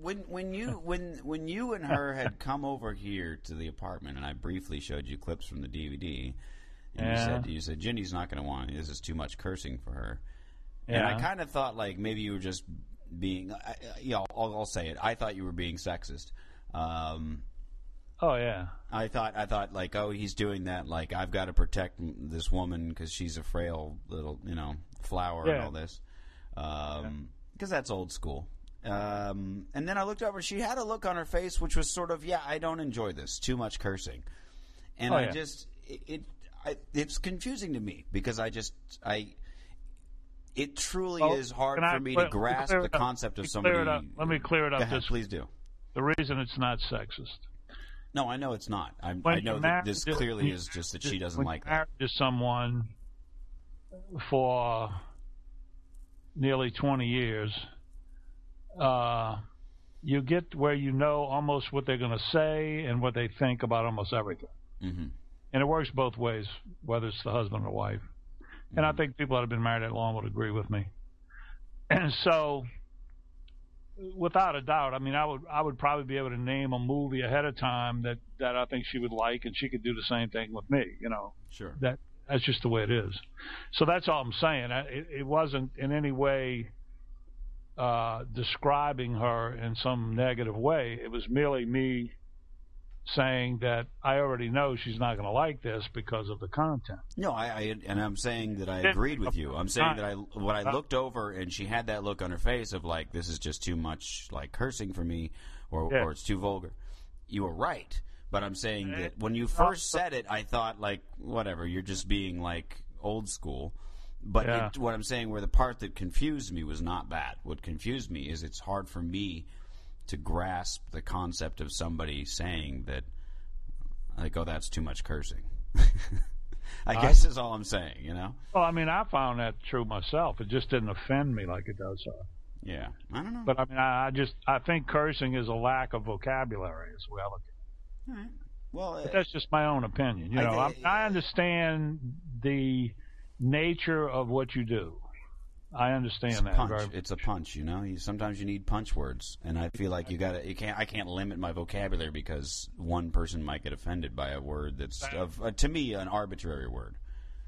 when 0.00 0.18
when 0.28 0.54
you 0.54 0.68
when 0.84 1.20
when 1.24 1.48
you 1.48 1.72
and 1.74 1.84
her 1.84 2.14
had 2.14 2.38
come 2.38 2.64
over 2.64 2.92
here 2.92 3.38
to 3.44 3.54
the 3.54 3.66
apartment, 3.68 4.16
and 4.16 4.24
I 4.24 4.32
briefly 4.34 4.80
showed 4.80 5.06
you 5.08 5.18
clips 5.18 5.46
from 5.46 5.60
the 5.60 5.68
DVD, 5.68 6.32
and 6.96 7.10
you 7.10 7.16
said 7.24 7.46
you 7.46 7.60
said 7.60 7.80
Ginny's 7.80 8.12
not 8.12 8.30
going 8.30 8.40
to 8.42 8.48
want 8.48 8.70
it. 8.70 8.76
This 8.76 8.88
is 8.88 9.00
too 9.00 9.14
much 9.14 9.36
cursing 9.36 9.78
for 9.78 9.90
her. 9.92 10.20
yeah. 10.88 10.96
And 10.98 11.06
I 11.06 11.20
kind 11.20 11.40
of 11.40 11.50
thought 11.50 11.76
like 11.76 11.98
maybe 11.98 12.20
you 12.20 12.32
were 12.32 12.38
just 12.38 12.62
being, 13.18 13.52
you 14.00 14.10
know, 14.12 14.26
I'll, 14.36 14.54
I'll 14.58 14.66
say 14.66 14.88
it. 14.88 14.96
I 15.02 15.14
thought 15.16 15.34
you 15.34 15.44
were 15.44 15.50
being 15.52 15.76
sexist. 15.76 16.30
Um, 16.72 17.42
oh 18.22 18.34
yeah. 18.36 18.66
I 18.92 19.08
thought 19.08 19.34
I 19.36 19.46
thought 19.46 19.72
like 19.72 19.94
oh 19.96 20.10
he's 20.10 20.34
doing 20.34 20.64
that 20.64 20.86
like 20.88 21.12
I've 21.12 21.30
got 21.30 21.44
to 21.46 21.52
protect 21.52 21.94
this 21.98 22.50
woman 22.50 22.88
because 22.88 23.12
she's 23.12 23.36
a 23.36 23.42
frail 23.42 23.96
little 24.08 24.38
you 24.44 24.54
know 24.54 24.74
flower 25.02 25.46
and 25.48 25.62
all 25.62 25.70
this 25.70 26.00
because 26.54 27.70
that's 27.70 27.90
old 27.90 28.10
school. 28.12 28.48
Um, 28.84 29.66
and 29.74 29.86
then 29.86 29.98
I 29.98 30.04
looked 30.04 30.22
over. 30.22 30.40
She 30.40 30.58
had 30.58 30.78
a 30.78 30.84
look 30.84 31.04
on 31.04 31.16
her 31.16 31.26
face 31.26 31.60
which 31.60 31.76
was 31.76 31.92
sort 31.92 32.10
of 32.10 32.24
yeah 32.24 32.40
I 32.46 32.58
don't 32.58 32.80
enjoy 32.80 33.12
this 33.12 33.38
too 33.38 33.56
much 33.56 33.78
cursing, 33.78 34.22
and 34.98 35.12
Oh, 35.14 35.18
I 35.18 35.22
yeah. 35.24 35.30
just 35.30 35.66
it, 35.86 36.00
it 36.06 36.22
I, 36.64 36.76
it's 36.94 37.18
confusing 37.18 37.74
to 37.74 37.80
me 37.80 38.06
because 38.12 38.38
I 38.38 38.50
just 38.50 38.72
I. 39.04 39.34
It 40.56 40.76
truly 40.76 41.22
is 41.22 41.50
hard 41.52 41.78
can 41.78 41.84
I 41.84 41.94
for 41.94 42.00
me 42.00 42.16
to 42.16 42.28
grasp 42.28 42.70
the 42.72 42.80
up? 42.82 42.90
concept 42.92 43.38
of 43.38 43.46
somebody. 43.48 43.74
clear 43.74 43.82
it 43.82 43.88
up. 43.88 44.04
Let 44.16 44.26
me 44.28 44.38
clear 44.40 44.66
it 44.66 44.74
up 44.74 44.80
ahead, 44.80 44.98
this- 44.98 45.06
please 45.06 45.28
do. 45.28 45.46
The 45.94 46.02
reason 46.02 46.38
it's 46.40 46.58
not 46.58 46.80
sexist. 46.80 47.38
No, 48.12 48.28
I 48.28 48.36
know 48.36 48.52
it's 48.54 48.68
not. 48.68 48.94
I, 49.02 49.14
I 49.24 49.40
know 49.40 49.60
that 49.60 49.84
this 49.84 50.02
to- 50.04 50.14
clearly 50.14 50.50
is 50.50 50.66
just 50.66 50.92
that 50.92 51.02
she 51.02 51.18
doesn't 51.18 51.38
when 51.38 51.46
like 51.46 51.64
that. 51.64 51.70
married 51.70 51.88
to 52.00 52.08
someone 52.08 52.88
for 54.28 54.90
nearly 56.34 56.70
20 56.70 57.06
years, 57.06 57.52
uh, 58.80 59.36
you 60.02 60.22
get 60.22 60.54
where 60.54 60.74
you 60.74 60.92
know 60.92 61.22
almost 61.24 61.72
what 61.72 61.86
they're 61.86 61.98
going 61.98 62.16
to 62.16 62.24
say 62.32 62.84
and 62.84 63.00
what 63.00 63.14
they 63.14 63.28
think 63.38 63.62
about 63.62 63.84
almost 63.84 64.12
everything. 64.12 64.48
hmm 64.80 65.04
And 65.52 65.62
it 65.62 65.66
works 65.66 65.90
both 65.94 66.16
ways, 66.16 66.46
whether 66.84 67.08
it's 67.08 67.22
the 67.22 67.30
husband 67.30 67.64
or 67.66 67.70
wife. 67.72 68.00
And 68.76 68.84
Mm-hmm. 68.84 68.84
I 68.84 68.92
think 68.92 69.16
people 69.16 69.36
that 69.36 69.40
have 69.40 69.48
been 69.48 69.62
married 69.62 69.82
that 69.82 69.92
long 69.92 70.14
would 70.14 70.24
agree 70.26 70.52
with 70.52 70.70
me. 70.70 70.86
And 71.90 72.12
so, 72.24 72.64
without 74.16 74.56
a 74.56 74.60
doubt, 74.62 74.94
I 74.94 74.98
mean, 74.98 75.14
I 75.14 75.24
would 75.24 75.42
I 75.50 75.60
would 75.62 75.78
probably 75.78 76.04
be 76.04 76.16
able 76.16 76.30
to 76.30 76.40
name 76.40 76.72
a 76.72 76.78
movie 76.78 77.22
ahead 77.22 77.44
of 77.44 77.56
time 77.56 78.02
that 78.02 78.18
that 78.38 78.56
I 78.56 78.64
think 78.66 78.86
she 78.86 78.98
would 78.98 79.12
like, 79.12 79.44
and 79.44 79.56
she 79.56 79.68
could 79.68 79.82
do 79.82 79.94
the 79.94 80.02
same 80.02 80.28
thing 80.30 80.52
with 80.52 80.68
me. 80.70 80.84
You 81.00 81.08
know, 81.10 81.32
Sure. 81.50 81.74
that 81.80 81.98
that's 82.28 82.44
just 82.44 82.62
the 82.62 82.68
way 82.68 82.82
it 82.82 82.90
is. 82.90 83.18
So 83.72 83.84
that's 83.84 84.08
all 84.08 84.22
I'm 84.22 84.32
saying. 84.32 84.70
I, 84.72 84.80
it, 84.82 85.06
it 85.18 85.26
wasn't 85.26 85.72
in 85.76 85.92
any 85.92 86.12
way 86.12 86.70
uh, 87.76 88.24
describing 88.32 89.14
her 89.14 89.54
in 89.56 89.74
some 89.76 90.14
negative 90.14 90.56
way. 90.56 90.98
It 91.02 91.10
was 91.10 91.28
merely 91.28 91.64
me 91.64 92.12
saying 93.14 93.58
that 93.58 93.86
I 94.02 94.16
already 94.18 94.48
know 94.48 94.76
she's 94.76 94.98
not 94.98 95.14
going 95.16 95.26
to 95.26 95.32
like 95.32 95.62
this 95.62 95.84
because 95.92 96.28
of 96.28 96.40
the 96.40 96.48
content. 96.48 97.00
No, 97.16 97.32
I, 97.32 97.46
I 97.46 97.74
and 97.86 98.00
I'm 98.00 98.16
saying 98.16 98.56
that 98.58 98.68
I 98.68 98.80
agreed 98.80 99.18
with 99.18 99.36
you. 99.36 99.54
I'm 99.54 99.68
saying 99.68 99.96
that 99.96 100.04
I 100.04 100.12
when 100.14 100.56
I 100.56 100.70
looked 100.72 100.94
over 100.94 101.30
and 101.32 101.52
she 101.52 101.66
had 101.66 101.86
that 101.86 102.04
look 102.04 102.22
on 102.22 102.30
her 102.30 102.38
face 102.38 102.72
of 102.72 102.84
like 102.84 103.12
this 103.12 103.28
is 103.28 103.38
just 103.38 103.62
too 103.62 103.76
much 103.76 104.28
like 104.30 104.52
cursing 104.52 104.92
for 104.92 105.04
me, 105.04 105.30
or 105.70 105.88
Yeah. 105.92 106.04
or 106.04 106.12
it's 106.12 106.22
too 106.22 106.38
vulgar. 106.38 106.72
You 107.28 107.44
were 107.44 107.54
right, 107.54 108.00
but 108.30 108.42
I'm 108.42 108.54
saying 108.54 108.92
eh, 108.94 109.00
that 109.02 109.18
when 109.18 109.34
you 109.34 109.46
first 109.46 109.90
said 109.90 110.12
it, 110.14 110.26
I 110.28 110.42
thought 110.42 110.80
like 110.80 111.00
whatever, 111.18 111.66
you're 111.66 111.82
just 111.82 112.08
being 112.08 112.40
like 112.40 112.82
old 113.02 113.28
school. 113.28 113.72
But 114.22 114.46
Yeah. 114.46 114.66
it, 114.66 114.78
what 114.78 114.92
I'm 114.94 115.02
saying, 115.02 115.30
where 115.30 115.40
the 115.40 115.48
part 115.48 115.78
that 115.80 115.94
confused 115.94 116.52
me 116.52 116.62
was 116.62 116.82
not 116.82 117.08
that. 117.10 117.38
What 117.42 117.62
confused 117.62 118.10
me 118.10 118.28
is 118.28 118.42
it's 118.42 118.60
hard 118.60 118.88
for 118.88 119.00
me 119.00 119.46
to 120.10 120.16
grasp 120.16 120.82
the 120.90 121.02
concept 121.02 121.60
of 121.60 121.72
somebody 121.72 122.24
saying 122.24 122.84
that, 122.86 123.04
like, 124.18 124.36
oh, 124.36 124.44
that's 124.44 124.68
too 124.68 124.82
much 124.82 125.04
cursing. 125.04 125.42
I 126.86 126.94
guess 126.94 127.24
is 127.24 127.38
all 127.38 127.54
I'm 127.54 127.64
saying, 127.64 127.96
you 128.00 128.14
know? 128.14 128.34
Well, 128.54 128.64
I 128.64 128.70
mean, 128.70 128.88
I 128.88 129.04
found 129.04 129.40
that 129.40 129.54
true 129.68 129.84
myself. 129.84 130.40
It 130.40 130.48
just 130.48 130.70
didn't 130.70 130.88
offend 130.88 131.34
me 131.34 131.46
like 131.46 131.68
it 131.68 131.78
does 131.78 132.02
her. 132.06 132.26
Yeah. 132.62 132.88
I 133.12 133.22
don't 133.22 133.32
know. 133.32 133.42
But 133.44 133.58
I 133.58 133.64
mean, 133.64 133.78
I, 133.78 134.06
I 134.06 134.10
just 134.10 134.34
I 134.46 134.58
think 134.58 134.86
cursing 134.86 135.34
is 135.34 135.48
a 135.48 135.54
lack 135.54 135.92
of 135.92 136.02
vocabulary 136.02 136.90
as 136.94 137.04
well. 137.10 137.40
All 138.08 138.14
right. 138.14 138.26
Well, 138.72 138.94
uh, 138.94 139.08
that's 139.12 139.30
just 139.32 139.50
my 139.50 139.66
own 139.66 139.84
opinion. 139.84 140.32
You 140.32 140.40
I 140.40 140.42
know, 140.42 140.58
I, 140.58 140.72
thi- 140.72 140.84
I 140.84 141.06
understand 141.06 141.98
the 142.42 142.92
nature 143.38 144.08
of 144.08 144.28
what 144.28 144.54
you 144.54 144.64
do. 144.64 145.00
I 145.72 145.92
understand 145.92 146.32
it's 146.32 146.42
that. 146.42 146.56
punch. 146.56 146.90
It's 146.92 147.10
a 147.12 147.16
punch, 147.16 147.54
you 147.54 147.62
know. 147.62 147.82
You, 147.82 147.98
sometimes 147.98 148.40
you 148.40 148.46
need 148.46 148.66
punch 148.66 148.96
words, 148.96 149.38
and 149.44 149.58
I 149.58 149.68
feel 149.68 149.90
like 149.90 150.10
you 150.10 150.18
got 150.18 150.32
to. 150.32 150.46
You 150.46 150.54
can't. 150.54 150.76
I 150.78 150.84
can't 150.84 151.08
limit 151.08 151.38
my 151.38 151.52
vocabulary 151.52 152.10
because 152.10 152.68
one 152.76 153.12
person 153.12 153.44
might 153.44 153.62
get 153.62 153.72
offended 153.72 154.16
by 154.16 154.30
a 154.30 154.40
word 154.40 154.78
that's 154.78 155.02
of 155.14 155.40
uh, 155.40 155.52
to 155.52 155.68
me 155.68 155.94
an 155.94 156.08
arbitrary 156.08 156.66
word. 156.66 156.96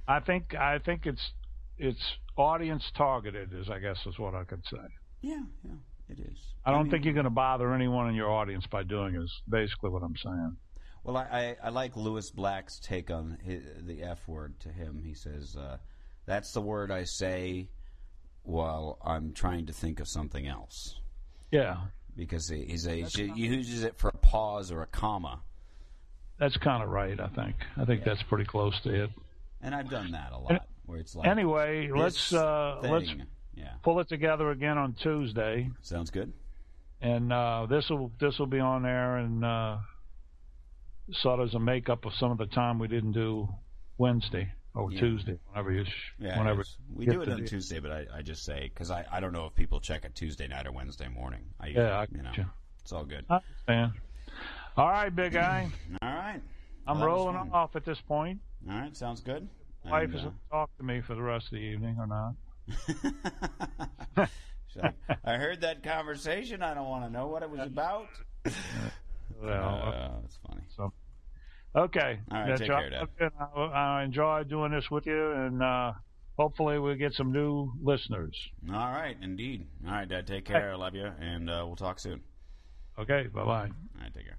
I 0.07 0.21
think 0.21 0.55
I 0.55 0.79
think 0.79 1.07
it's 1.07 1.33
it's 1.79 2.03
audience 2.37 2.85
targeted, 2.97 3.53
is 3.53 3.69
I 3.69 3.81
guess 3.81 3.99
is 4.07 4.19
what 4.19 4.35
I 4.35 4.45
could 4.45 4.63
say. 4.71 4.79
Yeah, 5.21 5.43
yeah, 5.65 5.75
it 6.09 6.21
is. 6.21 6.39
I 6.65 6.71
don't 6.71 6.85
mean, 6.85 6.93
think 6.93 7.05
you're 7.05 7.15
going 7.15 7.25
to 7.25 7.31
bother 7.31 7.75
anyone 7.75 8.09
in 8.09 8.15
your 8.15 8.31
audience 8.31 8.67
by 8.71 8.85
doing 8.85 9.17
it. 9.17 9.23
Is 9.23 9.33
basically 9.49 9.91
what 9.91 10.05
I'm 10.05 10.17
saying. 10.17 10.57
Well, 11.03 11.17
I, 11.17 11.23
I, 11.23 11.57
I 11.65 11.69
like 11.71 11.97
Lewis 11.97 12.31
Black's 12.31 12.79
take 12.79 13.11
on 13.11 13.39
his, 13.43 13.65
the 13.81 14.05
F 14.05 14.29
word 14.29 14.61
to 14.61 14.69
him. 14.69 15.03
He 15.05 15.15
says, 15.15 15.57
uh, 15.57 15.79
"That's 16.25 16.53
the 16.53 16.61
word 16.61 16.93
I 16.93 17.03
say 17.03 17.69
while 18.45 18.99
I'm 19.05 19.33
trying 19.33 19.67
to 19.67 19.73
think 19.73 20.01
of 20.01 20.09
something 20.09 20.47
else." 20.47 21.01
Yeah, 21.51 21.77
Because 22.17 22.49
he, 22.49 22.65
he's 22.65 22.87
a, 22.87 23.03
he 23.05 23.25
uses 23.47 23.85
it 23.85 23.99
for 23.99 24.09
a 24.09 24.17
pause 24.17 24.71
or 24.73 24.81
a 24.83 24.87
comma, 24.87 25.41
that's 26.39 26.57
kind 26.57 26.83
of 26.83 26.89
right. 26.89 27.19
I 27.21 27.29
think. 27.29 27.57
I 27.77 27.85
think 27.85 28.05
that's 28.05 28.23
pretty 28.25 28.45
close 28.47 28.79
to 28.83 29.05
it. 29.05 29.11
and 29.61 29.75
I've 29.75 29.91
done 29.91 30.13
that 30.13 30.33
a 30.33 30.39
lot. 30.39 30.67
Where 30.87 30.99
it's 30.99 31.15
like, 31.15 31.29
Anyway, 31.29 31.91
let's 31.95 32.33
uh, 32.33 32.81
let's 32.83 33.09
yeah, 33.55 33.75
pull 33.85 34.01
it 34.01 34.09
together 34.09 34.51
again 34.51 34.79
on 34.79 34.95
Tuesday, 34.95 35.71
sounds 35.83 36.11
good. 36.11 36.33
and 37.01 37.33
uh, 37.33 37.67
this 37.69 37.89
will 37.91 38.11
this 38.19 38.39
will 38.39 38.47
be 38.47 38.59
on 38.61 38.83
there 38.83 39.19
and 39.19 39.45
uh, 39.45 39.77
sort 41.13 41.39
of 41.41 41.49
as 41.49 41.55
a 41.55 41.59
makeup 41.61 42.05
of 42.07 42.13
some 42.19 42.31
of 42.33 42.39
the 42.39 42.47
time 42.47 42.79
we 42.79 42.89
didn't 42.89 43.13
do 43.13 43.49
Wednesday 43.99 44.53
or 44.75 44.91
Yeah. 44.91 45.01
Tuesday, 45.01 45.39
whenever 45.49 45.71
you 45.73 45.85
sh- 45.85 46.13
Yeah, 46.19 46.39
whenever 46.39 46.65
we 46.95 47.05
do 47.07 47.21
it 47.23 47.29
on 47.29 47.45
Tuesday, 47.45 47.79
but 47.79 47.91
I, 47.93 48.07
I 48.19 48.23
just 48.23 48.45
say 48.45 48.71
because 48.73 48.91
I, 48.91 49.05
I 49.13 49.21
don't 49.21 49.33
know 49.33 49.47
if 49.47 49.55
people 49.55 49.81
check 49.81 50.05
it 50.05 50.15
Tuesday 50.15 50.49
night 50.49 50.67
or 50.67 50.73
Wednesday 50.73 51.09
morning. 51.09 51.45
I, 51.61 51.69
Yeah, 51.69 51.99
I 51.99 52.07
you 52.11 52.19
know, 52.23 52.31
gotcha. 52.31 52.51
it's 52.81 52.93
all 52.93 53.05
good. 53.05 53.25
I 53.29 53.41
understand. 53.69 53.93
All 54.77 54.89
right, 54.89 55.15
big 55.15 55.33
guy. 55.33 55.69
All 56.03 56.09
right, 56.15 56.41
I'm 56.87 56.99
Well, 56.99 57.07
rolling 57.07 57.37
off 57.53 57.77
at 57.77 57.85
this 57.85 58.01
point. 58.01 58.41
All 58.71 58.75
right, 58.79 58.97
sounds 58.97 59.21
good. 59.21 59.47
Wife 59.85 60.05
And, 60.05 60.15
is 60.15 60.21
uh, 60.23 60.29
to 60.29 60.33
talk 60.51 60.77
to 60.79 60.83
me 60.85 61.01
for 61.03 61.15
the 61.15 61.23
rest 61.23 61.47
of 61.47 61.53
the 61.53 61.59
evening 61.59 61.97
or 61.99 62.07
not. 62.07 62.35
Like, 64.75 64.95
I 65.23 65.35
heard 65.35 65.61
that 65.61 65.83
conversation. 65.83 66.63
I 66.63 66.73
don't 66.73 66.89
want 66.89 67.05
to 67.05 67.11
know 67.11 67.27
what 67.27 67.43
it 67.43 67.51
was 67.51 67.61
about. 67.67 68.09
Well, 69.39 69.83
Uh, 69.95 70.21
it's 70.25 70.39
funny. 70.49 70.63
so 70.75 70.91
Okay. 71.75 72.19
All 72.31 72.41
right, 72.41 72.49
That's 72.49 72.61
take 72.61 72.69
care, 72.69 72.91
Dad. 72.91 73.09
I, 73.57 73.61
I 73.61 74.05
enjoy 74.05 74.45
doing 74.45 74.73
this 74.73 74.91
with 74.91 75.07
you, 75.07 75.33
and 75.33 75.63
uh, 75.63 75.93
hopefully 76.39 76.79
we'll 76.79 76.97
get 76.97 77.15
some 77.15 77.33
new 77.33 77.73
listeners. 77.83 78.37
All 78.71 78.93
right, 78.93 79.17
indeed. 79.23 79.67
All 79.87 79.93
right, 79.93 80.09
Dad. 80.09 80.27
Take 80.27 80.45
care. 80.45 80.73
I 80.73 80.77
love 80.77 80.95
you, 80.95 81.11
and 81.19 81.49
uh, 81.49 81.65
we'll 81.67 81.77
talk 81.77 81.99
soon. 81.99 82.21
Okay. 82.99 83.27
Bye 83.33 83.45
bye. 83.45 83.51
All 83.53 84.03
right, 84.03 84.15
take 84.15 84.27
care. 84.27 84.39